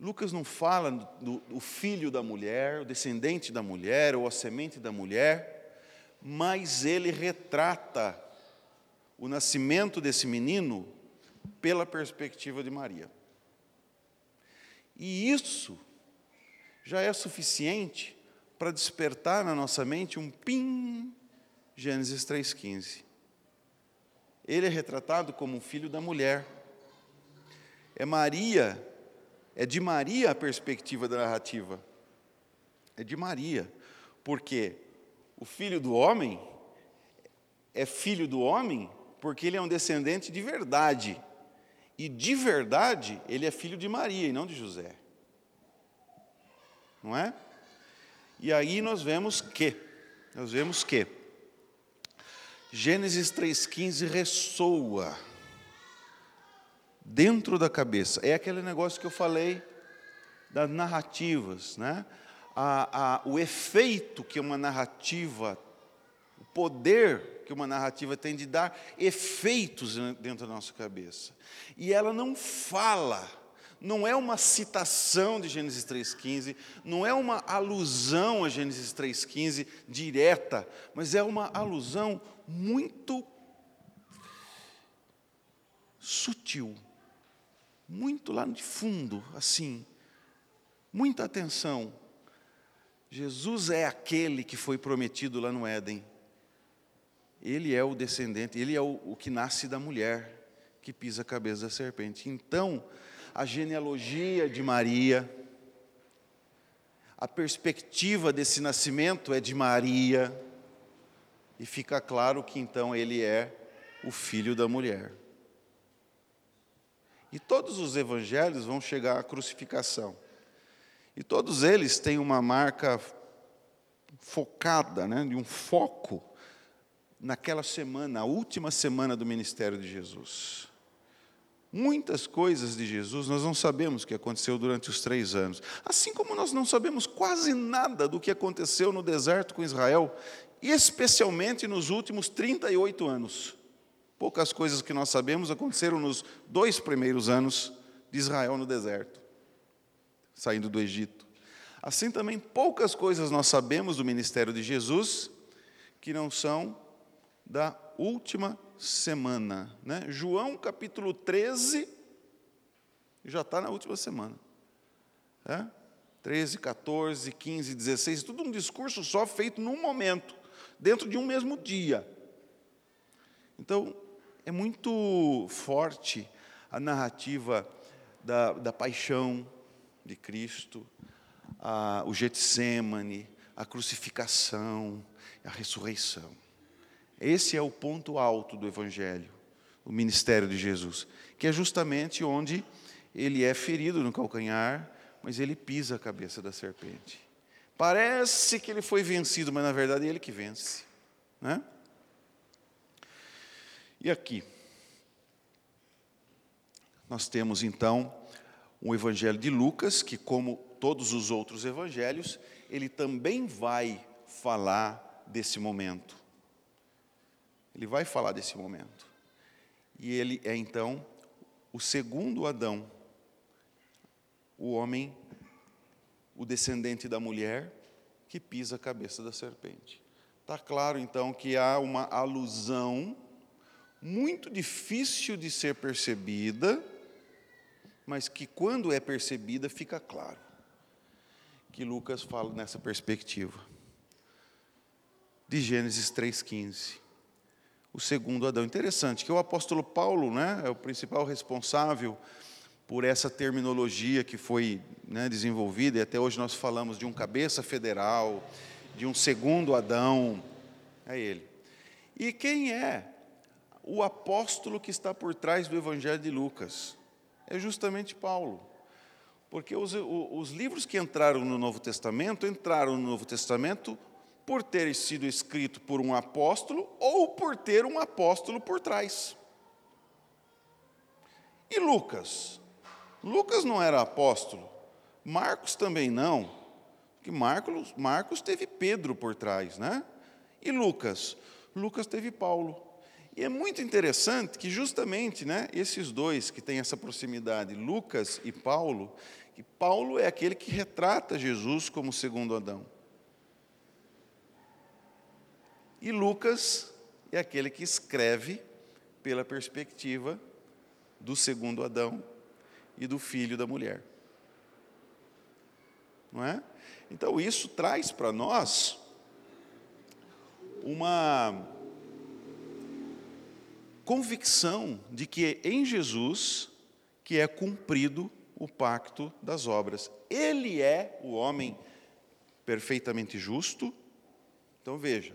Lucas 0.00 0.32
não 0.32 0.44
fala 0.44 0.90
do, 1.20 1.40
do, 1.40 1.60
filho 1.60 2.10
da 2.10 2.22
mulher, 2.22 2.82
o 2.82 2.84
descendente 2.84 3.52
da 3.52 3.62
mulher, 3.62 4.14
ou 4.14 4.26
a 4.26 4.30
semente 4.30 4.78
da 4.78 4.92
mulher, 4.92 5.80
mas 6.20 6.84
ele 6.84 7.10
retrata 7.10 8.20
o 9.24 9.28
nascimento 9.28 10.02
desse 10.02 10.26
menino 10.26 10.86
pela 11.58 11.86
perspectiva 11.86 12.62
de 12.62 12.70
Maria. 12.70 13.10
E 14.94 15.30
isso 15.30 15.80
já 16.84 17.00
é 17.00 17.10
suficiente 17.10 18.14
para 18.58 18.70
despertar 18.70 19.42
na 19.42 19.54
nossa 19.54 19.82
mente 19.82 20.18
um 20.18 20.30
pim, 20.30 21.10
Gênesis 21.74 22.22
3,15. 22.26 23.02
Ele 24.46 24.66
é 24.66 24.68
retratado 24.68 25.32
como 25.32 25.56
um 25.56 25.60
filho 25.60 25.88
da 25.88 26.02
mulher. 26.02 26.46
É 27.96 28.04
Maria, 28.04 28.78
é 29.56 29.64
de 29.64 29.80
Maria 29.80 30.32
a 30.32 30.34
perspectiva 30.34 31.08
da 31.08 31.16
narrativa. 31.16 31.82
É 32.94 33.02
de 33.02 33.16
Maria, 33.16 33.72
porque 34.22 34.76
o 35.34 35.46
filho 35.46 35.80
do 35.80 35.94
homem 35.94 36.38
é 37.72 37.86
filho 37.86 38.28
do 38.28 38.40
homem 38.40 38.90
porque 39.24 39.46
ele 39.46 39.56
é 39.56 39.60
um 39.62 39.66
descendente 39.66 40.30
de 40.30 40.42
verdade 40.42 41.18
e 41.96 42.10
de 42.10 42.34
verdade, 42.34 43.18
ele 43.26 43.46
é 43.46 43.50
filho 43.50 43.74
de 43.74 43.88
Maria 43.88 44.28
e 44.28 44.34
não 44.34 44.46
de 44.46 44.54
José. 44.54 44.94
Não 47.02 47.16
é? 47.16 47.32
E 48.38 48.52
aí 48.52 48.82
nós 48.82 49.00
vemos 49.00 49.40
que, 49.40 49.74
nós 50.34 50.52
vemos 50.52 50.84
que 50.84 51.06
Gênesis 52.70 53.32
3,15 53.32 54.06
ressoa 54.10 55.18
dentro 57.02 57.58
da 57.58 57.70
cabeça. 57.70 58.20
É 58.22 58.34
aquele 58.34 58.60
negócio 58.60 59.00
que 59.00 59.06
eu 59.06 59.10
falei 59.10 59.62
das 60.50 60.68
narrativas, 60.68 61.78
né? 61.78 62.04
A, 62.54 63.14
a, 63.14 63.22
o 63.24 63.38
efeito 63.38 64.22
que 64.22 64.38
uma 64.38 64.58
narrativa, 64.58 65.58
o 66.38 66.44
poder 66.44 67.33
que 67.44 67.52
uma 67.52 67.66
narrativa 67.66 68.16
tem 68.16 68.34
de 68.34 68.46
dar 68.46 68.76
efeitos 68.98 69.96
dentro 70.18 70.46
da 70.46 70.54
nossa 70.54 70.72
cabeça. 70.72 71.32
E 71.76 71.92
ela 71.92 72.12
não 72.12 72.34
fala, 72.34 73.28
não 73.80 74.06
é 74.06 74.16
uma 74.16 74.36
citação 74.36 75.40
de 75.40 75.48
Gênesis 75.48 75.84
3,15, 75.84 76.56
não 76.84 77.04
é 77.04 77.12
uma 77.12 77.44
alusão 77.46 78.44
a 78.44 78.48
Gênesis 78.48 78.92
3,15 78.94 79.66
direta, 79.88 80.66
mas 80.94 81.14
é 81.14 81.22
uma 81.22 81.50
alusão 81.52 82.20
muito 82.48 83.24
sutil, 85.98 86.74
muito 87.88 88.32
lá 88.32 88.46
de 88.46 88.62
fundo, 88.62 89.22
assim, 89.34 89.86
muita 90.92 91.24
atenção. 91.24 91.92
Jesus 93.10 93.70
é 93.70 93.86
aquele 93.86 94.42
que 94.42 94.56
foi 94.56 94.76
prometido 94.76 95.40
lá 95.40 95.52
no 95.52 95.66
Éden 95.66 96.04
ele 97.44 97.74
é 97.74 97.84
o 97.84 97.94
descendente, 97.94 98.58
ele 98.58 98.74
é 98.74 98.80
o, 98.80 98.98
o 99.04 99.14
que 99.14 99.28
nasce 99.28 99.68
da 99.68 99.78
mulher 99.78 100.34
que 100.80 100.92
pisa 100.92 101.22
a 101.22 101.24
cabeça 101.24 101.62
da 101.62 101.70
serpente. 101.70 102.28
Então, 102.28 102.84
a 103.34 103.44
genealogia 103.44 104.48
de 104.48 104.62
Maria, 104.62 105.28
a 107.16 107.28
perspectiva 107.28 108.32
desse 108.32 108.60
nascimento 108.60 109.32
é 109.32 109.40
de 109.40 109.54
Maria, 109.54 110.32
e 111.58 111.66
fica 111.66 112.00
claro 112.00 112.42
que 112.42 112.58
então 112.58 112.94
ele 112.94 113.22
é 113.22 113.54
o 114.02 114.10
filho 114.10 114.54
da 114.54 114.66
mulher. 114.66 115.12
E 117.32 117.38
todos 117.38 117.78
os 117.78 117.96
evangelhos 117.96 118.64
vão 118.64 118.80
chegar 118.80 119.18
à 119.18 119.22
crucificação. 119.22 120.16
E 121.16 121.22
todos 121.22 121.62
eles 121.62 121.98
têm 121.98 122.18
uma 122.18 122.42
marca 122.42 123.00
focada, 124.18 125.06
né, 125.08 125.24
de 125.24 125.34
um 125.34 125.44
foco 125.44 126.22
naquela 127.24 127.62
semana, 127.62 128.20
a 128.20 128.24
última 128.24 128.70
semana 128.70 129.16
do 129.16 129.24
ministério 129.24 129.78
de 129.78 129.88
Jesus. 129.88 130.68
Muitas 131.72 132.26
coisas 132.26 132.76
de 132.76 132.86
Jesus 132.86 133.26
nós 133.26 133.42
não 133.42 133.54
sabemos 133.54 134.02
o 134.02 134.06
que 134.06 134.14
aconteceu 134.14 134.58
durante 134.58 134.90
os 134.90 135.00
três 135.00 135.34
anos. 135.34 135.62
Assim 135.84 136.12
como 136.12 136.34
nós 136.34 136.52
não 136.52 136.66
sabemos 136.66 137.06
quase 137.06 137.54
nada 137.54 138.06
do 138.06 138.20
que 138.20 138.30
aconteceu 138.30 138.92
no 138.92 139.02
deserto 139.02 139.54
com 139.54 139.64
Israel, 139.64 140.14
especialmente 140.60 141.66
nos 141.66 141.88
últimos 141.88 142.28
38 142.28 143.06
anos. 143.08 143.56
Poucas 144.18 144.52
coisas 144.52 144.82
que 144.82 144.92
nós 144.92 145.08
sabemos 145.08 145.50
aconteceram 145.50 145.98
nos 145.98 146.24
dois 146.46 146.78
primeiros 146.78 147.30
anos 147.30 147.72
de 148.12 148.18
Israel 148.18 148.58
no 148.58 148.66
deserto, 148.66 149.18
saindo 150.34 150.68
do 150.68 150.78
Egito. 150.78 151.26
Assim 151.82 152.10
também, 152.10 152.38
poucas 152.38 152.94
coisas 152.94 153.30
nós 153.30 153.46
sabemos 153.46 153.96
do 153.96 154.04
ministério 154.04 154.52
de 154.52 154.62
Jesus 154.62 155.30
que 156.00 156.12
não 156.12 156.30
são 156.30 156.83
da 157.44 157.78
última 157.98 158.58
semana. 158.78 159.76
Né? 159.82 160.06
João 160.08 160.56
capítulo 160.56 161.12
13 161.12 161.88
já 163.24 163.40
está 163.40 163.60
na 163.60 163.70
última 163.70 163.96
semana. 163.96 164.38
É? 165.44 165.64
13, 166.22 166.58
14, 166.58 167.32
15, 167.32 167.74
16, 167.74 168.22
tudo 168.22 168.42
um 168.42 168.50
discurso 168.50 169.04
só 169.04 169.26
feito 169.26 169.60
num 169.60 169.80
momento, 169.80 170.34
dentro 170.78 171.08
de 171.08 171.18
um 171.18 171.24
mesmo 171.24 171.56
dia. 171.56 172.06
Então, 173.58 173.94
é 174.44 174.50
muito 174.50 175.46
forte 175.50 176.28
a 176.70 176.80
narrativa 176.80 177.68
da, 178.22 178.52
da 178.54 178.72
paixão 178.72 179.46
de 180.04 180.16
Cristo, 180.16 180.86
a, 181.58 182.02
o 182.06 182.14
Getsemane, 182.14 183.28
a 183.54 183.64
crucificação, 183.64 185.04
a 185.44 185.50
ressurreição. 185.50 186.34
Esse 187.20 187.56
é 187.56 187.62
o 187.62 187.70
ponto 187.70 188.18
alto 188.18 188.56
do 188.56 188.66
Evangelho, 188.66 189.30
o 189.84 189.92
ministério 189.92 190.48
de 190.48 190.56
Jesus, 190.56 191.06
que 191.38 191.46
é 191.46 191.52
justamente 191.52 192.24
onde 192.24 192.64
ele 193.14 193.44
é 193.44 193.54
ferido 193.54 194.02
no 194.02 194.12
calcanhar, 194.12 194.90
mas 195.22 195.38
ele 195.38 195.54
pisa 195.54 195.96
a 195.96 195.98
cabeça 195.98 196.42
da 196.42 196.52
serpente. 196.52 197.20
Parece 197.76 198.60
que 198.60 198.70
ele 198.70 198.82
foi 198.82 199.02
vencido, 199.02 199.52
mas 199.52 199.64
na 199.64 199.72
verdade 199.72 200.06
é 200.06 200.08
ele 200.08 200.18
que 200.18 200.32
vence. 200.32 200.84
Né? 201.40 201.62
E 204.00 204.10
aqui, 204.10 204.44
nós 207.08 207.28
temos 207.28 207.62
então 207.62 208.14
o 208.80 208.94
Evangelho 208.94 209.38
de 209.38 209.50
Lucas, 209.50 210.02
que, 210.02 210.16
como 210.16 210.56
todos 210.78 211.12
os 211.14 211.30
outros 211.30 211.64
evangelhos, 211.64 212.38
ele 212.68 212.88
também 212.88 213.46
vai 213.46 214.04
falar 214.26 215.24
desse 215.26 215.58
momento. 215.58 216.23
Ele 217.74 217.86
vai 217.86 218.04
falar 218.04 218.32
desse 218.32 218.56
momento. 218.56 219.06
E 219.98 220.12
ele 220.12 220.40
é 220.44 220.54
então 220.54 221.04
o 221.72 221.80
segundo 221.80 222.46
Adão, 222.46 222.88
o 224.56 224.72
homem, 224.72 225.14
o 226.36 226.44
descendente 226.44 227.08
da 227.08 227.18
mulher, 227.18 227.72
que 228.28 228.38
pisa 228.38 228.76
a 228.76 228.78
cabeça 228.78 229.22
da 229.22 229.32
serpente. 229.32 230.00
Está 230.40 230.58
claro 230.58 230.98
então 230.98 231.32
que 231.32 231.56
há 231.56 231.78
uma 231.78 232.04
alusão 232.04 233.16
muito 234.00 234.50
difícil 234.50 235.36
de 235.36 235.50
ser 235.50 235.74
percebida, 235.74 236.82
mas 238.06 238.28
que 238.28 238.46
quando 238.46 238.92
é 238.92 239.00
percebida 239.00 239.68
fica 239.68 239.98
claro 239.98 240.38
que 241.72 241.84
Lucas 241.84 242.22
fala 242.22 242.52
nessa 242.52 242.78
perspectiva. 242.78 243.58
De 245.48 245.60
Gênesis 245.60 246.12
3,15 246.12 247.03
o 247.94 248.00
segundo 248.00 248.44
Adão. 248.44 248.64
Interessante 248.64 249.24
que 249.24 249.30
o 249.30 249.38
apóstolo 249.38 249.82
Paulo 249.82 250.34
né, 250.34 250.62
é 250.64 250.68
o 250.68 250.74
principal 250.74 251.24
responsável 251.24 252.18
por 252.88 253.04
essa 253.04 253.30
terminologia 253.30 254.24
que 254.24 254.36
foi 254.36 254.82
né, 255.06 255.28
desenvolvida, 255.28 255.98
e 255.98 256.02
até 256.02 256.18
hoje 256.18 256.36
nós 256.36 256.52
falamos 256.52 256.98
de 256.98 257.06
um 257.06 257.12
cabeça 257.12 257.62
federal, 257.62 258.42
de 258.96 259.06
um 259.06 259.14
segundo 259.14 259.76
Adão, 259.76 260.42
é 261.06 261.18
ele. 261.18 261.46
E 262.18 262.32
quem 262.32 262.72
é 262.72 263.06
o 263.82 264.02
apóstolo 264.02 264.80
que 264.80 264.90
está 264.90 265.14
por 265.14 265.34
trás 265.34 265.68
do 265.68 265.76
Evangelho 265.76 266.18
de 266.18 266.30
Lucas? 266.30 266.96
É 267.46 267.58
justamente 267.58 268.14
Paulo. 268.14 268.60
Porque 269.50 269.76
os, 269.76 269.94
os 269.94 270.50
livros 270.50 270.84
que 270.84 270.98
entraram 270.98 271.44
no 271.44 271.56
Novo 271.56 271.78
Testamento, 271.78 272.44
entraram 272.44 272.96
no 272.96 273.08
Novo 273.08 273.24
Testamento 273.24 273.96
por 274.46 274.62
ter 274.62 274.94
sido 274.94 275.26
escrito 275.26 275.80
por 275.80 276.00
um 276.00 276.14
apóstolo 276.14 276.88
ou 276.98 277.28
por 277.28 277.56
ter 277.56 277.84
um 277.84 277.98
apóstolo 277.98 278.60
por 278.60 278.80
trás. 278.80 279.36
E 281.70 281.80
Lucas? 281.80 282.60
Lucas 283.22 283.64
não 283.64 283.82
era 283.82 284.00
apóstolo, 284.00 284.68
Marcos 285.24 285.74
também 285.74 286.10
não, 286.10 286.50
porque 287.16 287.30
Marcos, 287.30 287.94
Marcos 287.96 288.42
teve 288.42 288.66
Pedro 288.66 289.14
por 289.14 289.34
trás, 289.34 289.78
né? 289.78 290.04
E 290.60 290.70
Lucas? 290.70 291.36
Lucas 291.74 292.06
teve 292.06 292.30
Paulo. 292.30 292.80
E 293.36 293.42
é 293.42 293.48
muito 293.48 293.80
interessante 293.80 294.58
que 294.58 294.70
justamente 294.70 295.44
né, 295.44 295.68
esses 295.72 296.12
dois 296.12 296.50
que 296.50 296.60
têm 296.60 296.78
essa 296.78 296.96
proximidade, 296.96 297.74
Lucas 297.74 298.40
e 298.44 298.52
Paulo, 298.52 299.12
que 299.54 299.62
Paulo 299.62 300.18
é 300.18 300.26
aquele 300.26 300.54
que 300.54 300.70
retrata 300.70 301.38
Jesus 301.38 301.88
como 301.88 302.12
segundo 302.12 302.54
Adão. 302.54 302.86
E 306.04 306.12
Lucas 306.12 306.92
é 307.32 307.38
aquele 307.38 307.70
que 307.70 307.82
escreve 307.82 308.60
pela 309.22 309.42
perspectiva 309.42 310.38
do 311.18 311.34
segundo 311.34 311.82
Adão 311.82 312.22
e 312.98 313.06
do 313.06 313.18
filho 313.18 313.56
da 313.56 313.66
mulher. 313.66 314.02
Não 316.30 316.44
é? 316.44 316.62
Então 317.10 317.40
isso 317.40 317.68
traz 317.70 318.12
para 318.12 318.30
nós 318.32 318.98
uma 320.82 321.66
convicção 324.04 325.00
de 325.10 325.26
que 325.26 325.58
é 325.64 325.66
em 325.66 325.86
Jesus 325.86 326.68
que 327.24 327.38
é 327.38 327.48
cumprido 327.48 328.30
o 328.54 328.68
pacto 328.68 329.32
das 329.40 329.66
obras. 329.66 330.10
Ele 330.28 330.82
é 330.82 331.18
o 331.22 331.32
homem 331.32 331.78
perfeitamente 332.66 333.38
justo. 333.38 333.90
Então 334.82 334.98
veja, 334.98 335.34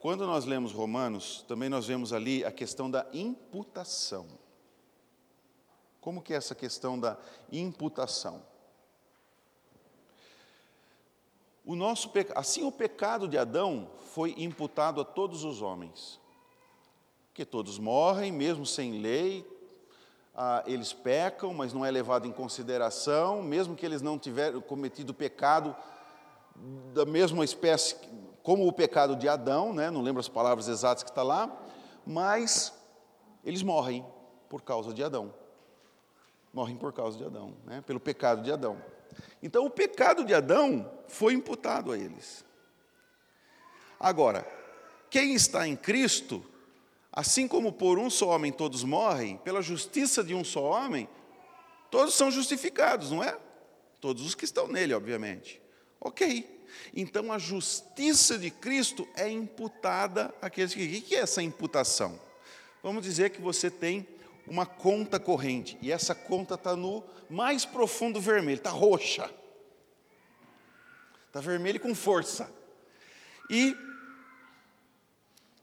quando 0.00 0.26
nós 0.26 0.46
lemos 0.46 0.72
Romanos, 0.72 1.44
também 1.46 1.68
nós 1.68 1.86
vemos 1.86 2.10
ali 2.14 2.42
a 2.42 2.50
questão 2.50 2.90
da 2.90 3.06
imputação. 3.12 4.26
Como 6.00 6.22
que 6.22 6.32
é 6.32 6.36
essa 6.36 6.54
questão 6.54 6.98
da 6.98 7.18
imputação? 7.52 8.42
O 11.66 11.76
nosso 11.76 12.10
assim 12.34 12.64
o 12.64 12.72
pecado 12.72 13.28
de 13.28 13.36
Adão 13.36 13.90
foi 14.14 14.34
imputado 14.38 15.02
a 15.02 15.04
todos 15.04 15.44
os 15.44 15.60
homens. 15.60 16.18
Porque 17.28 17.44
todos 17.44 17.78
morrem, 17.78 18.32
mesmo 18.32 18.64
sem 18.64 19.02
lei, 19.02 19.46
ah, 20.34 20.64
eles 20.66 20.94
pecam, 20.94 21.52
mas 21.52 21.74
não 21.74 21.84
é 21.84 21.90
levado 21.90 22.26
em 22.26 22.32
consideração, 22.32 23.42
mesmo 23.42 23.76
que 23.76 23.84
eles 23.84 24.00
não 24.00 24.18
tiverem 24.18 24.62
cometido 24.62 25.12
pecado 25.12 25.76
da 26.94 27.04
mesma 27.04 27.44
espécie 27.44 27.96
como 28.42 28.66
o 28.66 28.72
pecado 28.72 29.16
de 29.16 29.28
Adão, 29.28 29.72
né? 29.72 29.90
não 29.90 30.02
lembro 30.02 30.20
as 30.20 30.28
palavras 30.28 30.68
exatas 30.68 31.02
que 31.02 31.10
está 31.10 31.22
lá, 31.22 31.50
mas 32.06 32.72
eles 33.44 33.62
morrem 33.62 34.04
por 34.48 34.62
causa 34.62 34.92
de 34.92 35.02
Adão. 35.02 35.34
Morrem 36.52 36.76
por 36.76 36.92
causa 36.92 37.16
de 37.16 37.24
Adão, 37.24 37.54
né? 37.64 37.82
pelo 37.86 38.00
pecado 38.00 38.42
de 38.42 38.50
Adão. 38.50 38.82
Então, 39.42 39.64
o 39.64 39.70
pecado 39.70 40.24
de 40.24 40.34
Adão 40.34 40.90
foi 41.06 41.34
imputado 41.34 41.92
a 41.92 41.98
eles. 41.98 42.44
Agora, 43.98 44.46
quem 45.10 45.34
está 45.34 45.66
em 45.66 45.76
Cristo, 45.76 46.44
assim 47.12 47.46
como 47.46 47.72
por 47.72 47.98
um 47.98 48.08
só 48.08 48.28
homem 48.28 48.52
todos 48.52 48.82
morrem, 48.84 49.36
pela 49.38 49.60
justiça 49.60 50.24
de 50.24 50.34
um 50.34 50.44
só 50.44 50.62
homem, 50.62 51.08
todos 51.90 52.14
são 52.14 52.30
justificados, 52.30 53.10
não 53.10 53.22
é? 53.22 53.38
Todos 54.00 54.24
os 54.24 54.34
que 54.34 54.44
estão 54.44 54.66
nele, 54.66 54.94
obviamente. 54.94 55.60
Ok. 56.00 56.59
Então 56.94 57.32
a 57.32 57.38
justiça 57.38 58.38
de 58.38 58.50
Cristo 58.50 59.08
é 59.16 59.28
imputada 59.28 60.34
àqueles 60.40 60.74
que. 60.74 60.82
O 60.82 61.02
que 61.02 61.14
é 61.14 61.20
essa 61.20 61.42
imputação? 61.42 62.20
Vamos 62.82 63.02
dizer 63.02 63.30
que 63.30 63.40
você 63.40 63.70
tem 63.70 64.06
uma 64.46 64.66
conta 64.66 65.20
corrente 65.20 65.78
e 65.80 65.92
essa 65.92 66.14
conta 66.14 66.54
está 66.54 66.74
no 66.74 67.04
mais 67.28 67.64
profundo 67.64 68.20
vermelho, 68.20 68.58
está 68.58 68.70
roxa. 68.70 69.30
Está 71.26 71.40
vermelho 71.40 71.78
com 71.78 71.94
força. 71.94 72.52
E 73.48 73.76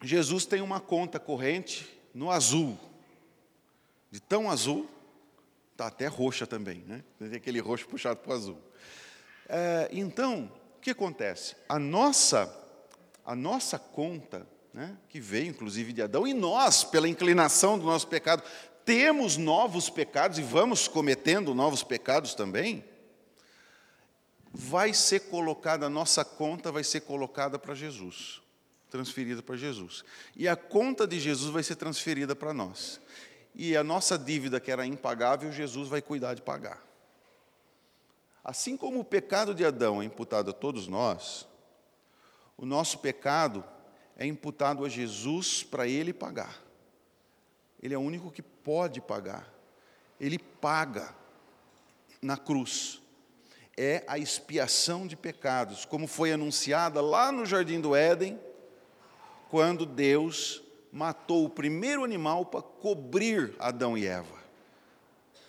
Jesus 0.01 0.45
tem 0.45 0.61
uma 0.61 0.79
conta 0.79 1.19
corrente 1.19 1.87
no 2.13 2.31
azul, 2.31 2.77
de 4.11 4.19
tão 4.19 4.49
azul 4.49 4.89
Está 5.77 5.85
até 5.85 6.07
roxa 6.07 6.47
também, 6.47 6.83
né? 6.87 7.03
Tem 7.19 7.35
aquele 7.35 7.59
roxo 7.59 7.87
puxado 7.87 8.19
para 8.19 8.31
o 8.31 8.33
azul. 8.33 8.57
É, 9.47 9.87
então, 9.91 10.51
que 10.87 10.91
acontece? 10.91 11.53
A 11.67 11.77
nossa, 11.77 12.49
a 13.25 13.35
nossa 13.35 13.77
conta, 13.77 14.47
né, 14.73 14.97
que 15.09 15.19
veio 15.19 15.47
inclusive 15.47 15.91
de 15.91 16.01
Adão, 16.01 16.25
e 16.25 16.33
nós, 16.33 16.85
pela 16.85 17.09
inclinação 17.09 17.77
do 17.77 17.85
nosso 17.85 18.07
pecado, 18.07 18.41
temos 18.85 19.35
novos 19.35 19.89
pecados 19.89 20.39
e 20.39 20.41
vamos 20.41 20.87
cometendo 20.87 21.53
novos 21.53 21.83
pecados 21.83 22.33
também, 22.33 22.85
vai 24.53 24.93
ser 24.93 25.27
colocada, 25.29 25.87
a 25.87 25.89
nossa 25.89 26.23
conta 26.23 26.71
vai 26.71 26.85
ser 26.85 27.01
colocada 27.01 27.59
para 27.59 27.75
Jesus, 27.75 28.41
transferida 28.89 29.43
para 29.43 29.57
Jesus. 29.57 30.05
E 30.37 30.47
a 30.47 30.55
conta 30.55 31.05
de 31.05 31.19
Jesus 31.19 31.51
vai 31.51 31.63
ser 31.63 31.75
transferida 31.75 32.33
para 32.33 32.53
nós. 32.53 33.01
E 33.53 33.75
a 33.75 33.83
nossa 33.83 34.17
dívida, 34.17 34.57
que 34.57 34.71
era 34.71 34.85
impagável, 34.85 35.51
Jesus 35.51 35.89
vai 35.89 36.01
cuidar 36.01 36.33
de 36.33 36.41
pagar. 36.41 36.81
Assim 38.47 38.75
como 38.75 39.01
o 39.01 39.05
pecado 39.05 39.53
de 39.53 39.63
Adão 39.63 40.01
é 40.01 40.05
imputado 40.05 40.49
a 40.49 40.53
todos 40.53 40.87
nós, 40.87 41.47
o 42.57 42.65
nosso 42.65 42.97
pecado 42.97 43.63
é 44.15 44.25
imputado 44.25 44.83
a 44.83 44.89
Jesus 44.89 45.61
para 45.61 45.87
ele 45.87 46.11
pagar. 46.11 46.63
Ele 47.83 47.93
é 47.93 47.97
o 47.97 48.01
único 48.01 48.31
que 48.31 48.41
pode 48.41 49.01
pagar. 49.01 49.53
Ele 50.19 50.39
paga 50.39 51.13
na 52.21 52.37
cruz 52.37 53.01
é 53.77 54.03
a 54.07 54.17
expiação 54.17 55.05
de 55.05 55.15
pecados, 55.15 55.85
como 55.85 56.07
foi 56.07 56.31
anunciada 56.33 56.99
lá 56.99 57.31
no 57.31 57.45
jardim 57.45 57.79
do 57.79 57.95
Éden, 57.95 58.39
quando 59.49 59.85
Deus 59.85 60.63
matou 60.91 61.45
o 61.45 61.49
primeiro 61.49 62.03
animal 62.03 62.43
para 62.47 62.63
cobrir 62.63 63.53
Adão 63.59 63.95
e 63.95 64.07
Eva. 64.07 64.36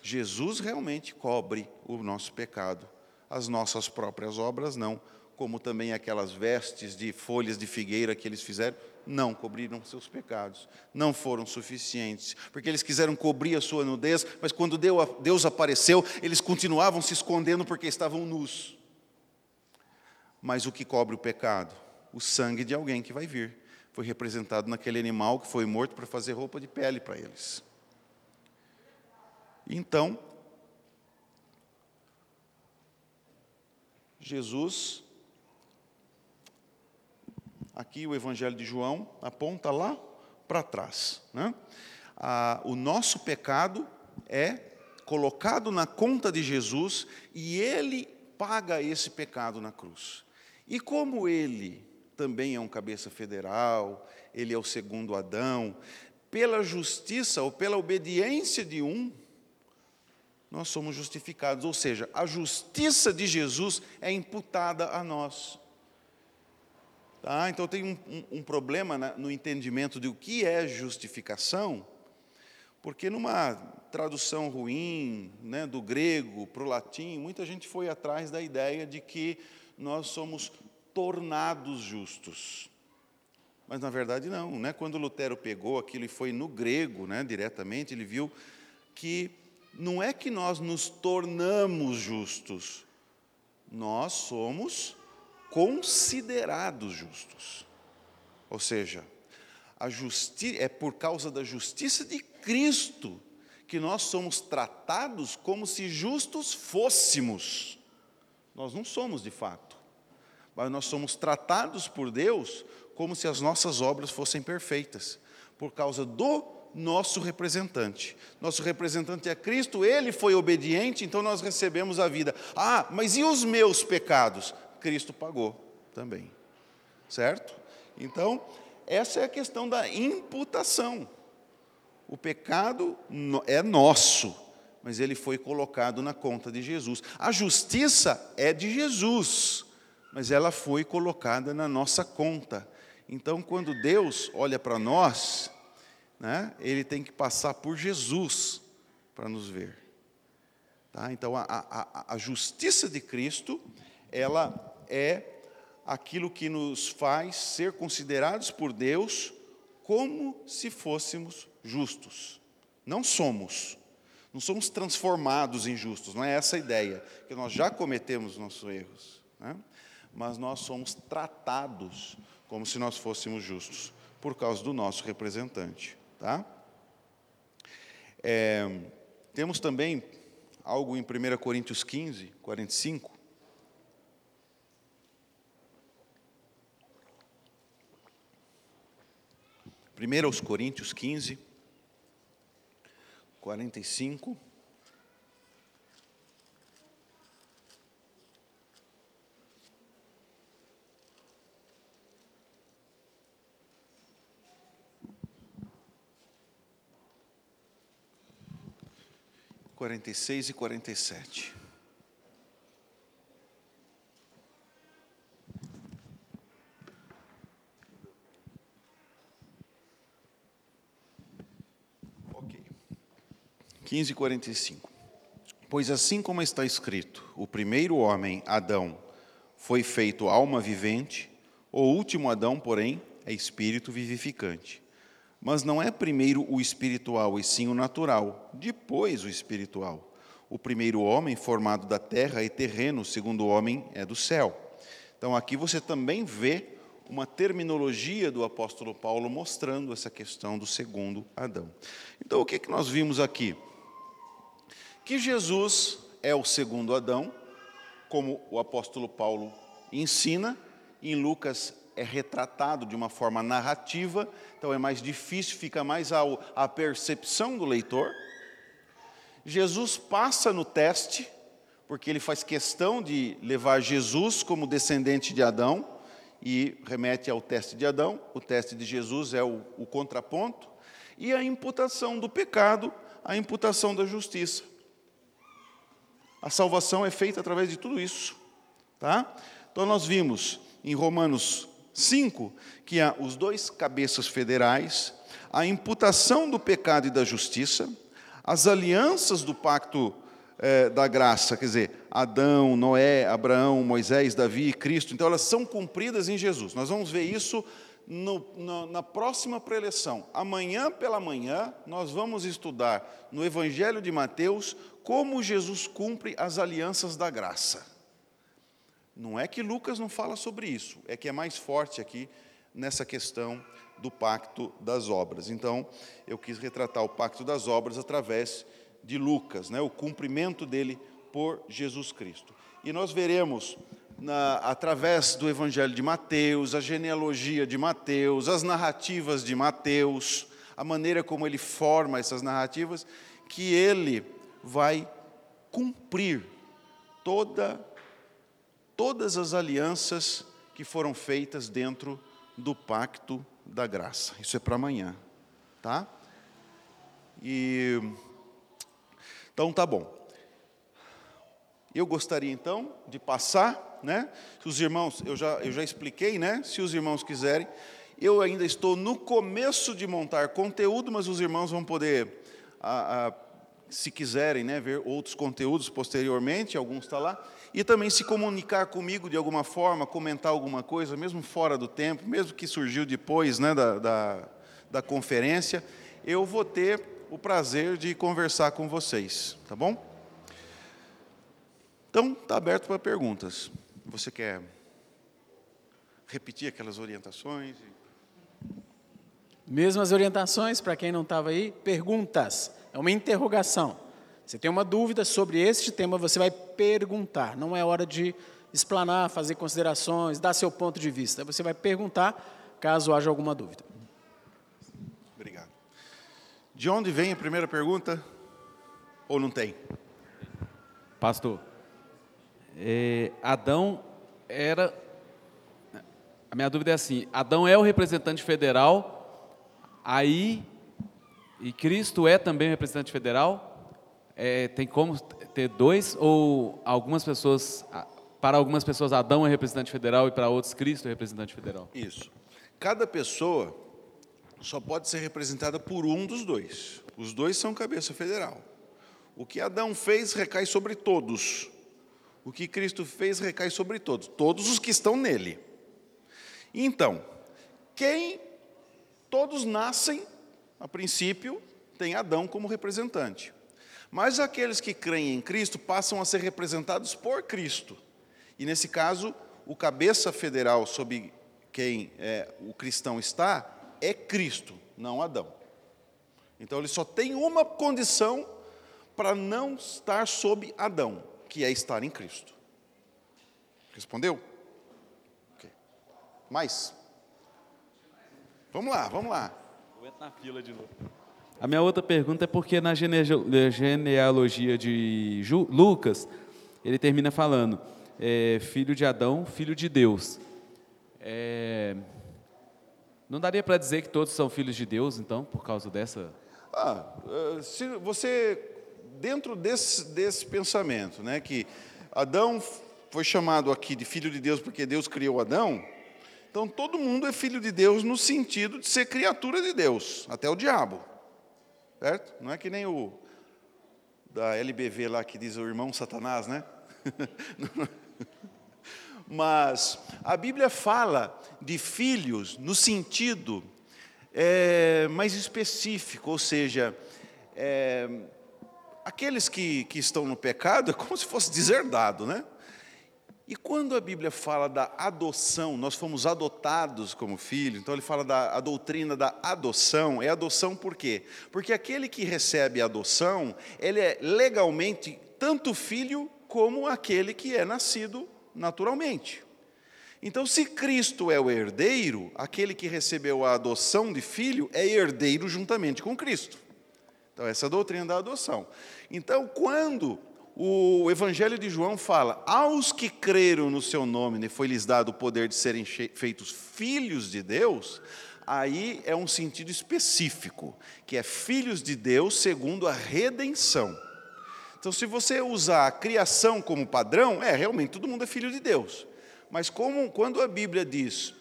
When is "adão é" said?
427.31-427.77, 439.11-439.49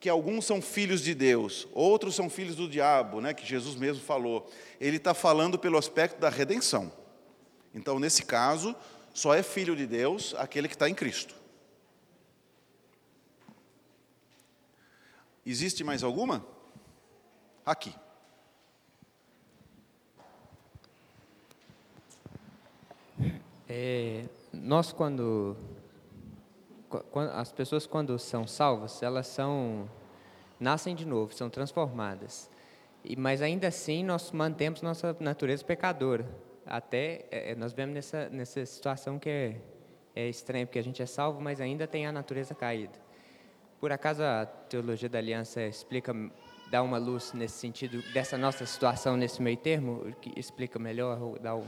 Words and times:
que 0.00 0.08
alguns 0.08 0.44
são 0.44 0.60
filhos 0.60 1.02
de 1.02 1.14
Deus, 1.14 1.68
outros 1.72 2.16
são 2.16 2.28
filhos 2.28 2.56
do 2.56 2.68
diabo, 2.68 3.20
né, 3.20 3.32
que 3.32 3.46
Jesus 3.46 3.76
mesmo 3.76 4.02
falou, 4.02 4.50
ele 4.80 4.96
está 4.96 5.14
falando 5.14 5.56
pelo 5.56 5.78
aspecto 5.78 6.18
da 6.18 6.28
redenção. 6.28 6.90
Então, 7.74 7.98
nesse 7.98 8.24
caso, 8.24 8.74
só 9.16 9.34
é 9.34 9.42
filho 9.42 9.74
de 9.74 9.86
Deus 9.86 10.34
aquele 10.36 10.68
que 10.68 10.74
está 10.74 10.90
em 10.90 10.94
Cristo. 10.94 11.34
Existe 15.44 15.82
mais 15.82 16.02
alguma? 16.02 16.44
Aqui. 17.64 17.94
É, 23.66 24.26
nós 24.52 24.92
quando, 24.92 25.56
quando, 27.10 27.30
as 27.30 27.50
pessoas 27.52 27.86
quando 27.86 28.18
são 28.18 28.46
salvas, 28.46 29.02
elas 29.02 29.26
são 29.28 29.88
nascem 30.60 30.94
de 30.94 31.06
novo, 31.06 31.32
são 31.32 31.48
transformadas. 31.48 32.50
E, 33.02 33.16
mas 33.16 33.40
ainda 33.40 33.68
assim 33.68 34.04
nós 34.04 34.30
mantemos 34.30 34.82
nossa 34.82 35.16
natureza 35.20 35.64
pecadora 35.64 36.26
até 36.66 37.26
é, 37.30 37.52
é, 37.52 37.54
nós 37.54 37.72
vemos 37.72 37.94
nessa, 37.94 38.28
nessa 38.28 38.64
situação 38.66 39.18
que 39.18 39.28
é, 39.28 39.56
é 40.14 40.28
estranha, 40.28 40.66
porque 40.66 40.78
a 40.78 40.82
gente 40.82 41.00
é 41.00 41.06
salvo, 41.06 41.40
mas 41.40 41.60
ainda 41.60 41.86
tem 41.86 42.06
a 42.06 42.12
natureza 42.12 42.54
caída. 42.54 42.98
Por 43.80 43.92
acaso 43.92 44.22
a 44.22 44.46
teologia 44.46 45.08
da 45.08 45.18
aliança 45.18 45.62
explica, 45.62 46.12
dá 46.70 46.82
uma 46.82 46.98
luz 46.98 47.32
nesse 47.32 47.58
sentido, 47.58 48.02
dessa 48.12 48.36
nossa 48.36 48.66
situação 48.66 49.16
nesse 49.16 49.40
meio 49.40 49.56
termo, 49.56 50.12
que 50.20 50.32
explica 50.38 50.78
melhor? 50.78 51.38
Dá 51.38 51.54
o... 51.54 51.64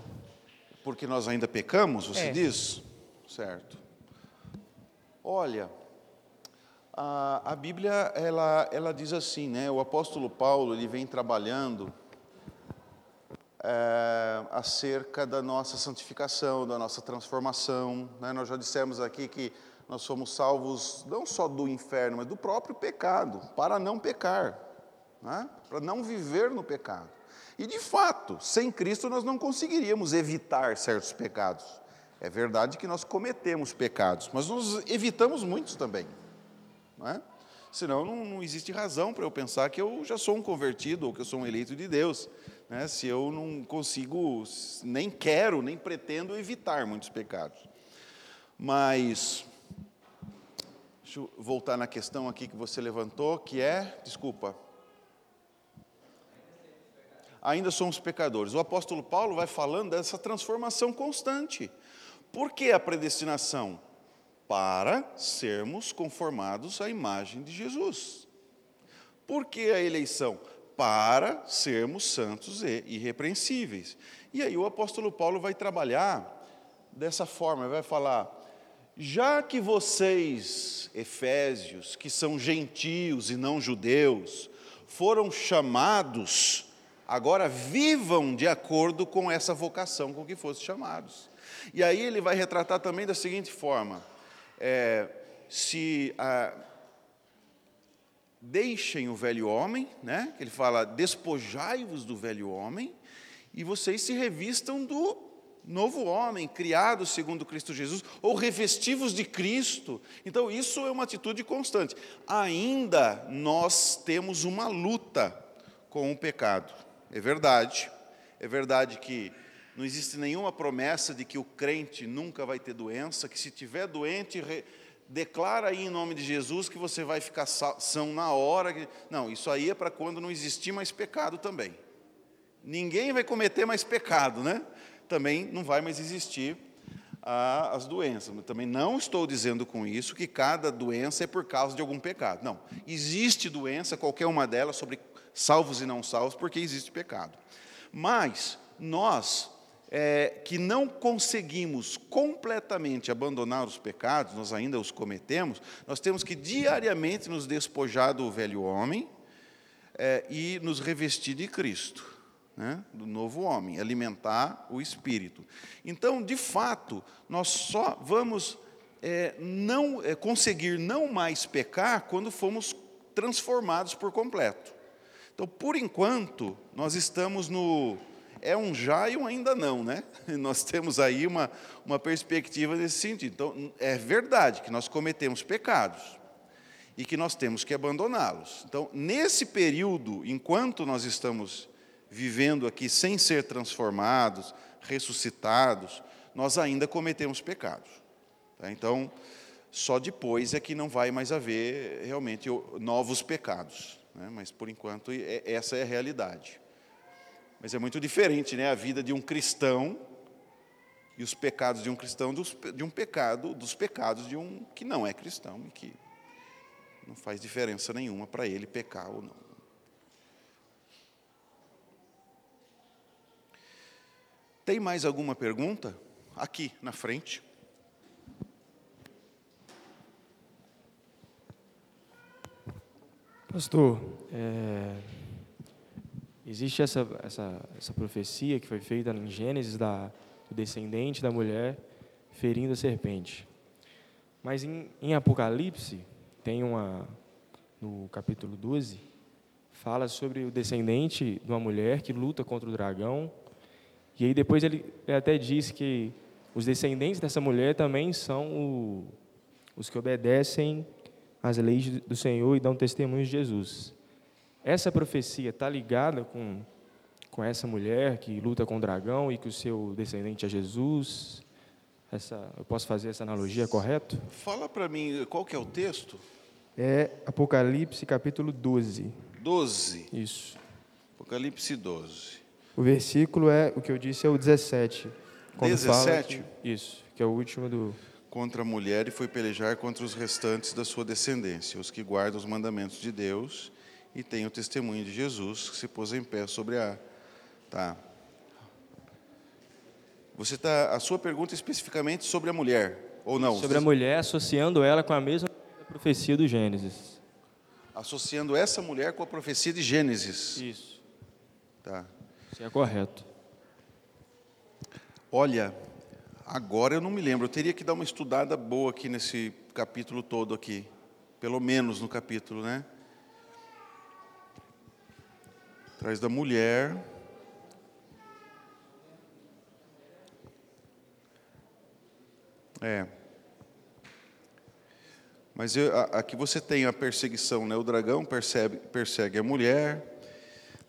Porque 0.82 1.06
nós 1.06 1.28
ainda 1.28 1.46
pecamos, 1.46 2.06
você 2.08 2.26
É. 2.26 2.30
diz? 2.30 2.82
Certo. 3.28 3.78
Olha, 5.22 5.70
a, 6.92 7.52
a 7.52 7.54
Bíblia, 7.54 7.92
ela, 8.14 8.68
ela 8.72 8.92
diz 8.92 9.12
assim, 9.12 9.48
né? 9.48 9.70
O 9.70 9.78
apóstolo 9.78 10.30
Paulo, 10.30 10.74
ele 10.74 10.88
vem 10.88 11.06
trabalhando 11.06 11.92
é, 13.62 14.44
acerca 14.50 15.26
da 15.26 15.42
nossa 15.42 15.76
santificação, 15.76 16.66
da 16.66 16.78
nossa 16.78 17.00
transformação. 17.00 18.08
Né? 18.20 18.32
Nós 18.32 18.48
já 18.48 18.56
dissemos 18.56 19.00
aqui 19.00 19.28
que 19.28 19.52
nós 19.88 20.02
somos 20.02 20.34
salvos 20.34 21.04
não 21.08 21.24
só 21.24 21.48
do 21.48 21.66
inferno, 21.66 22.18
mas 22.18 22.26
do 22.26 22.36
próprio 22.36 22.74
pecado, 22.74 23.40
para 23.56 23.78
não 23.78 23.98
pecar, 23.98 24.58
né? 25.22 25.48
para 25.68 25.80
não 25.80 26.04
viver 26.04 26.50
no 26.50 26.62
pecado. 26.62 27.08
E 27.58 27.66
de 27.66 27.78
fato, 27.78 28.38
sem 28.40 28.70
Cristo 28.70 29.08
nós 29.08 29.24
não 29.24 29.36
conseguiríamos 29.36 30.12
evitar 30.12 30.76
certos 30.76 31.12
pecados. 31.12 31.64
É 32.20 32.28
verdade 32.28 32.78
que 32.78 32.86
nós 32.86 33.04
cometemos 33.04 33.72
pecados, 33.72 34.30
mas 34.32 34.48
nós 34.48 34.82
evitamos 34.86 35.42
muitos 35.42 35.74
também. 35.74 36.06
Não 36.96 37.08
é? 37.08 37.22
Senão 37.70 38.04
não, 38.04 38.24
não 38.24 38.42
existe 38.42 38.72
razão 38.72 39.12
para 39.12 39.24
eu 39.24 39.30
pensar 39.30 39.68
que 39.70 39.80
eu 39.80 40.02
já 40.04 40.16
sou 40.16 40.36
um 40.36 40.42
convertido 40.42 41.06
ou 41.06 41.12
que 41.12 41.20
eu 41.20 41.24
sou 41.24 41.40
um 41.40 41.46
eleito 41.46 41.76
de 41.76 41.86
Deus 41.86 42.28
né, 42.68 42.86
se 42.86 43.06
eu 43.06 43.32
não 43.32 43.64
consigo, 43.64 44.44
nem 44.84 45.10
quero, 45.10 45.62
nem 45.62 45.76
pretendo 45.76 46.36
evitar 46.38 46.86
muitos 46.86 47.08
pecados. 47.08 47.58
Mas, 48.58 49.46
deixa 51.02 51.20
eu 51.20 51.30
voltar 51.38 51.76
na 51.76 51.86
questão 51.86 52.28
aqui 52.28 52.46
que 52.46 52.56
você 52.56 52.80
levantou, 52.80 53.38
que 53.38 53.60
é, 53.60 53.98
desculpa, 54.04 54.54
ainda 57.40 57.70
somos 57.70 57.98
pecadores. 57.98 58.52
O 58.52 58.58
apóstolo 58.58 59.02
Paulo 59.02 59.34
vai 59.34 59.46
falando 59.46 59.90
dessa 59.90 60.18
transformação 60.18 60.92
constante. 60.92 61.70
Por 62.30 62.52
que 62.52 62.70
a 62.72 62.80
predestinação? 62.80 63.80
Para 64.46 65.12
sermos 65.14 65.92
conformados 65.92 66.80
à 66.80 66.88
imagem 66.88 67.42
de 67.42 67.52
Jesus. 67.52 68.26
Por 69.26 69.44
que 69.44 69.70
a 69.70 69.80
eleição? 69.80 70.40
Para 70.78 71.42
sermos 71.44 72.04
santos 72.04 72.62
e 72.62 72.84
irrepreensíveis. 72.86 73.96
E 74.32 74.40
aí 74.40 74.56
o 74.56 74.64
apóstolo 74.64 75.10
Paulo 75.10 75.40
vai 75.40 75.52
trabalhar 75.52 76.46
dessa 76.92 77.26
forma, 77.26 77.68
vai 77.68 77.82
falar: 77.82 78.32
já 78.96 79.42
que 79.42 79.60
vocês, 79.60 80.88
efésios, 80.94 81.96
que 81.96 82.08
são 82.08 82.38
gentios 82.38 83.28
e 83.28 83.36
não 83.36 83.60
judeus, 83.60 84.48
foram 84.86 85.32
chamados, 85.32 86.66
agora 87.08 87.48
vivam 87.48 88.36
de 88.36 88.46
acordo 88.46 89.04
com 89.04 89.28
essa 89.28 89.52
vocação 89.52 90.12
com 90.12 90.24
que 90.24 90.36
fossem 90.36 90.64
chamados. 90.64 91.28
E 91.74 91.82
aí 91.82 92.00
ele 92.00 92.20
vai 92.20 92.36
retratar 92.36 92.78
também 92.78 93.04
da 93.04 93.14
seguinte 93.14 93.50
forma: 93.50 94.00
é, 94.60 95.08
se 95.48 96.14
a, 96.16 96.52
deixem 98.40 99.08
o 99.08 99.14
velho 99.14 99.48
homem, 99.48 99.88
né? 100.02 100.34
Ele 100.38 100.50
fala: 100.50 100.84
despojai-vos 100.84 102.04
do 102.04 102.16
velho 102.16 102.50
homem 102.50 102.94
e 103.52 103.64
vocês 103.64 104.02
se 104.02 104.12
revistam 104.12 104.84
do 104.84 105.28
novo 105.64 106.04
homem, 106.04 106.48
criado 106.48 107.04
segundo 107.04 107.44
Cristo 107.44 107.74
Jesus, 107.74 108.02
ou 108.22 108.34
revestivos 108.34 109.12
de 109.12 109.24
Cristo. 109.24 110.00
Então, 110.24 110.50
isso 110.50 110.80
é 110.80 110.90
uma 110.90 111.04
atitude 111.04 111.44
constante. 111.44 111.94
Ainda 112.26 113.26
nós 113.28 113.96
temos 113.96 114.44
uma 114.44 114.66
luta 114.66 115.36
com 115.90 116.10
o 116.10 116.16
pecado. 116.16 116.72
É 117.10 117.20
verdade. 117.20 117.90
É 118.40 118.48
verdade 118.48 118.98
que 118.98 119.30
não 119.76 119.84
existe 119.84 120.16
nenhuma 120.16 120.50
promessa 120.50 121.14
de 121.14 121.24
que 121.24 121.38
o 121.38 121.44
crente 121.44 122.06
nunca 122.06 122.46
vai 122.46 122.58
ter 122.58 122.72
doença, 122.72 123.28
que 123.28 123.38
se 123.38 123.50
tiver 123.50 123.86
doente, 123.86 124.42
declara 125.08 125.68
aí 125.68 125.86
em 125.86 125.88
nome 125.88 126.14
de 126.14 126.22
Jesus 126.22 126.68
que 126.68 126.78
você 126.78 127.02
vai 127.02 127.20
ficar 127.20 127.46
são 127.46 128.12
na 128.12 128.30
hora. 128.32 128.72
Que... 128.72 128.88
Não, 129.10 129.30
isso 129.30 129.50
aí 129.50 129.70
é 129.70 129.74
para 129.74 129.90
quando 129.90 130.20
não 130.20 130.30
existir 130.30 130.72
mais 130.72 130.92
pecado 130.92 131.38
também. 131.38 131.74
Ninguém 132.62 133.12
vai 133.12 133.24
cometer 133.24 133.64
mais 133.64 133.82
pecado, 133.82 134.42
né? 134.42 134.62
Também 135.08 135.46
não 135.46 135.64
vai 135.64 135.80
mais 135.80 135.98
existir 135.98 136.56
ah, 137.22 137.70
as 137.74 137.86
doenças. 137.86 138.34
Também 138.44 138.66
não 138.66 138.98
estou 138.98 139.26
dizendo 139.26 139.64
com 139.64 139.86
isso 139.86 140.14
que 140.14 140.26
cada 140.26 140.70
doença 140.70 141.24
é 141.24 141.26
por 141.26 141.44
causa 141.44 141.74
de 141.74 141.80
algum 141.80 141.98
pecado. 141.98 142.44
Não, 142.44 142.60
existe 142.86 143.48
doença, 143.48 143.96
qualquer 143.96 144.26
uma 144.26 144.46
delas, 144.46 144.76
sobre 144.76 145.00
salvos 145.32 145.80
e 145.80 145.86
não 145.86 146.02
salvos, 146.02 146.34
porque 146.34 146.60
existe 146.60 146.92
pecado. 146.92 147.38
Mas 147.92 148.58
nós 148.78 149.50
é, 149.90 150.40
que 150.44 150.58
não 150.58 150.86
conseguimos 150.86 151.96
completamente 151.96 153.10
abandonar 153.10 153.66
os 153.66 153.78
pecados, 153.78 154.34
nós 154.34 154.52
ainda 154.52 154.78
os 154.78 154.90
cometemos, 154.90 155.62
nós 155.86 156.00
temos 156.00 156.22
que 156.22 156.34
diariamente 156.34 157.28
nos 157.28 157.46
despojar 157.46 158.12
do 158.12 158.30
velho 158.30 158.62
homem 158.62 159.08
é, 159.96 160.24
e 160.28 160.60
nos 160.62 160.78
revestir 160.80 161.34
de 161.34 161.48
Cristo, 161.48 162.06
né, 162.56 162.84
do 162.92 163.06
novo 163.06 163.42
homem, 163.42 163.80
alimentar 163.80 164.66
o 164.70 164.80
espírito. 164.80 165.44
Então, 165.84 166.22
de 166.22 166.36
fato, 166.36 167.02
nós 167.28 167.48
só 167.48 167.98
vamos 168.02 168.58
é, 169.00 169.34
não 169.38 170.02
é, 170.02 170.14
conseguir 170.14 170.78
não 170.78 171.10
mais 171.10 171.46
pecar 171.46 172.02
quando 172.02 172.30
fomos 172.30 172.74
transformados 173.14 173.94
por 173.94 174.12
completo. 174.12 174.74
Então, 175.34 175.46
por 175.46 175.76
enquanto, 175.76 176.56
nós 176.74 176.94
estamos 176.94 177.48
no 177.48 177.96
é 178.42 178.56
um 178.56 178.74
já 178.74 179.08
e 179.08 179.16
um 179.16 179.26
ainda 179.26 179.54
não, 179.54 179.82
né? 179.82 180.02
Nós 180.38 180.64
temos 180.64 180.98
aí 180.98 181.26
uma, 181.26 181.50
uma 181.84 181.98
perspectiva 181.98 182.76
nesse 182.76 182.98
sentido. 182.98 183.32
Então, 183.32 183.72
é 183.78 183.96
verdade 183.96 184.62
que 184.62 184.70
nós 184.70 184.88
cometemos 184.88 185.42
pecados 185.42 186.18
e 186.96 187.04
que 187.04 187.16
nós 187.16 187.34
temos 187.34 187.64
que 187.64 187.72
abandoná-los. 187.72 188.64
Então, 188.68 188.90
nesse 188.92 189.46
período, 189.46 190.24
enquanto 190.24 190.84
nós 190.84 191.04
estamos 191.04 191.68
vivendo 192.10 192.66
aqui 192.66 192.88
sem 192.88 193.16
ser 193.18 193.44
transformados, 193.44 194.54
ressuscitados, 194.80 196.02
nós 196.34 196.58
ainda 196.58 196.88
cometemos 196.88 197.40
pecados. 197.40 197.90
Tá? 198.58 198.70
Então, 198.72 199.10
só 199.70 199.98
depois 199.98 200.54
é 200.54 200.60
que 200.60 200.74
não 200.74 200.88
vai 200.88 201.10
mais 201.10 201.30
haver 201.30 202.04
realmente 202.04 202.48
novos 202.80 203.22
pecados. 203.22 204.00
Né? 204.14 204.28
Mas, 204.30 204.50
por 204.50 204.68
enquanto, 204.68 205.12
essa 205.44 205.76
é 205.76 205.82
a 205.82 205.86
realidade. 205.86 206.60
Mas 207.60 207.74
é 207.74 207.78
muito 207.78 207.98
diferente 207.98 208.56
né? 208.56 208.70
a 208.70 208.74
vida 208.74 209.02
de 209.02 209.12
um 209.12 209.20
cristão 209.20 209.98
e 211.16 211.22
os 211.22 211.34
pecados 211.34 211.82
de 211.82 211.90
um 211.90 211.96
cristão 211.96 212.32
dos, 212.32 212.56
de 212.74 212.84
um 212.84 212.90
pecado, 212.90 213.54
dos 213.54 213.74
pecados 213.74 214.28
de 214.28 214.36
um 214.36 214.64
que 214.74 214.84
não 214.84 215.06
é 215.06 215.12
cristão 215.12 215.64
e 215.66 215.70
que 215.70 215.92
não 217.06 217.16
faz 217.16 217.40
diferença 217.40 217.92
nenhuma 217.92 218.26
para 218.26 218.46
ele 218.46 218.66
pecar 218.66 219.10
ou 219.10 219.22
não. 219.22 219.48
Tem 224.64 224.78
mais 224.78 225.04
alguma 225.04 225.34
pergunta? 225.34 225.98
Aqui 226.36 226.70
na 226.82 226.92
frente. 226.92 227.42
Pastor, 233.50 233.98
é, 234.30 235.00
existe 236.48 236.82
essa, 236.82 237.06
essa, 237.22 237.60
essa 237.76 237.92
profecia 237.92 238.58
que 238.58 238.66
foi 238.66 238.80
feita 238.80 239.10
em 239.10 239.28
Gênesis 239.28 239.76
da, 239.76 240.10
do 240.48 240.54
descendente 240.54 241.22
da 241.22 241.30
mulher 241.30 241.76
ferindo 242.30 242.72
a 242.72 242.76
serpente. 242.76 243.46
Mas 244.42 244.64
em, 244.64 244.88
em 245.02 245.14
Apocalipse, 245.14 246.00
tem 246.42 246.62
uma, 246.62 247.06
no 247.80 248.08
capítulo 248.10 248.56
12, 248.56 249.00
fala 249.72 250.08
sobre 250.08 250.44
o 250.44 250.50
descendente 250.50 251.40
de 251.44 251.50
uma 251.50 251.60
mulher 251.60 252.02
que 252.02 252.12
luta 252.12 252.44
contra 252.44 252.68
o 252.68 252.72
dragão 252.72 253.30
e 254.18 254.24
aí 254.24 254.34
depois 254.34 254.64
ele 254.64 254.84
até 255.06 255.38
diz 255.38 255.70
que 255.70 256.12
os 256.54 256.64
descendentes 256.64 257.20
dessa 257.20 257.40
mulher 257.40 257.74
também 257.74 258.12
são 258.12 258.48
o, 258.48 259.04
os 259.76 259.88
que 259.88 259.96
obedecem 259.96 260.84
às 261.40 261.56
leis 261.56 262.00
do 262.00 262.16
Senhor 262.16 262.56
e 262.56 262.60
dão 262.60 262.74
testemunho 262.74 263.24
de 263.24 263.30
Jesus. 263.30 263.94
Essa 264.68 264.92
profecia 264.92 265.48
está 265.48 265.66
ligada 265.66 266.24
com, 266.24 266.60
com 267.30 267.42
essa 267.42 267.66
mulher 267.66 268.18
que 268.18 268.38
luta 268.38 268.66
com 268.66 268.76
o 268.76 268.80
dragão 268.80 269.32
e 269.32 269.38
que 269.38 269.48
o 269.48 269.52
seu 269.52 269.94
descendente 269.96 270.44
é 270.44 270.48
Jesus? 270.50 271.42
Essa, 272.12 272.52
eu 272.54 272.66
posso 272.66 272.86
fazer 272.86 273.08
essa 273.08 273.22
analogia, 273.22 273.66
correto? 273.66 274.20
Fala 274.28 274.68
para 274.68 274.86
mim, 274.86 275.26
qual 275.30 275.42
que 275.42 275.56
é 275.56 275.58
o 275.58 275.64
texto? 275.64 276.20
É 276.76 277.12
Apocalipse 277.24 278.04
capítulo 278.04 278.52
12. 278.52 279.10
12? 279.40 280.04
Isso. 280.12 280.58
Apocalipse 281.14 281.74
12. 281.74 282.40
O 282.76 282.82
versículo 282.82 283.48
é, 283.48 283.72
o 283.74 283.80
que 283.80 283.90
eu 283.90 283.96
disse 283.96 284.26
é 284.26 284.28
o 284.28 284.36
17. 284.36 285.08
17? 285.58 286.44
Que, 286.62 286.68
isso, 286.68 287.02
que 287.16 287.22
é 287.22 287.26
o 287.26 287.30
último 287.30 287.70
do... 287.70 287.94
Contra 288.28 288.60
a 288.60 288.66
mulher 288.66 289.08
e 289.08 289.10
foi 289.10 289.28
pelejar 289.28 289.78
contra 289.78 290.04
os 290.04 290.12
restantes 290.12 290.74
da 290.74 290.84
sua 290.84 291.06
descendência, 291.06 291.80
os 291.80 291.90
que 291.90 292.02
guardam 292.02 292.38
os 292.38 292.44
mandamentos 292.44 292.98
de 292.98 293.10
Deus 293.10 293.72
e 294.18 294.22
têm 294.24 294.44
o 294.44 294.50
testemunho 294.50 295.04
de 295.04 295.12
Jesus, 295.12 295.70
que 295.70 295.76
se 295.76 295.86
pôs 295.86 296.12
em 296.12 296.24
pé 296.24 296.44
sobre 296.48 296.76
a... 296.76 296.98
Tá. 297.70 297.96
Você 300.36 300.58
tá, 300.58 300.92
a 300.92 300.98
sua 300.98 301.20
pergunta 301.20 301.52
é 301.52 301.54
especificamente 301.54 302.24
sobre 302.24 302.50
a 302.50 302.52
mulher, 302.52 303.20
ou 303.24 303.38
não? 303.38 303.56
Sobre 303.56 303.78
a 303.78 303.80
mulher, 303.80 304.18
associando 304.18 304.82
ela 304.82 305.04
com 305.04 305.12
a 305.12 305.20
mesma 305.20 305.48
profecia 305.86 306.36
do 306.36 306.48
Gênesis. 306.48 307.20
Associando 307.94 308.56
essa 308.56 308.82
mulher 308.82 309.12
com 309.12 309.22
a 309.22 309.26
profecia 309.26 309.72
de 309.72 309.82
Gênesis. 309.82 310.56
Isso. 310.56 311.00
Tá. 311.84 312.04
Isso 312.52 312.64
é 312.64 312.68
correto. 312.68 313.24
Olha, 315.30 315.72
agora 316.44 316.96
eu 316.96 317.00
não 317.00 317.10
me 317.10 317.20
lembro, 317.20 317.44
eu 317.44 317.48
teria 317.48 317.72
que 317.72 317.84
dar 317.84 317.92
uma 317.92 318.02
estudada 318.02 318.56
boa 318.56 318.90
aqui 318.90 319.08
nesse 319.08 319.54
capítulo 319.72 320.24
todo 320.24 320.54
aqui, 320.54 320.84
pelo 321.38 321.60
menos 321.60 322.00
no 322.00 322.08
capítulo, 322.08 322.64
né? 322.64 322.84
Atrás 325.98 326.20
da 326.20 326.28
mulher. 326.28 326.96
É. 332.80 333.04
Mas 335.52 335.74
eu, 335.74 335.90
aqui 336.12 336.36
você 336.36 336.60
tem 336.60 336.86
a 336.86 336.92
perseguição, 336.92 337.66
né? 337.66 337.74
O 337.74 337.82
dragão 337.82 338.24
persegue, 338.24 338.76
persegue 338.76 339.38
a 339.38 339.42
mulher, 339.42 340.20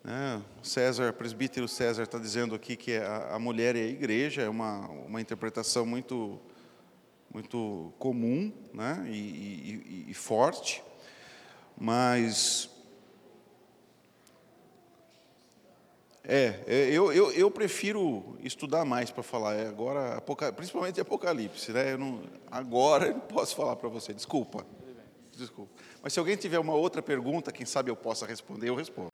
né? 0.03 0.43
César, 0.61 1.11
presbítero 1.13 1.67
César 1.67 2.03
está 2.03 2.19
dizendo 2.19 2.53
aqui 2.53 2.75
que 2.75 2.95
a, 2.97 3.33
a, 3.33 3.39
mulher 3.39 3.75
é 3.75 3.79
a 3.79 3.87
igreja, 3.87 4.43
é 4.43 4.49
uma, 4.49 4.87
uma 4.89 5.19
interpretação 5.19 5.87
muito, 5.87 6.39
muito 7.33 7.91
comum 7.97 8.53
né? 8.71 9.07
e, 9.09 9.17
e, 9.17 10.05
e 10.09 10.13
forte, 10.13 10.83
mas 11.75 12.68
é, 16.31 16.89
eu, 16.91 17.11
eu, 17.11 17.31
eu 17.31 17.49
prefiro 17.49 18.37
estudar 18.43 18.85
mais 18.85 19.09
para 19.09 19.23
falar, 19.23 19.55
é, 19.55 19.67
agora, 19.67 20.21
principalmente 20.55 21.01
Apocalipse, 21.01 21.71
né? 21.71 21.93
Eu 21.93 21.97
não, 21.97 22.21
agora 22.51 23.07
eu 23.07 23.13
não 23.13 23.21
posso 23.21 23.55
falar 23.55 23.75
para 23.75 23.89
você, 23.89 24.13
desculpa. 24.13 24.65
Desculpa. 25.35 25.71
Mas 26.03 26.13
se 26.13 26.19
alguém 26.19 26.35
tiver 26.35 26.59
uma 26.59 26.73
outra 26.73 27.01
pergunta, 27.01 27.51
quem 27.51 27.65
sabe 27.65 27.89
eu 27.89 27.95
possa 27.95 28.25
responder, 28.25 28.69
eu 28.69 28.75
respondo. 28.75 29.09